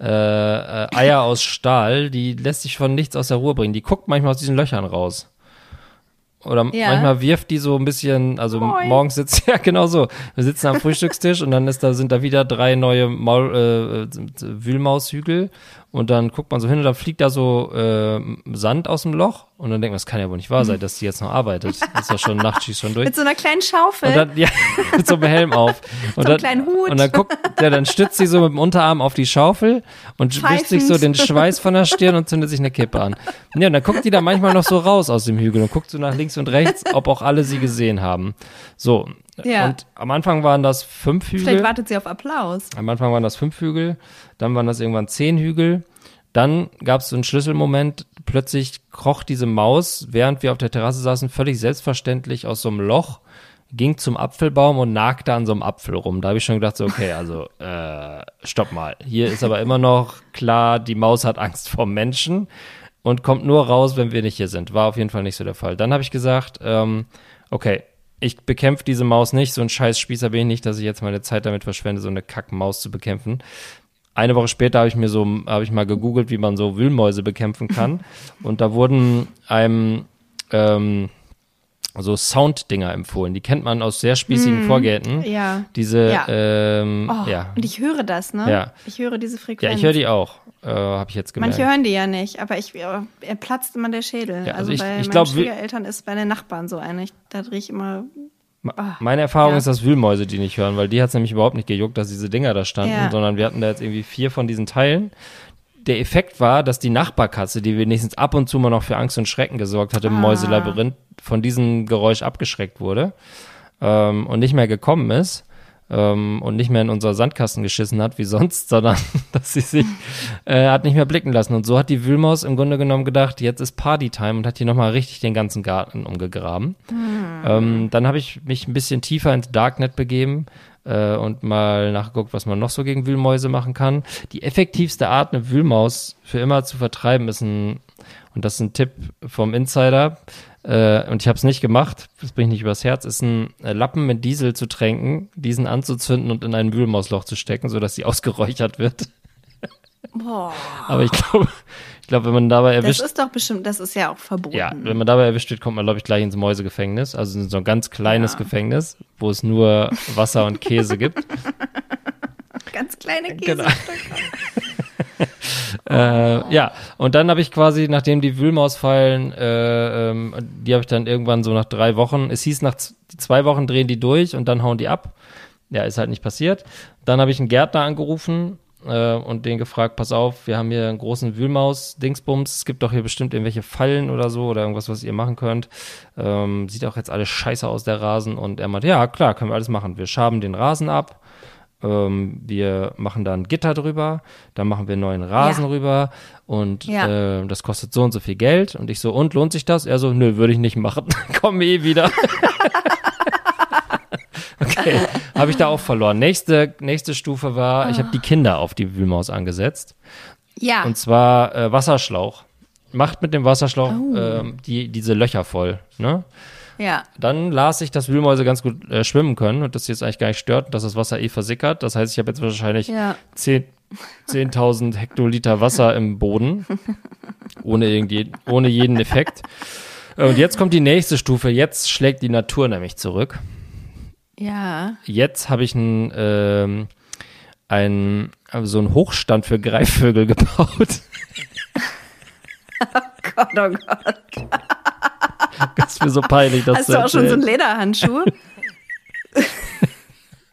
äh, 0.00 0.04
äh, 0.06 0.86
Eier 0.94 1.22
aus 1.22 1.42
Stahl, 1.42 2.10
die 2.10 2.34
lässt 2.34 2.62
sich 2.62 2.76
von 2.76 2.94
nichts 2.94 3.16
aus 3.16 3.28
der 3.28 3.36
Ruhe 3.38 3.54
bringen. 3.54 3.72
Die 3.72 3.82
guckt 3.82 4.08
manchmal 4.08 4.32
aus 4.32 4.38
diesen 4.38 4.56
Löchern 4.56 4.84
raus. 4.84 5.26
oder 6.44 6.64
Ja. 6.72 6.88
manchmal 6.88 7.20
wirft 7.20 7.50
die 7.50 7.58
so 7.58 7.76
ein 7.76 7.84
bisschen, 7.84 8.38
also 8.38 8.60
Moin. 8.60 8.88
morgens 8.88 9.14
sitzt, 9.16 9.46
ja 9.46 9.58
genau 9.58 9.86
so, 9.86 10.08
wir 10.34 10.44
sitzen 10.44 10.68
am 10.68 10.80
Frühstückstisch 10.80 11.42
und 11.42 11.50
dann 11.50 11.68
ist 11.68 11.82
da, 11.82 11.92
sind 11.92 12.12
da 12.12 12.22
wieder 12.22 12.44
drei 12.46 12.76
neue 12.76 13.08
Maul, 13.08 13.54
äh, 13.54 14.02
äh, 14.04 14.08
Wühlmaushügel 14.40 15.50
und 15.92 16.08
dann 16.08 16.30
guckt 16.30 16.50
man 16.50 16.60
so 16.60 16.68
hin 16.68 16.78
und 16.78 16.84
dann 16.84 16.94
fliegt 16.94 17.20
da 17.20 17.28
so 17.30 17.70
äh, 17.74 18.20
Sand 18.54 18.88
aus 18.88 19.02
dem 19.02 19.12
Loch 19.12 19.46
und 19.60 19.68
dann 19.70 19.82
denkt 19.82 19.92
man, 19.92 19.96
das 19.96 20.06
kann 20.06 20.20
ja 20.20 20.30
wohl 20.30 20.38
nicht 20.38 20.48
wahr 20.48 20.64
sein, 20.64 20.80
dass 20.80 20.98
die 20.98 21.04
jetzt 21.04 21.20
noch 21.20 21.30
arbeitet. 21.30 21.80
Das 21.92 22.00
ist 22.00 22.10
ja 22.10 22.16
schon 22.16 22.38
Nachtschicht 22.38 22.80
schon 22.80 22.94
durch. 22.94 23.04
Mit 23.04 23.14
so 23.14 23.20
einer 23.20 23.34
kleinen 23.34 23.60
Schaufel. 23.60 24.08
Und 24.08 24.16
dann, 24.16 24.36
ja, 24.36 24.48
mit 24.96 25.06
so 25.06 25.14
einem 25.16 25.24
Helm 25.24 25.52
auf. 25.52 25.82
Und 26.16 26.24
einem 26.24 26.26
dann, 26.26 26.38
kleinen 26.38 26.66
Hut. 26.66 26.90
Und 26.90 26.98
dann 26.98 27.12
guckt, 27.12 27.36
ja, 27.60 27.68
dann 27.68 27.84
stützt 27.84 28.16
sie 28.16 28.26
so 28.26 28.40
mit 28.40 28.52
dem 28.52 28.58
Unterarm 28.58 29.02
auf 29.02 29.12
die 29.12 29.26
Schaufel 29.26 29.82
und 30.16 30.42
wischt 30.42 30.66
sich 30.66 30.86
so 30.86 30.96
den. 30.96 31.14
Schweiß 31.14 31.58
von 31.58 31.74
der 31.74 31.84
Stirn 31.84 32.14
und 32.14 32.28
zündet 32.28 32.48
sich 32.48 32.58
eine 32.58 32.70
Kippe 32.70 33.00
an. 33.00 33.16
Ja, 33.54 33.66
und 33.66 33.74
dann 33.74 33.82
guckt 33.82 34.04
die 34.04 34.10
da 34.10 34.22
manchmal 34.22 34.54
noch 34.54 34.64
so 34.64 34.78
raus 34.78 35.10
aus 35.10 35.24
dem 35.26 35.38
Hügel 35.38 35.60
und 35.60 35.70
guckt 35.70 35.90
so 35.90 35.98
nach 35.98 36.14
links 36.14 36.38
und 36.38 36.48
rechts, 36.48 36.82
ob 36.94 37.08
auch 37.08 37.20
alle 37.20 37.44
sie 37.44 37.58
gesehen 37.58 38.00
haben. 38.00 38.34
So. 38.76 39.08
Ja. 39.44 39.66
Und 39.66 39.86
am 39.94 40.10
Anfang 40.10 40.42
waren 40.42 40.62
das 40.62 40.82
fünf 40.82 41.26
Vielleicht 41.26 41.48
Hügel. 41.48 41.62
wartet 41.62 41.88
sie 41.88 41.96
auf 41.96 42.06
Applaus. 42.06 42.68
Am 42.76 42.88
Anfang 42.88 43.12
waren 43.12 43.22
das 43.22 43.36
fünf 43.36 43.60
Hügel, 43.60 43.96
dann 44.38 44.54
waren 44.54 44.66
das 44.66 44.80
irgendwann 44.80 45.08
zehn 45.08 45.36
Hügel. 45.36 45.84
Dann 46.32 46.70
gab 46.84 47.00
es 47.00 47.08
so 47.08 47.16
einen 47.16 47.24
Schlüsselmoment, 47.24 48.06
plötzlich 48.26 48.90
kroch 48.90 49.22
diese 49.22 49.46
Maus, 49.46 50.08
während 50.10 50.42
wir 50.42 50.52
auf 50.52 50.58
der 50.58 50.70
Terrasse 50.70 51.00
saßen, 51.00 51.28
völlig 51.28 51.58
selbstverständlich 51.58 52.46
aus 52.46 52.62
so 52.62 52.68
einem 52.68 52.80
Loch, 52.80 53.20
ging 53.72 53.98
zum 53.98 54.16
Apfelbaum 54.16 54.78
und 54.78 54.92
nagte 54.92 55.32
an 55.32 55.46
so 55.46 55.52
einem 55.52 55.62
Apfel 55.62 55.94
rum. 55.94 56.20
Da 56.20 56.28
habe 56.28 56.38
ich 56.38 56.44
schon 56.44 56.56
gedacht, 56.56 56.76
so, 56.76 56.84
okay, 56.84 57.12
also 57.12 57.48
äh, 57.58 58.22
stopp 58.42 58.72
mal. 58.72 58.96
Hier 59.04 59.28
ist 59.28 59.44
aber 59.44 59.60
immer 59.60 59.78
noch 59.78 60.16
klar, 60.32 60.78
die 60.80 60.94
Maus 60.96 61.24
hat 61.24 61.38
Angst 61.38 61.68
vor 61.68 61.86
Menschen 61.86 62.48
und 63.02 63.22
kommt 63.22 63.44
nur 63.44 63.66
raus, 63.66 63.96
wenn 63.96 64.12
wir 64.12 64.22
nicht 64.22 64.36
hier 64.36 64.48
sind. 64.48 64.74
War 64.74 64.88
auf 64.88 64.96
jeden 64.96 65.10
Fall 65.10 65.22
nicht 65.22 65.36
so 65.36 65.44
der 65.44 65.54
Fall. 65.54 65.76
Dann 65.76 65.92
habe 65.92 66.02
ich 66.02 66.10
gesagt, 66.10 66.58
ähm, 66.62 67.06
okay, 67.50 67.84
ich 68.20 68.44
bekämpfe 68.44 68.84
diese 68.84 69.04
Maus 69.04 69.32
nicht, 69.32 69.54
so 69.54 69.62
ein 69.62 69.70
scheiß 69.70 69.98
Spießer 69.98 70.30
bin 70.30 70.40
ich 70.40 70.46
nicht, 70.46 70.66
dass 70.66 70.78
ich 70.78 70.84
jetzt 70.84 71.02
meine 71.02 71.22
Zeit 71.22 71.46
damit 71.46 71.64
verschwende, 71.64 72.02
so 72.02 72.08
eine 72.08 72.22
Kackmaus 72.22 72.80
zu 72.80 72.90
bekämpfen. 72.90 73.38
Eine 74.14 74.34
Woche 74.34 74.48
später 74.48 74.80
habe 74.80 74.88
ich 74.88 74.96
mir 74.96 75.08
so, 75.08 75.26
habe 75.46 75.62
ich 75.64 75.70
mal 75.70 75.86
gegoogelt, 75.86 76.30
wie 76.30 76.38
man 76.38 76.56
so 76.56 76.76
Wühlmäuse 76.76 77.22
bekämpfen 77.22 77.68
kann. 77.68 78.00
Und 78.42 78.60
da 78.60 78.72
wurden 78.72 79.28
einem 79.46 80.04
ähm, 80.50 81.08
so 81.98 82.16
Sounddinger 82.16 82.92
empfohlen. 82.92 83.34
Die 83.34 83.40
kennt 83.40 83.64
man 83.64 83.82
aus 83.82 84.00
sehr 84.00 84.16
spießigen 84.16 84.66
Vorgärten. 84.66 85.22
Ja. 85.22 85.64
Diese, 85.76 86.10
Ja. 86.10 86.24
ähm, 86.28 87.10
Oh, 87.10 87.28
ja. 87.28 87.52
Und 87.56 87.64
ich 87.64 87.78
höre 87.80 88.02
das, 88.02 88.32
ne? 88.34 88.50
Ja. 88.50 88.72
Ich 88.86 88.98
höre 88.98 89.18
diese 89.18 89.38
Frequenz. 89.38 89.72
Ja, 89.72 89.76
ich 89.76 89.84
höre 89.84 89.92
die 89.92 90.06
auch, 90.06 90.36
äh, 90.62 90.68
habe 90.68 91.10
ich 91.10 91.16
jetzt 91.16 91.32
gemerkt. 91.34 91.56
Manche 91.58 91.68
hören 91.70 91.82
die 91.84 91.90
ja 91.90 92.06
nicht, 92.06 92.40
aber 92.40 92.58
ich, 92.58 92.74
äh, 92.74 93.00
er 93.20 93.34
platzt 93.36 93.74
immer 93.76 93.90
der 93.90 94.02
Schädel. 94.02 94.44
Ja, 94.46 94.54
also 94.54 94.70
also 94.70 94.72
ich- 94.72 94.80
bei 94.80 94.86
ich 94.96 95.06
meinen 95.06 95.10
glaub, 95.10 95.28
Schwiegereltern 95.28 95.84
ist 95.84 96.04
bei 96.06 96.14
den 96.14 96.28
Nachbarn 96.28 96.68
so 96.68 96.78
eine. 96.78 97.02
Ich, 97.04 97.12
da 97.28 97.42
drehe 97.42 97.58
ich 97.58 97.70
immer. 97.70 98.04
Ah, 98.76 98.96
Meine 99.00 99.22
Erfahrung 99.22 99.52
Ja. 99.52 99.58
ist, 99.58 99.66
dass 99.66 99.82
Wühlmäuse 99.84 100.26
die 100.26 100.38
nicht 100.38 100.58
hören, 100.58 100.76
weil 100.76 100.88
die 100.88 101.00
hat 101.00 101.08
es 101.08 101.14
nämlich 101.14 101.32
überhaupt 101.32 101.56
nicht 101.56 101.66
gejuckt, 101.68 101.96
dass 101.96 102.08
diese 102.08 102.28
Dinger 102.28 102.52
da 102.52 102.64
standen, 102.64 102.92
Ja. 102.94 103.10
sondern 103.10 103.36
wir 103.36 103.46
hatten 103.46 103.60
da 103.60 103.68
jetzt 103.68 103.80
irgendwie 103.80 104.02
vier 104.02 104.30
von 104.30 104.46
diesen 104.46 104.66
Teilen. 104.66 105.10
Der 105.86 105.98
Effekt 105.98 106.40
war, 106.40 106.62
dass 106.62 106.78
die 106.78 106.90
Nachbarkatze, 106.90 107.62
die 107.62 107.78
wenigstens 107.78 108.18
ab 108.18 108.34
und 108.34 108.48
zu 108.50 108.58
mal 108.58 108.68
noch 108.68 108.82
für 108.82 108.96
Angst 108.98 109.16
und 109.16 109.26
Schrecken 109.28 109.56
gesorgt 109.56 109.94
hat 109.94 110.04
im 110.04 110.16
Ah. 110.16 110.20
Mäuselabyrinth, 110.20 110.94
von 111.22 111.40
diesem 111.40 111.86
Geräusch 111.86 112.20
abgeschreckt 112.22 112.80
wurde 112.80 113.12
ähm, 113.80 114.26
und 114.26 114.40
nicht 114.40 114.52
mehr 114.52 114.68
gekommen 114.68 115.10
ist 115.10 115.44
ähm, 115.90 116.40
und 116.42 116.56
nicht 116.56 116.70
mehr 116.70 116.82
in 116.82 116.90
unser 116.90 117.14
Sandkasten 117.14 117.62
geschissen 117.62 118.00
hat 118.00 118.18
wie 118.18 118.24
sonst, 118.30 118.68
sondern 118.68 118.96
dass 119.32 119.52
sie 119.52 119.60
sich 119.60 119.86
äh, 120.44 120.68
hat 120.68 120.84
nicht 120.84 120.94
mehr 120.94 121.06
blicken 121.06 121.32
lassen. 121.32 121.54
Und 121.54 121.66
so 121.66 121.78
hat 121.78 121.90
die 121.90 122.04
Wühlmaus 122.04 122.44
im 122.44 122.56
Grunde 122.56 122.78
genommen 122.78 123.04
gedacht, 123.04 123.40
jetzt 123.40 123.60
ist 123.60 123.72
Partytime 123.72 124.38
und 124.38 124.46
hat 124.46 124.58
hier 124.58 124.66
nochmal 124.66 124.92
richtig 124.92 125.20
den 125.20 125.34
ganzen 125.34 125.62
Garten 125.62 126.06
umgegraben. 126.06 126.76
Ähm, 127.44 127.88
dann 127.90 128.06
habe 128.06 128.18
ich 128.18 128.40
mich 128.44 128.68
ein 128.68 128.72
bisschen 128.72 129.00
tiefer 129.00 129.34
ins 129.34 129.50
Darknet 129.50 129.96
begeben 129.96 130.46
äh, 130.84 131.16
und 131.16 131.42
mal 131.42 131.92
nachgeguckt, 131.92 132.32
was 132.32 132.46
man 132.46 132.58
noch 132.58 132.70
so 132.70 132.84
gegen 132.84 133.06
Wühlmäuse 133.06 133.48
machen 133.48 133.74
kann. 133.74 134.02
Die 134.32 134.42
effektivste 134.42 135.08
Art, 135.08 135.32
eine 135.32 135.50
Wühlmaus 135.50 136.16
für 136.22 136.38
immer 136.38 136.64
zu 136.64 136.76
vertreiben, 136.76 137.28
ist 137.28 137.40
ein, 137.40 137.80
und 138.34 138.44
das 138.44 138.54
ist 138.54 138.60
ein 138.60 138.72
Tipp 138.72 138.90
vom 139.26 139.54
Insider, 139.54 140.18
äh, 140.62 141.08
und 141.10 141.22
ich 141.22 141.28
habe 141.28 141.36
es 141.36 141.44
nicht 141.44 141.60
gemacht, 141.60 142.08
das 142.20 142.32
bringt 142.32 142.50
nicht 142.50 142.60
übers 142.62 142.84
Herz, 142.84 143.04
ist 143.04 143.22
ein 143.22 143.54
äh, 143.62 143.72
Lappen 143.72 144.06
mit 144.06 144.24
Diesel 144.24 144.54
zu 144.54 144.66
tränken, 144.66 145.28
diesen 145.34 145.66
anzuzünden 145.66 146.30
und 146.30 146.44
in 146.44 146.54
ein 146.54 146.72
Wühlmausloch 146.72 147.24
zu 147.24 147.36
stecken, 147.36 147.68
sodass 147.68 147.94
sie 147.94 148.04
ausgeräuchert 148.06 148.78
wird. 148.78 149.08
boah. 150.14 150.52
Aber 150.88 151.02
ich 151.04 151.10
glaube, 151.12 151.48
ich 152.02 152.06
glaube, 152.08 152.26
wenn 152.26 152.34
man 152.34 152.48
dabei 152.48 152.74
Das 152.76 152.84
erwischt, 152.84 153.00
ist 153.02 153.18
doch 153.18 153.28
bestimmt, 153.30 153.64
das 153.66 153.78
ist 153.80 153.94
ja 153.94 154.10
auch 154.10 154.18
verboten. 154.18 154.56
ja, 154.56 154.72
wenn 154.74 154.96
man 154.96 155.06
dabei 155.06 155.26
erwischt 155.26 155.50
wird, 155.50 155.60
kommt 155.60 155.76
man, 155.76 155.86
glaube 155.86 155.98
ich, 155.98 156.04
gleich 156.04 156.22
ins 156.22 156.36
Mäusegefängnis. 156.36 157.14
Also 157.14 157.38
in 157.38 157.48
so 157.48 157.56
ein 157.58 157.64
ganz 157.64 157.90
kleines 157.90 158.32
Ja. 158.32 158.38
Gefängnis, 158.38 158.96
wo 159.18 159.30
es 159.30 159.42
nur 159.42 159.90
Wasser 160.14 160.44
und 160.46 160.60
Käse 160.60 160.98
gibt. 160.98 161.24
Ganz 162.72 162.98
kleine 162.98 163.36
Käse. 163.36 163.56
Genau. 163.56 163.68
Äh, 165.90 166.54
ja, 166.54 166.70
und 166.98 167.16
dann 167.16 167.30
habe 167.30 167.40
ich 167.40 167.50
quasi, 167.50 167.88
nachdem 167.88 168.20
die 168.20 168.38
Wühlmausfallen, 168.38 169.32
äh, 169.32 170.10
ähm, 170.10 170.34
die 170.38 170.72
habe 170.72 170.82
ich 170.82 170.86
dann 170.86 171.08
irgendwann 171.08 171.42
so 171.42 171.52
nach 171.52 171.64
drei 171.64 171.96
Wochen, 171.96 172.28
es 172.30 172.42
hieß 172.42 172.62
nach 172.62 172.76
zwei 172.76 173.44
Wochen 173.44 173.66
drehen 173.66 173.88
die 173.88 173.98
durch 173.98 174.36
und 174.36 174.46
dann 174.46 174.62
hauen 174.62 174.78
die 174.78 174.86
ab. 174.86 175.14
Ja, 175.70 175.82
ist 175.82 175.98
halt 175.98 176.10
nicht 176.10 176.22
passiert. 176.22 176.64
Dann 177.04 177.20
habe 177.20 177.30
ich 177.30 177.40
einen 177.40 177.48
Gärtner 177.48 177.82
angerufen 177.82 178.58
äh, 178.86 179.14
und 179.14 179.46
den 179.46 179.58
gefragt, 179.58 179.96
pass 179.96 180.12
auf, 180.12 180.46
wir 180.46 180.58
haben 180.58 180.70
hier 180.70 180.88
einen 180.88 180.98
großen 180.98 181.36
Wühlmaus-Dingsbums, 181.36 182.56
es 182.56 182.64
gibt 182.64 182.82
doch 182.84 182.92
hier 182.92 183.02
bestimmt 183.02 183.34
irgendwelche 183.34 183.62
Fallen 183.62 184.10
oder 184.10 184.30
so 184.30 184.46
oder 184.46 184.62
irgendwas, 184.62 184.88
was 184.88 185.02
ihr 185.02 185.12
machen 185.12 185.34
könnt. 185.34 185.68
Ähm, 186.16 186.68
sieht 186.68 186.84
auch 186.84 186.96
jetzt 186.96 187.10
alles 187.10 187.28
scheiße 187.28 187.66
aus, 187.66 187.82
der 187.82 188.00
Rasen. 188.00 188.38
Und 188.38 188.60
er 188.60 188.68
meinte, 188.68 188.86
ja, 188.86 189.06
klar, 189.08 189.34
können 189.34 189.50
wir 189.50 189.54
alles 189.56 189.68
machen. 189.68 189.96
Wir 189.96 190.06
schaben 190.06 190.40
den 190.40 190.54
Rasen 190.54 190.88
ab, 190.88 191.20
ähm, 191.82 192.40
wir 192.46 192.92
machen 192.96 193.24
da 193.24 193.32
ein 193.34 193.44
Gitter 193.44 193.74
drüber, 193.74 194.22
dann 194.54 194.68
machen 194.68 194.88
wir 194.88 194.96
neuen 194.96 195.22
Rasen 195.22 195.64
Ja. 195.64 195.70
rüber 195.70 196.10
und 196.46 196.84
Ja. 196.84 197.40
äh, 197.40 197.46
das 197.46 197.62
kostet 197.62 197.92
so 197.92 198.02
und 198.02 198.12
so 198.12 198.20
viel 198.20 198.36
Geld. 198.36 198.74
Und 198.74 198.90
ich 198.90 199.00
so, 199.00 199.12
und 199.12 199.34
lohnt 199.34 199.52
sich 199.52 199.64
das? 199.64 199.86
Er 199.86 199.98
so, 199.98 200.12
nö, 200.12 200.36
würde 200.36 200.52
ich 200.52 200.58
nicht 200.58 200.76
machen. 200.76 201.06
Komm 201.40 201.60
eh 201.62 201.82
wieder. 201.82 202.10
okay, 204.60 205.00
habe 205.36 205.50
ich 205.50 205.56
da 205.56 205.68
auch 205.68 205.80
verloren. 205.80 206.18
Nächste, 206.18 206.74
nächste 206.80 207.14
Stufe 207.14 207.56
war, 207.56 207.90
ich 207.90 207.98
habe 207.98 208.10
die 208.12 208.18
Kinder 208.18 208.58
auf 208.58 208.74
die 208.74 208.94
Wühlmaus 208.96 209.30
angesetzt. 209.30 209.94
Ja. 210.58 210.84
Und 210.84 210.96
zwar 210.96 211.54
äh, 211.54 211.72
Wasserschlauch. 211.72 212.44
Macht 212.92 213.22
mit 213.22 213.32
dem 213.32 213.44
Wasserschlauch 213.44 213.92
Oh. 213.92 214.16
ähm, 214.16 214.56
die, 214.66 214.88
diese 214.88 215.14
Löcher 215.14 215.44
voll. 215.44 215.78
Ne? 215.98 216.24
Ja. 216.80 217.02
Dann 217.18 217.52
las 217.52 217.80
ich, 217.80 217.90
dass 217.90 218.08
Wühlmäuse 218.08 218.44
ganz 218.44 218.62
gut 218.62 218.90
äh, 218.90 219.04
schwimmen 219.04 219.36
können 219.36 219.62
und 219.62 219.74
das 219.74 219.86
jetzt 219.86 220.02
eigentlich 220.02 220.18
gar 220.18 220.28
nicht 220.28 220.38
stört, 220.38 220.74
dass 220.74 220.82
das 220.82 220.96
Wasser 220.96 221.20
eh 221.20 221.28
versickert. 221.28 221.82
Das 221.82 221.94
heißt, 221.94 222.12
ich 222.12 222.18
habe 222.18 222.30
jetzt 222.30 222.40
wahrscheinlich 222.40 222.88
Ja. 222.88 223.16
10 223.34 223.64
10.000 224.28 224.96
Hektoliter 224.96 225.60
Wasser 225.60 225.96
im 225.96 226.18
Boden, 226.20 226.64
ohne, 227.62 227.88
irgendwie, 227.88 228.30
ohne 228.46 228.68
jeden 228.68 229.00
Effekt. 229.00 229.42
Und 230.16 230.38
jetzt 230.38 230.58
kommt 230.58 230.72
die 230.72 230.80
nächste 230.80 231.18
Stufe. 231.18 231.48
Jetzt 231.48 231.90
schlägt 231.90 232.22
die 232.22 232.28
Natur 232.28 232.68
nämlich 232.68 232.96
zurück. 232.96 233.40
Ja. 234.38 234.94
Jetzt 235.04 235.50
habe 235.50 235.64
ich 235.64 235.74
ein, 235.74 236.12
ähm, 236.14 236.88
ein, 237.68 238.30
so 238.62 238.78
einen 238.78 238.94
Hochstand 238.94 239.44
für 239.44 239.58
Greifvögel 239.58 240.26
gebaut. 240.34 240.68
Gott, 243.34 243.48
oh 243.56 243.70
Gott. 243.70 244.70
Das 245.76 245.92
ist 245.94 246.04
mir 246.04 246.10
so 246.10 246.20
peinlich, 246.20 246.64
das 246.64 246.78
Hast 246.78 246.88
du 246.88 247.04
auch 247.04 247.08
schon 247.08 247.28
so 247.28 247.34
einen. 247.34 247.42
Lederhandschuh? 247.42 248.24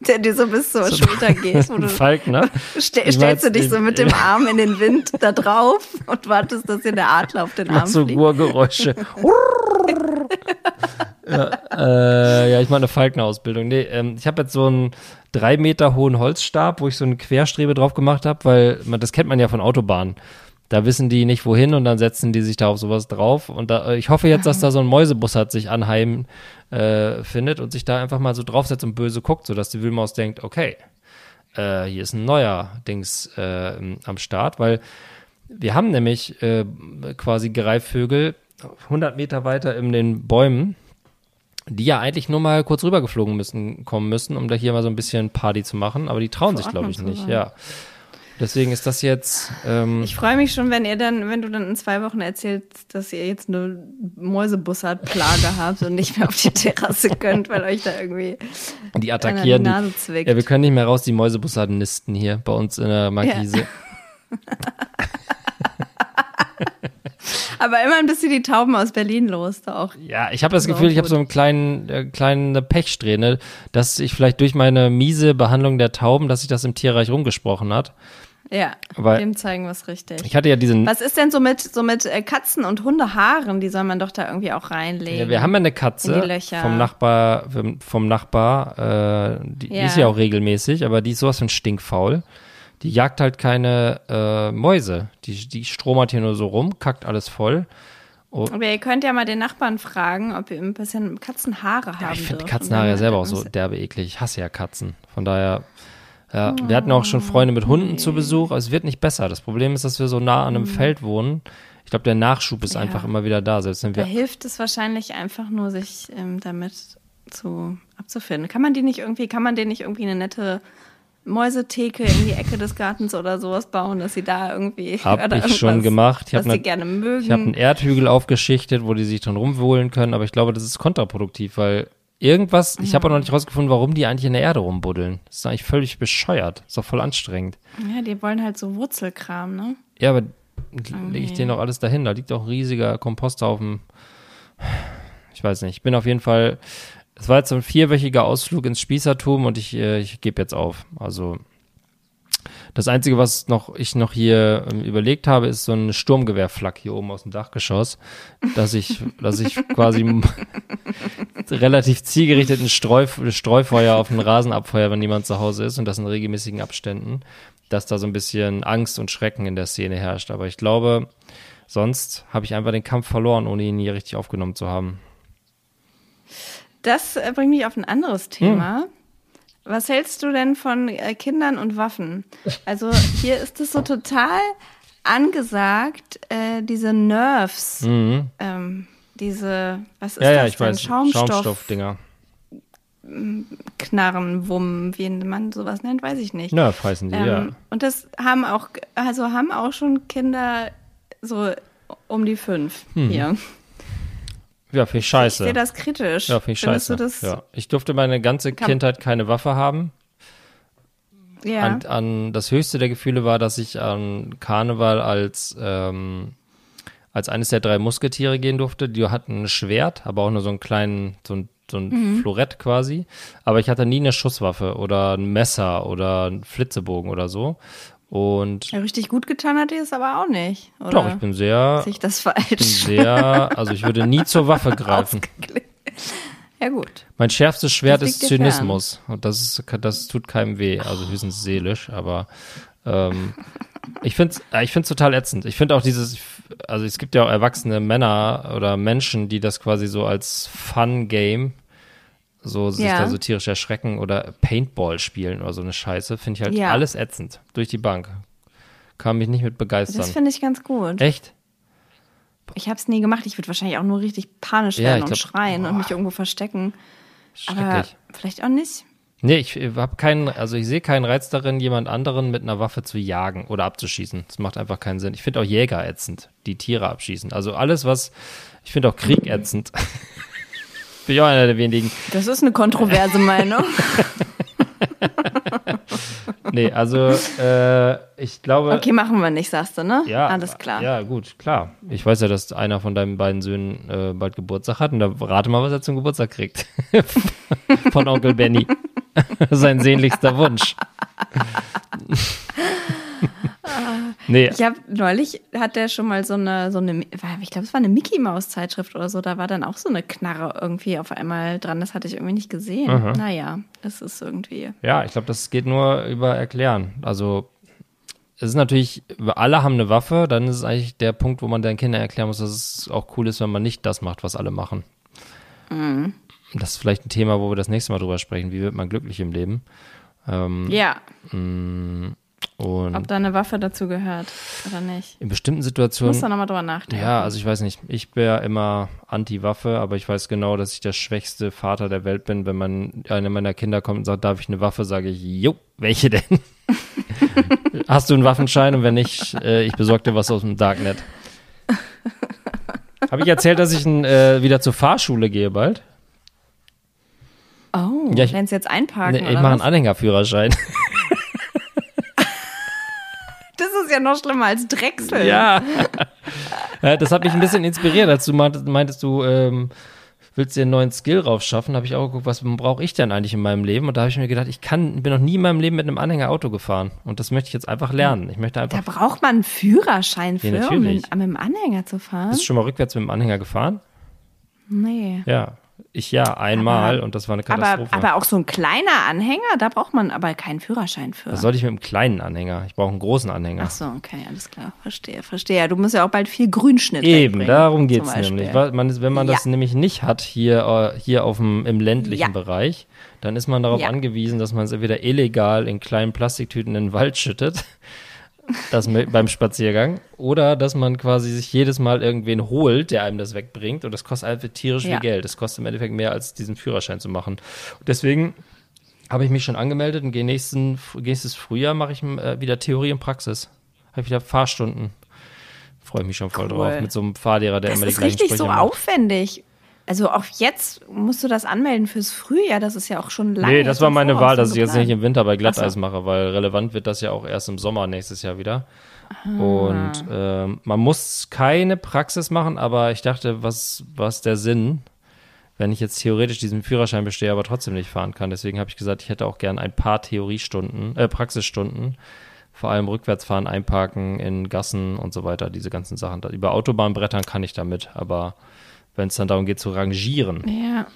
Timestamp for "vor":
452.52-452.72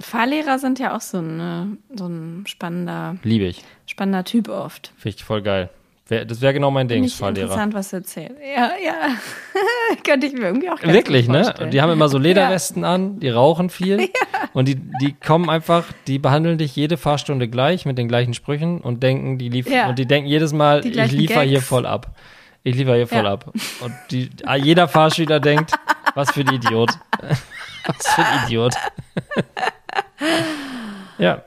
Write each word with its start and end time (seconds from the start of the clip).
Fahrlehrer 0.00 0.58
sind 0.58 0.80
ja 0.80 0.96
auch 0.96 1.00
so, 1.00 1.18
eine, 1.18 1.76
so 1.94 2.06
ein 2.08 2.44
spannender, 2.48 3.16
liebe 3.22 3.44
ich. 3.44 3.62
spannender 3.86 4.24
Typ 4.24 4.48
oft. 4.48 4.92
Finde 4.96 5.16
ich 5.16 5.22
voll 5.24 5.40
geil. 5.42 5.70
Wär, 6.08 6.24
das 6.24 6.40
wäre 6.40 6.52
genau 6.52 6.70
mein 6.72 6.88
Ding, 6.88 7.04
ich 7.04 7.14
Fahrlehrer. 7.14 7.44
interessant, 7.46 7.74
was 7.74 7.90
du 7.90 7.96
erzählst. 7.98 8.34
Ja, 8.42 8.72
ja. 8.84 9.16
Könnte 10.04 10.26
ich 10.26 10.32
mir 10.32 10.46
irgendwie 10.46 10.68
auch 10.68 10.82
Wirklich, 10.82 11.28
ne? 11.28 11.54
Und 11.60 11.72
die 11.72 11.80
haben 11.80 11.92
immer 11.92 12.08
so 12.08 12.18
Lederwesten 12.18 12.84
an, 12.84 13.20
die 13.20 13.28
rauchen 13.30 13.70
viel. 13.70 14.10
Und 14.52 14.66
die, 14.68 14.74
die 15.00 15.12
kommen 15.14 15.48
einfach, 15.48 15.84
die 16.08 16.18
behandeln 16.18 16.58
dich 16.58 16.74
jede 16.76 16.96
Fahrstunde 16.96 17.48
gleich 17.48 17.86
mit 17.86 17.96
den 17.96 18.06
gleichen 18.08 18.34
Sprüchen 18.34 18.80
und 18.80 19.02
denken, 19.02 19.38
die 19.38 19.48
lief 19.48 19.68
Ja. 19.68 19.88
und 19.88 19.98
die 19.98 20.06
denken 20.06 20.28
jedes 20.28 20.52
Mal, 20.52 20.84
ich 20.86 21.10
liefere 21.10 21.42
hier 21.42 21.60
voll 21.60 21.86
ab. 21.86 22.14
Ich 22.62 22.76
liefere 22.76 22.96
hier 22.96 23.08
voll 23.08 23.24
Ja. 23.24 23.32
ab. 23.32 23.52
Und 23.80 23.92
die, 24.12 24.30
ah, 24.44 24.54
jeder 24.54 24.86
Fahrschüler 24.86 25.40
denkt, 25.40 25.72
was 26.14 26.30
für 26.30 26.40
ein 26.40 26.48
Idiot. 26.54 26.90
was 27.86 28.06
für 28.14 28.24
ein 28.24 28.44
Idiot. 28.46 28.74
ja, 31.18 31.42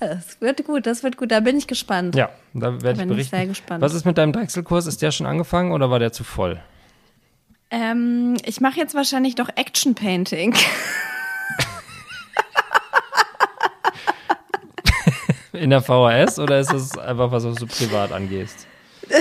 Das 0.00 0.40
wird 0.40 0.64
gut, 0.64 0.86
das 0.86 1.02
wird 1.02 1.16
gut. 1.16 1.30
Da 1.30 1.40
bin 1.40 1.56
ich 1.56 1.66
gespannt. 1.66 2.14
ja, 2.14 2.28
da 2.54 2.82
werde 2.82 2.90
ich 2.92 2.98
bin 2.98 3.08
ich 3.10 3.16
berichten. 3.16 3.36
sehr 3.36 3.46
gespannt. 3.46 3.82
Was 3.82 3.94
ist 3.94 4.04
mit 4.04 4.18
deinem 4.18 4.32
Drechselkurs? 4.32 4.86
Ist 4.86 5.02
der 5.02 5.10
schon 5.10 5.26
angefangen 5.26 5.72
oder 5.72 5.90
war 5.90 5.98
der 5.98 6.12
zu 6.12 6.24
voll? 6.24 6.60
Ähm, 7.70 8.36
ich 8.44 8.60
mache 8.60 8.78
jetzt 8.78 8.94
wahrscheinlich 8.94 9.34
doch 9.34 9.48
Action 9.56 9.94
Painting. 9.94 10.54
In 15.52 15.70
der 15.70 15.80
VHS 15.80 16.38
oder 16.38 16.60
ist 16.60 16.72
das 16.72 16.96
einfach 16.98 17.30
was, 17.32 17.44
was 17.44 17.56
du 17.56 17.66
privat 17.66 18.12
angehst? 18.12 18.66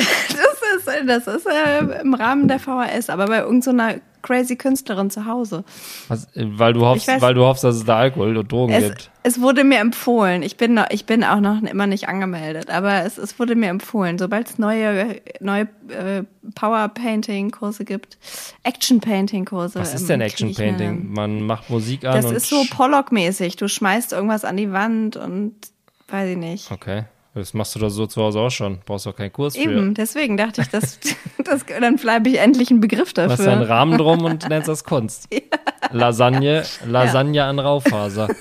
Das 0.85 0.93
ist, 0.93 1.07
das 1.07 1.27
ist 1.27 1.45
äh, 1.47 2.01
im 2.01 2.13
Rahmen 2.15 2.47
der 2.49 2.59
VHS, 2.59 3.09
aber 3.09 3.27
bei 3.27 3.39
irgendeiner 3.39 3.95
crazy 4.25 4.55
Künstlerin 4.55 5.09
zu 5.09 5.25
Hause. 5.25 5.63
Was, 6.07 6.25
äh, 6.35 6.45
weil 6.47 6.73
du 6.73 6.85
hoffst, 6.85 7.07
weiß- 7.07 7.21
weil 7.21 7.33
du 7.33 7.43
hoffst, 7.45 7.63
dass 7.63 7.75
es 7.75 7.85
da 7.85 7.97
Alkohol 7.97 8.35
und 8.37 8.51
Drogen 8.51 8.73
Es, 8.73 8.83
gibt. 8.83 9.11
es 9.23 9.39
wurde 9.39 9.63
mir 9.63 9.79
empfohlen. 9.79 10.41
Ich 10.43 10.57
bin, 10.57 10.73
noch, 10.73 10.87
ich 10.89 11.05
bin 11.05 11.23
auch 11.23 11.39
noch 11.39 11.61
immer 11.61 11.87
nicht 11.87 12.09
angemeldet, 12.09 12.69
aber 12.69 13.03
es, 13.05 13.17
es 13.17 13.37
wurde 13.39 13.55
mir 13.55 13.69
empfohlen, 13.69 14.17
sobald 14.17 14.49
es 14.49 14.57
neue, 14.57 15.21
neue 15.39 15.67
äh, 15.89 16.23
Power 16.55 16.87
Painting 16.89 17.51
Kurse 17.51 17.85
gibt, 17.85 18.17
Action 18.63 18.99
Painting 18.99 19.45
Kurse. 19.45 19.79
Was 19.79 19.93
ist 19.93 20.01
ähm, 20.01 20.07
denn 20.07 20.19
krieg 20.21 20.31
Action 20.31 20.49
ich 20.49 20.59
eine- 20.61 20.77
Painting? 20.77 21.13
Man 21.13 21.41
macht 21.41 21.69
Musik 21.69 22.03
an 22.05 22.15
Das 22.21 22.31
ist 22.31 22.49
so 22.49 22.63
Pollock-mäßig. 22.71 23.55
Du 23.55 23.67
schmeißt 23.67 24.11
irgendwas 24.13 24.43
an 24.43 24.57
die 24.57 24.71
Wand 24.71 25.15
und 25.17 25.53
weiß 26.09 26.31
ich 26.31 26.37
nicht. 26.37 26.71
Okay. 26.71 27.03
Das 27.35 27.53
machst 27.53 27.75
du 27.75 27.79
doch 27.79 27.89
so 27.89 28.07
zu 28.07 28.21
Hause 28.21 28.39
auch 28.39 28.49
schon. 28.49 28.79
Brauchst 28.85 29.05
doch 29.05 29.15
keinen 29.15 29.33
Kurs 29.33 29.57
für. 29.57 29.63
Eben, 29.63 29.93
deswegen 29.93 30.37
dachte 30.37 30.61
ich, 30.61 30.69
dass, 30.69 30.99
dass 31.43 31.65
dann 31.65 31.97
bleibe 31.97 32.29
ich 32.29 32.39
endlich 32.39 32.71
einen 32.71 32.79
Begriff 32.79 33.13
Du 33.13 33.23
hast 33.23 33.41
einen 33.41 33.59
dafür. 33.59 33.69
Rahmen 33.69 33.97
drum 33.97 34.23
und 34.23 34.47
nennst 34.47 34.69
das 34.69 34.85
Kunst. 34.85 35.27
Lasagne, 35.91 36.63
Lasagne 36.87 37.43
an 37.43 37.59
Raufaser. 37.59 38.29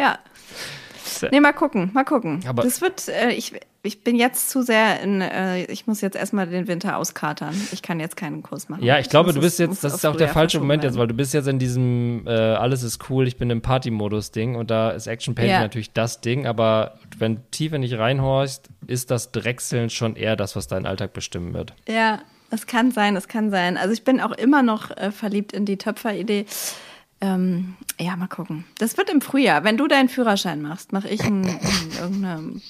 Ja. 0.00 0.18
Nee, 1.30 1.40
mal 1.40 1.52
gucken, 1.52 1.90
mal 1.92 2.04
gucken. 2.04 2.40
Aber- 2.48 2.62
das 2.62 2.80
wird, 2.80 3.08
äh, 3.08 3.30
ich, 3.30 3.52
ich 3.82 4.02
bin 4.04 4.16
jetzt 4.16 4.50
zu 4.50 4.62
sehr 4.62 5.00
in, 5.00 5.20
äh, 5.20 5.64
ich 5.64 5.86
muss 5.86 6.00
jetzt 6.00 6.16
erstmal 6.16 6.46
den 6.46 6.66
Winter 6.68 6.96
auskatern. 6.96 7.54
Ich 7.72 7.82
kann 7.82 8.00
jetzt 8.00 8.16
keinen 8.16 8.42
Kurs 8.42 8.68
machen. 8.68 8.82
Ja, 8.82 8.98
ich 8.98 9.08
glaube, 9.08 9.28
muss 9.28 9.34
du 9.34 9.40
bist 9.40 9.60
es- 9.60 9.66
jetzt, 9.68 9.84
das 9.84 9.94
ist 9.94 10.04
auch 10.06 10.16
der 10.16 10.28
falsche 10.28 10.58
Moment 10.58 10.84
jetzt, 10.84 10.96
weil 10.98 11.06
du 11.06 11.14
bist 11.14 11.34
jetzt 11.34 11.46
in 11.48 11.58
diesem 11.58 12.26
äh, 12.26 12.30
alles 12.30 12.82
ist 12.82 13.10
cool, 13.10 13.26
ich 13.26 13.36
bin 13.36 13.50
im 13.50 13.62
Party-Modus-Ding 13.62 14.54
und 14.56 14.70
da 14.70 14.90
ist 14.90 15.06
Action 15.06 15.34
Painting 15.34 15.54
Ja. 15.54 15.60
natürlich 15.60 15.92
das 15.92 16.20
Ding, 16.20 16.46
aber 16.46 16.94
wenn 17.18 17.36
du 17.36 17.42
tiefer 17.50 17.78
nicht 17.78 17.96
reinhorchst, 17.98 18.68
ist 18.86 19.10
das 19.10 19.32
Drechseln 19.32 19.90
schon 19.90 20.16
eher 20.16 20.36
das, 20.36 20.56
was 20.56 20.66
deinen 20.66 20.86
Alltag 20.86 21.12
bestimmen 21.12 21.54
wird. 21.54 21.74
Ja, 21.88 22.20
es 22.50 22.66
kann 22.66 22.90
sein, 22.90 23.14
es 23.16 23.28
kann 23.28 23.50
sein. 23.50 23.76
Also 23.76 23.92
ich 23.92 24.02
bin 24.04 24.20
auch 24.20 24.32
immer 24.32 24.62
noch 24.62 24.90
äh, 24.96 25.12
verliebt 25.12 25.52
in 25.52 25.64
die 25.66 25.76
Töpferidee. 25.76 26.46
Ähm, 27.20 27.74
ja, 27.98 28.16
mal 28.16 28.28
gucken. 28.28 28.64
Das 28.78 28.96
wird 28.96 29.10
im 29.10 29.20
Frühjahr. 29.20 29.62
Wenn 29.62 29.76
du 29.76 29.86
deinen 29.88 30.08
Führerschein 30.08 30.62
machst, 30.62 30.92
mache 30.92 31.08
ich 31.08 31.22
einen, 31.22 31.44
irgendeinen, 32.00 32.62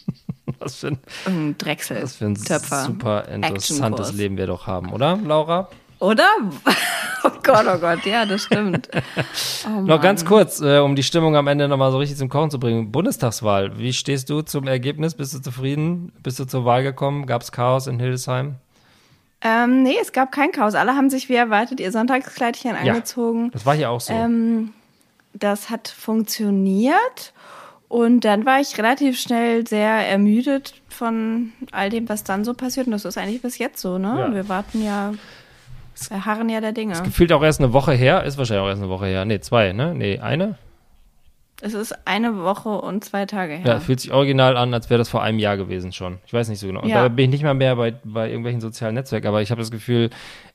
Was 0.59 0.77
für 0.77 0.89
ein, 0.89 0.99
irgendeinen 1.25 1.59
Drechsel. 1.59 2.03
was 2.03 2.17
für 2.17 2.27
ein 2.27 2.35
Töpfer. 2.35 2.85
super 2.85 3.29
interessantes. 3.29 4.13
Leben 4.13 4.37
wir 4.37 4.47
doch 4.47 4.67
haben, 4.67 4.93
oder, 4.93 5.17
Laura? 5.17 5.69
Oder? 6.01 6.29
Oh 7.23 7.29
Gott, 7.43 7.67
oh 7.69 7.77
Gott, 7.79 8.07
ja, 8.07 8.25
das 8.25 8.45
stimmt. 8.45 8.89
Oh 9.67 9.83
Noch 9.83 10.01
ganz 10.01 10.25
kurz, 10.25 10.63
äh, 10.63 10.79
um 10.79 10.97
die 10.97 11.03
Stimmung 11.03 11.37
am 11.37 11.47
Ende 11.49 11.69
nochmal 11.69 11.93
so 11.93 11.99
richtig 11.99 12.17
zum 12.17 12.31
Kochen 12.31 12.51
zu 12.51 12.59
bringen. 12.59 12.91
Bundestagswahl, 12.91 13.79
wie 13.79 13.93
stehst 13.93 14.31
du 14.31 14.41
zum 14.41 14.67
Ergebnis? 14.67 15.15
Bist 15.15 15.35
du 15.35 15.41
zufrieden? 15.41 16.13
Bist 16.23 16.39
du 16.39 16.47
zur 16.47 16.65
Wahl 16.65 16.83
gekommen? 16.83 17.27
Gab 17.27 17.43
es 17.43 17.53
Chaos 17.53 17.87
in 17.87 18.01
Hildesheim? 18.01 18.55
Ähm, 19.43 19.82
nee, 19.82 19.97
es 20.01 20.12
gab 20.12 20.32
kein 20.32 20.53
Chaos. 20.53 20.74
Alle 20.74 20.95
haben 20.95 21.09
sich 21.11 21.28
wie 21.28 21.34
erwartet 21.34 21.80
ihr 21.80 21.93
Sonntagskleidchen 21.93 22.72
Ja. 22.84 22.93
angezogen. 22.93 23.51
Das 23.53 23.64
war 23.64 23.74
hier 23.74 23.91
auch 23.91 24.01
so. 24.01 24.12
Ähm, 24.12 24.72
das 25.32 25.70
hat 25.70 25.88
funktioniert. 25.88 27.32
Und 27.88 28.20
dann 28.24 28.47
war 28.47 28.61
ich 28.61 28.78
relativ 28.78 29.18
schnell 29.18 29.66
sehr 29.66 29.91
ermüdet 29.91 30.74
von 30.88 31.53
all 31.72 31.91
dem, 31.91 32.09
was 32.09 32.22
dann 32.22 32.45
so 32.45 32.55
passiert. 32.55 32.86
Und 32.86 32.93
das 32.93 33.05
ist 33.05 33.18
eigentlich 33.18 33.43
bis 33.43 33.59
jetzt 33.59 33.80
so, 33.80 33.99
ne? 33.99 34.14
Ja. 34.18 34.34
Wir 34.34 34.49
warten 34.49 34.84
ja, 34.84 35.12
wir 36.09 36.24
harren 36.24 36.49
ja 36.49 36.61
der 36.61 36.72
Dinge. 36.72 37.01
Gefühlt 37.03 37.32
auch 37.32 37.43
erst 37.43 37.61
eine 37.61 37.72
Woche 37.72 37.93
her. 37.93 38.22
Ist 38.24 38.38
wahrscheinlich 38.38 38.64
auch 38.64 38.68
erst 38.68 38.82
eine 38.82 38.91
Woche 38.91 39.07
her. 39.07 39.24
Nee, 39.24 39.41
zwei, 39.41 39.72
ne? 39.72 39.93
Nee, 39.95 40.18
eine? 40.20 40.57
Es 41.63 41.75
ist 41.75 41.95
eine 42.07 42.43
Woche 42.43 42.71
und 42.71 43.05
zwei 43.05 43.27
Tage 43.27 43.55
her. 43.55 43.67
Ja, 43.75 43.81
fühlt 43.81 44.01
sich 44.01 44.13
original 44.13 44.57
an, 44.57 44.73
als 44.73 44.89
wäre 44.89 44.99
das 44.99 45.09
vor 45.09 45.23
einem 45.23 45.39
Jahr 45.39 45.57
gewesen 45.57 45.93
schon. 45.93 46.19
Ich 46.27 46.33
weiß 46.33 46.49
nicht 46.49 46.59
so 46.59 46.67
genau. 46.67 46.81
Und 46.83 46.89
Ja. 46.89 47.03
da 47.03 47.09
bin 47.09 47.27
ich 47.27 47.31
nicht 47.31 47.43
mal 47.45 47.55
mehr 47.55 47.77
bei, 47.77 47.95
bei 48.05 48.29
irgendwelchen 48.29 48.61
sozialen 48.61 48.95
Netzwerken, 48.95 49.27
aber 49.27 49.43
ich 49.43 49.51
habe 49.51 49.61
das 49.61 49.71
Gefühl, 49.71 50.11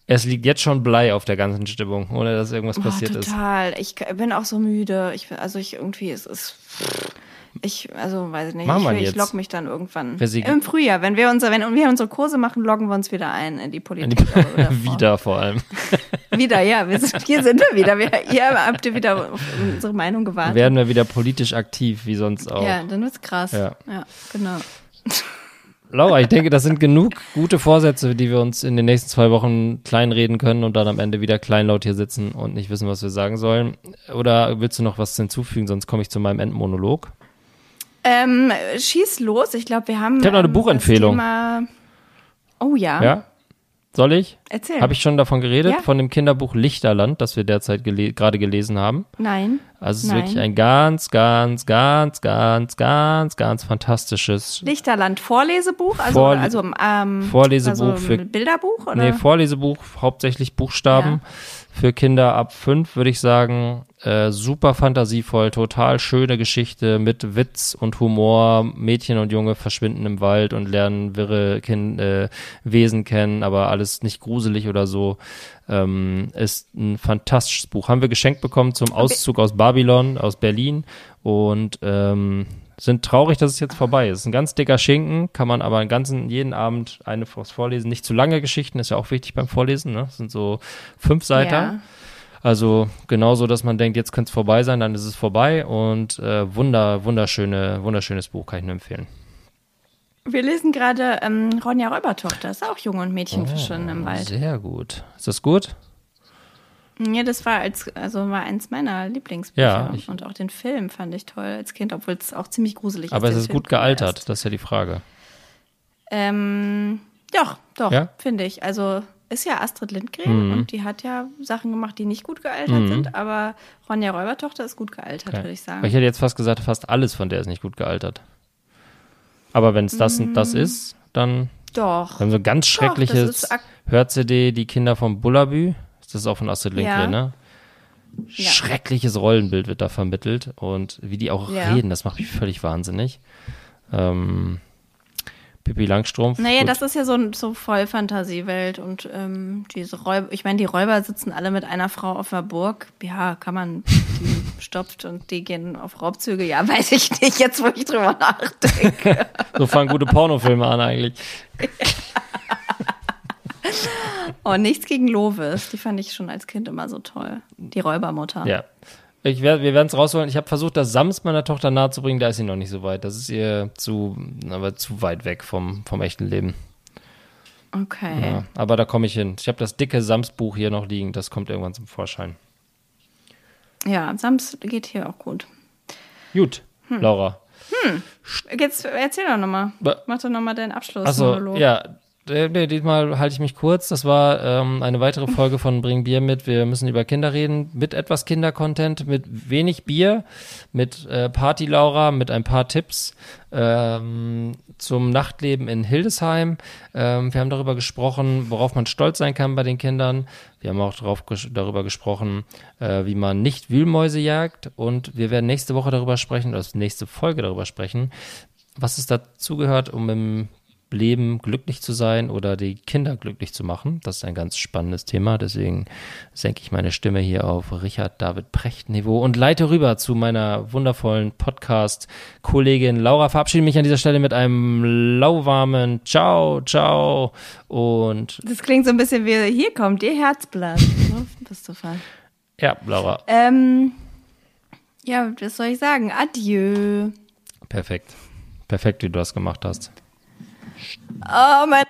es 0.08 0.26
liegt 0.26 0.46
jetzt 0.46 0.62
schon 0.62 0.84
Blei 0.84 1.14
auf 1.14 1.26
der 1.26 1.36
ganzen 1.36 1.66
Stimmung, 1.68 2.10
ohne 2.12 2.36
dass 2.36 2.52
irgendwas 2.52 2.80
passiert 2.80 3.16
oh, 3.16 3.20
ist. 3.20 3.30
total. 3.30 3.74
Ich 3.80 3.96
bin 3.96 4.32
auch 4.32 4.46
so 4.46 4.60
müde. 4.60 5.12
Ich, 5.16 5.32
also 5.32 5.60
ich 5.60 5.74
irgendwie, 5.76 6.12
es 6.12 6.26
ist. 6.26 6.58
Ich, 7.66 7.90
also 7.96 8.32
weiß 8.32 8.50
ich 8.50 8.56
nicht. 8.56 8.68
Machen 8.68 8.84
ich, 8.84 8.90
wir 8.90 8.98
ich 8.98 9.02
jetzt. 9.08 9.16
logge 9.18 9.36
mich 9.36 9.48
dann 9.48 9.66
irgendwann. 9.66 10.18
Im 10.20 10.62
Frühjahr, 10.62 11.02
wenn 11.02 11.16
wir 11.18 11.30
unser, 11.32 11.50
wenn 11.52 11.74
wir 11.74 11.90
unsere 11.90 12.08
Kurse 12.08 12.38
machen, 12.38 12.64
loggen 12.64 12.88
wir 12.88 12.96
uns 12.96 13.12
wieder 13.12 13.32
ein 13.32 13.58
in 13.60 13.72
die 13.72 13.80
Politik. 13.80 14.22
oder 14.54 14.66
vor- 14.72 14.94
Wieder 14.94 15.18
vor 15.18 15.40
allem. 15.40 15.58
Wieder, 16.32 16.62
ja. 16.62 16.88
Wir 16.88 17.00
sind, 17.00 17.26
hier 17.26 17.42
sind 17.44 17.60
wir 17.62 17.76
wieder. 17.78 17.98
Wir, 17.98 18.12
ihr 18.32 18.50
habt 18.68 18.86
ihr 18.86 18.94
wieder 18.94 19.34
auf 19.34 19.42
unsere 19.62 19.94
Meinung 19.94 20.26
gewartet. 20.26 20.56
Werden 20.56 20.76
wir 20.76 20.88
wieder 20.88 21.06
politisch 21.06 21.54
aktiv, 21.54 22.02
wie 22.06 22.16
sonst 22.16 22.52
auch. 22.52 22.64
ja, 22.64 22.84
dann 22.84 23.02
wird's 23.02 23.22
krass. 23.22 23.52
Ja. 23.54 23.72
ja 23.88 24.04
genau. 24.34 24.58
Laura, 25.92 26.20
ich 26.20 26.28
denke, 26.28 26.50
das 26.50 26.64
sind 26.64 26.80
genug 26.80 27.14
gute 27.34 27.58
Vorsätze, 27.60 28.16
die 28.16 28.30
wir 28.30 28.42
uns 28.42 28.64
in 28.64 28.76
den 28.76 28.86
nächsten 28.86 29.08
zwei 29.10 29.30
Wochen 29.32 29.82
kleinreden 29.84 30.38
können 30.40 30.64
und 30.64 30.76
dann 30.76 30.88
am 30.88 31.00
Ende 31.00 31.22
wieder 31.22 31.40
kleinlaut 31.40 31.84
hier 31.84 31.94
sitzen 31.94 32.32
und 32.34 32.54
nicht 32.54 32.70
wissen, 32.70 32.88
was 32.88 33.02
wir 33.02 33.10
sagen 33.12 33.38
sollen. 33.38 33.78
Oder 34.14 34.60
willst 34.60 34.78
du 34.80 34.84
noch 34.84 34.98
was 34.98 35.16
hinzufügen, 35.16 35.68
sonst 35.68 35.88
komme 35.88 36.02
ich 36.02 36.10
zu 36.10 36.20
meinem 36.20 36.40
Endmonolog. 36.40 37.12
Ähm, 38.06 38.52
schieß 38.78 39.20
los. 39.20 39.54
Ich 39.56 39.66
glaube, 39.66 39.90
wir 39.90 40.00
haben. 40.00 40.20
Ich 40.20 40.26
hab 40.26 40.32
noch 40.34 40.40
eine 40.40 40.48
ähm, 40.48 40.54
Buchempfehlung. 40.54 41.12
Thema 41.14 41.64
oh 42.60 42.76
ja. 42.76 43.04
Ja? 43.04 43.24
Soll 43.96 44.12
ich? 44.12 44.38
Erzähl. 44.50 44.82
Habe 44.82 44.92
ich 44.92 45.02
schon 45.02 45.16
davon 45.16 45.40
geredet? 45.40 45.74
Ja. 45.74 45.82
Von 45.82 45.98
dem 45.98 46.10
Kinderbuch 46.10 46.54
Lichterland, 46.54 47.22
das 47.22 47.38
wir 47.38 47.46
derzeit 47.46 47.86
gele 47.86 48.12
gerade 48.12 48.38
gelesen 48.38 48.78
haben. 48.78 49.06
Nein. 49.18 49.60
Also 49.80 50.00
es 50.00 50.04
ist 50.04 50.10
Nein. 50.10 50.18
wirklich 50.24 50.40
ein 50.40 50.54
ganz, 50.54 51.10
ganz, 51.10 51.66
ganz, 51.66 52.20
ganz, 52.20 52.76
ganz, 52.76 53.36
ganz 53.38 53.64
fantastisches 53.64 54.62
Lichterland 54.64 55.22
Vorlesebuch, 55.22 55.98
also, 56.00 56.20
Vorle- 56.20 56.42
also 56.42 56.64
ähm, 56.84 57.22
Vorlesebuch 57.24 57.92
also 57.92 57.96
für- 57.96 58.18
Bilderbuch 58.18 58.86
oder? 58.86 58.96
Nee, 58.96 59.14
Vorlesebuch, 59.14 59.78
hauptsächlich 60.02 60.58
Buchstaben. 60.58 61.22
Für 61.72 61.94
Kinder 61.94 62.36
ab 62.36 62.52
fünf 62.52 62.98
würde 62.98 63.10
ich 63.12 63.22
sagen, 63.22 63.84
äh, 64.06 64.32
super 64.32 64.76
fantasievoll, 64.76 65.50
total 65.50 65.98
schöne 65.98 66.38
Geschichte 66.38 67.00
mit 67.00 67.36
Witz 67.36 67.76
und 67.80 68.00
Humor. 68.00 68.64
Mädchen 68.64 69.18
und 69.18 69.32
Junge 69.32 69.56
verschwinden 69.56 70.06
im 70.06 70.22
Wald 70.22 70.54
und 70.54 70.70
lernen 70.70 71.16
wirre 71.16 71.60
kind, 71.62 72.00
äh, 72.00 72.30
Wesen 72.64 73.04
kennen, 73.04 73.42
aber 73.42 73.70
alles 73.70 74.04
nicht 74.04 74.20
gruselig 74.20 74.68
oder 74.68 74.86
so. 74.86 75.18
Ähm, 75.68 76.28
ist 76.36 76.74
ein 76.76 77.00
fantastisches 77.00 77.66
Buch. 77.66 77.90
Haben 77.90 78.02
wir 78.02 78.10
geschenkt 78.10 78.42
bekommen 78.42 78.76
zum 78.76 78.94
Auszug 78.94 79.40
aus 79.40 79.58
Babylon, 79.58 80.20
aus 80.20 80.36
Berlin 80.36 80.86
und 81.24 81.80
ähm, 81.82 82.46
sind 82.80 83.04
traurig, 83.04 83.40
dass 83.40 83.52
es 83.52 83.60
jetzt 83.60 83.74
vorbei 83.74 84.10
ist. 84.10 84.28
Ein 84.28 84.32
ganz 84.32 84.54
dicker 84.54 84.78
Schinken, 84.78 85.34
kann 85.34 85.48
man 85.48 85.64
aber 85.64 85.80
einen 85.80 85.90
ganzen, 85.90 86.30
jeden 86.30 86.54
Abend 86.54 87.00
eine 87.06 87.26
Vorlesen. 87.26 87.90
Nicht 87.90 88.06
zu 88.06 88.14
lange 88.14 88.40
Geschichten, 88.42 88.78
ist 88.78 88.92
ja 88.92 88.98
auch 88.98 89.10
wichtig 89.10 89.34
beim 89.34 89.48
Vorlesen, 89.48 89.94
ne? 89.94 90.02
Das 90.02 90.18
sind 90.18 90.30
so 90.30 90.60
fünf 90.98 91.24
Seiten. 91.24 91.54
Ja. 91.54 91.80
Also 92.46 92.88
genauso, 93.08 93.48
dass 93.48 93.64
man 93.64 93.80
denkt, 93.80 93.98
jetzt 93.98 94.12
könnte 94.12 94.30
es 94.30 94.34
vorbei 94.34 94.62
sein, 94.62 94.80
dann 94.80 94.94
ist 94.94 95.04
es 95.06 95.16
vorbei 95.16 95.66
und 95.66 96.20
äh, 96.20 96.56
wunder, 96.56 97.04
wunderschöne, 97.04 97.80
wunderschönes 97.82 98.28
Buch, 98.28 98.46
kann 98.46 98.60
ich 98.60 98.66
nur 98.66 98.74
empfehlen. 98.74 99.08
Wir 100.26 100.44
lesen 100.44 100.72
gerade 100.72 101.22
ähm, 101.24 101.60
Ronja 101.66 101.88
Räubertochter, 101.90 102.52
ist 102.52 102.64
auch 102.64 102.78
Junge 102.78 103.02
und 103.02 103.16
Mädchen 103.16 103.48
verschwinden 103.48 103.90
im 103.90 104.06
Wald. 104.06 104.28
Sehr 104.28 104.60
gut. 104.60 105.04
Ist 105.18 105.28
das 105.28 105.42
gut? 105.42 105.76
Ja, 107.00 107.24
das 107.24 107.46
war 107.48 107.62
als 107.62 107.90
also 107.96 108.30
war 108.30 108.44
eins 108.44 108.70
meiner 108.70 109.10
Lieblingsbücher 109.10 109.66
Ja, 109.68 109.92
ich- 109.96 110.08
und 110.08 110.24
auch 110.24 110.34
den 110.34 110.52
Film 110.52 110.92
fand 110.92 111.16
ich 111.16 111.26
toll 111.26 111.46
als 111.46 111.74
Kind, 111.74 111.94
obwohl 111.94 112.14
es 112.14 112.32
auch 112.32 112.48
ziemlich 112.48 112.76
gruselig 112.76 113.12
Aber 113.12 113.26
ist. 113.28 113.32
es 113.32 113.34
der 113.38 113.42
ist 113.42 113.46
Film 113.48 113.58
gut 113.58 113.70
gealtert, 113.70 114.18
erst. 114.18 114.30
das 114.30 114.40
ist 114.40 114.44
ja 114.44 114.52
die 114.52 114.60
Frage. 114.60 115.02
Ähm, 116.12 117.00
doch, 117.34 117.58
doch, 117.76 117.92
Ja? 117.92 118.10
finde 118.20 118.44
ich. 118.44 118.62
Also 118.62 119.02
ist 119.30 119.46
ja 119.46 119.62
Astrid 119.62 119.92
Lindgren 119.92 120.48
Mhm. 120.48 120.54
und 120.54 120.72
die 120.72 120.84
hat 120.84 121.04
ja 121.04 121.28
Sachen 121.42 121.72
gemacht, 121.72 121.98
die 121.98 122.06
nicht 122.06 122.24
gut 122.24 122.42
gealtert 122.44 122.88
sind, 122.88 123.16
aber 123.16 123.56
Ronja 123.90 124.12
Räubertochter 124.12 124.64
ist 124.66 124.76
gut 124.76 124.92
gealtert, 124.92 125.34
würde 125.34 125.52
ich 125.52 125.62
sagen. 125.62 125.82
Weil 125.82 125.90
ich 125.90 125.96
hätte 125.96 126.06
jetzt 126.06 126.20
fast 126.20 126.36
gesagt, 126.38 126.60
fast 126.60 126.90
alles 126.90 127.16
von 127.16 127.30
der 127.30 127.40
ist 127.40 127.48
nicht 127.48 127.62
gut 127.62 127.76
gealtert. 127.78 128.22
Aber 129.54 129.74
wenn 129.74 129.86
es 129.86 129.98
das 129.98 130.20
und 130.20 130.34
das 130.34 130.54
ist, 130.54 130.96
dann 131.14 131.50
Doch. 131.74 132.18
dann 132.20 132.30
so 132.30 132.36
ein 132.38 132.44
ganz 132.44 132.68
schreckliches 132.68 133.48
Hör-CD, 133.88 134.52
die 134.52 134.66
Kinder 134.68 134.96
vom 134.96 135.22
Bullabü. 135.22 135.74
Das 136.04 136.14
ist 136.16 136.28
auch 136.28 136.38
von 136.38 136.50
Astrid 136.50 136.74
Lindgren, 136.74 137.14
Ja. 137.14 137.22
ne? 137.26 137.34
Ja. 138.30 138.50
Schreckliches 138.50 139.18
Rollenbild 139.20 139.68
wird 139.68 139.82
da 139.82 139.90
vermittelt 139.90 140.52
und 140.56 141.00
wie 141.02 141.18
die 141.18 141.32
auch 141.32 141.52
Ja. 141.52 141.74
reden, 141.74 141.90
das 141.90 142.06
macht 142.06 142.18
mich 142.20 142.28
völlig 142.30 142.64
wahnsinnig. 142.64 143.20
Ähm, 143.92 144.60
Pippi 145.76 145.88
Langstrumpf. 145.88 146.40
Naja, 146.40 146.62
gut. 146.62 146.70
das 146.70 146.82
ist 146.82 146.96
ja 146.96 147.04
so, 147.04 147.18
so 147.34 147.54
voll 147.54 147.86
Fantasiewelt 147.86 148.80
und 148.80 149.10
ähm, 149.12 149.66
diese 149.76 150.02
Räuber, 150.04 150.32
ich 150.32 150.46
meine, 150.46 150.58
die 150.58 150.66
Räuber 150.66 151.02
sitzen 151.04 151.34
alle 151.34 151.52
mit 151.52 151.66
einer 151.66 151.90
Frau 151.90 152.14
auf 152.14 152.30
der 152.30 152.44
Burg. 152.44 152.88
Ja, 153.04 153.36
kann 153.36 153.54
man, 153.54 153.84
die 153.86 154.44
stopft 154.64 155.04
und 155.04 155.30
die 155.32 155.44
gehen 155.44 155.76
auf 155.76 156.02
Raubzüge. 156.02 156.46
Ja, 156.46 156.66
weiß 156.66 156.94
ich 156.94 157.20
nicht, 157.20 157.40
jetzt 157.40 157.62
wo 157.62 157.68
ich 157.76 157.86
drüber 157.86 158.16
nachdenke. 158.18 159.28
So 159.58 159.68
fangen 159.68 159.90
gute 159.90 160.06
Pornofilme 160.06 160.66
an 160.66 160.80
eigentlich. 160.80 161.14
Oh, 164.44 164.58
nichts 164.58 164.86
gegen 164.86 165.08
Lovis, 165.08 165.72
die 165.72 165.78
fand 165.78 166.00
ich 166.00 166.14
schon 166.14 166.30
als 166.30 166.46
Kind 166.46 166.68
immer 166.68 166.88
so 166.88 167.00
toll. 167.00 167.42
Die 167.58 167.80
Räubermutter. 167.80 168.46
Ja. 168.46 168.64
Ich 169.28 169.42
werd, 169.42 169.64
wir 169.64 169.74
werden 169.74 169.88
es 169.88 169.98
rausholen. 169.98 170.30
Ich 170.30 170.38
habe 170.38 170.48
versucht, 170.48 170.78
das 170.78 170.92
Sams 170.92 171.24
meiner 171.24 171.44
Tochter 171.44 171.72
nahezubringen. 171.72 172.20
Da 172.20 172.28
ist 172.28 172.36
sie 172.38 172.44
noch 172.44 172.56
nicht 172.56 172.70
so 172.70 172.84
weit. 172.84 173.04
Das 173.04 173.16
ist 173.16 173.30
ihr 173.30 173.72
zu, 173.76 174.16
aber 174.52 174.76
zu 174.76 175.02
weit 175.02 175.26
weg 175.26 175.44
vom, 175.44 175.84
vom 175.88 176.02
echten 176.04 176.28
Leben. 176.28 176.54
Okay. 177.72 178.22
Ja, 178.22 178.44
aber 178.56 178.76
da 178.78 178.86
komme 178.86 179.08
ich 179.08 179.14
hin. 179.16 179.36
Ich 179.40 179.48
habe 179.48 179.58
das 179.58 179.78
dicke 179.78 180.04
Sams-Buch 180.04 180.56
hier 180.56 180.70
noch 180.70 180.88
liegen. 180.88 181.12
Das 181.12 181.32
kommt 181.32 181.50
irgendwann 181.50 181.74
zum 181.74 181.88
Vorschein. 181.88 182.36
Ja, 183.84 184.16
Sams 184.16 184.58
geht 184.62 184.86
hier 184.86 185.10
auch 185.10 185.18
gut. 185.18 185.48
Gut, 186.34 186.62
Hm. 186.90 187.02
Laura. 187.02 187.40
Jetzt 188.60 188.86
erzähl 188.86 189.26
doch 189.28 189.38
nochmal. 189.38 189.72
Mach 190.06 190.22
doch 190.22 190.30
nochmal 190.30 190.54
deinen 190.54 190.72
Abschluss. 190.72 191.06
Also 191.06 191.56
ja, 191.56 191.96
äh, 192.30 192.50
nee, 192.50 192.68
diesmal 192.68 193.20
halte 193.20 193.34
ich 193.34 193.40
mich 193.40 193.56
kurz. 193.56 193.90
Das 193.90 194.06
war 194.06 194.44
ähm, 194.44 194.84
eine 194.84 195.00
weitere 195.00 195.28
Folge 195.28 195.60
von 195.60 195.82
Bring 195.82 196.04
Bier 196.04 196.22
mit. 196.22 196.48
Wir 196.48 196.66
müssen 196.66 196.88
über 196.88 197.06
Kinder 197.06 197.34
reden, 197.34 197.70
mit 197.74 197.94
etwas 197.94 198.26
Kindercontent, 198.26 199.08
mit 199.08 199.50
wenig 199.50 199.86
Bier, 199.86 200.24
mit 200.72 201.06
äh, 201.08 201.30
Party 201.30 201.66
Laura, 201.66 202.12
mit 202.12 202.32
ein 202.32 202.44
paar 202.44 202.68
Tipps 202.68 203.16
ähm, 203.52 204.54
zum 204.78 205.10
Nachtleben 205.10 205.68
in 205.68 205.84
Hildesheim. 205.84 206.58
Ähm, 206.94 207.34
wir 207.34 207.42
haben 207.42 207.50
darüber 207.50 207.76
gesprochen, 207.76 208.50
worauf 208.50 208.76
man 208.76 208.86
stolz 208.86 209.20
sein 209.20 209.34
kann 209.34 209.56
bei 209.56 209.64
den 209.64 209.78
Kindern. 209.78 210.28
Wir 210.60 210.72
haben 210.72 210.82
auch 210.82 210.96
darauf, 210.96 211.26
ges- 211.26 211.54
darüber 211.54 211.84
gesprochen, 211.84 212.44
äh, 212.80 213.06
wie 213.06 213.16
man 213.16 213.42
nicht 213.42 213.70
Wühlmäuse 213.70 214.20
jagt. 214.20 214.72
Und 214.76 215.16
wir 215.16 215.30
werden 215.32 215.46
nächste 215.46 215.76
Woche 215.76 215.92
darüber 215.92 216.18
sprechen, 216.18 216.54
oder 216.54 216.66
nächste 216.74 217.08
Folge 217.08 217.42
darüber 217.42 217.66
sprechen, 217.66 218.12
was 218.78 218.98
es 218.98 219.06
dazugehört, 219.06 219.90
um 219.90 220.10
im 220.10 220.48
Leben 220.92 221.40
glücklich 221.40 221.82
zu 221.82 221.94
sein 221.94 222.30
oder 222.30 222.56
die 222.56 222.76
Kinder 222.76 223.16
glücklich 223.16 223.54
zu 223.54 223.64
machen. 223.64 224.00
Das 224.04 224.18
ist 224.18 224.26
ein 224.26 224.36
ganz 224.36 224.58
spannendes 224.58 225.06
Thema. 225.06 225.38
Deswegen 225.38 225.86
senke 226.34 226.62
ich 226.62 226.72
meine 226.72 226.92
Stimme 226.92 227.20
hier 227.20 227.46
auf 227.46 227.72
Richard 227.84 228.22
David 228.22 228.52
Precht 228.52 228.90
Niveau 228.90 229.20
und 229.24 229.36
leite 229.36 229.70
rüber 229.70 229.98
zu 229.98 230.16
meiner 230.16 230.72
wundervollen 230.74 231.32
Podcast-Kollegin 231.32 232.98
Laura. 232.98 233.30
Verabschiede 233.30 233.64
mich 233.64 233.78
an 233.78 233.84
dieser 233.84 233.98
Stelle 233.98 234.20
mit 234.20 234.34
einem 234.34 235.20
lauwarmen 235.20 236.02
Ciao, 236.06 236.62
ciao 236.62 237.34
und 237.68 238.40
Das 238.44 238.62
klingt 238.62 238.86
so 238.86 238.92
ein 238.92 238.98
bisschen 238.98 239.26
wie, 239.26 239.52
hier 239.52 239.74
kommt 239.74 240.04
ihr 240.04 240.16
Herzblatt. 240.16 240.80
Bist 241.50 241.68
du 241.68 241.74
fein. 241.74 242.02
ja, 242.60 242.78
Laura. 242.86 243.22
Ähm, 243.28 243.92
ja, 245.04 245.32
was 245.40 245.58
soll 245.58 245.68
ich 245.68 245.80
sagen? 245.80 246.12
Adieu. 246.12 247.10
Perfekt. 247.70 248.14
Perfekt, 248.68 249.04
wie 249.04 249.08
du 249.10 249.20
das 249.20 249.34
gemacht 249.34 249.64
hast. 249.64 249.92
Oh, 251.28 251.66
mein 251.68 251.86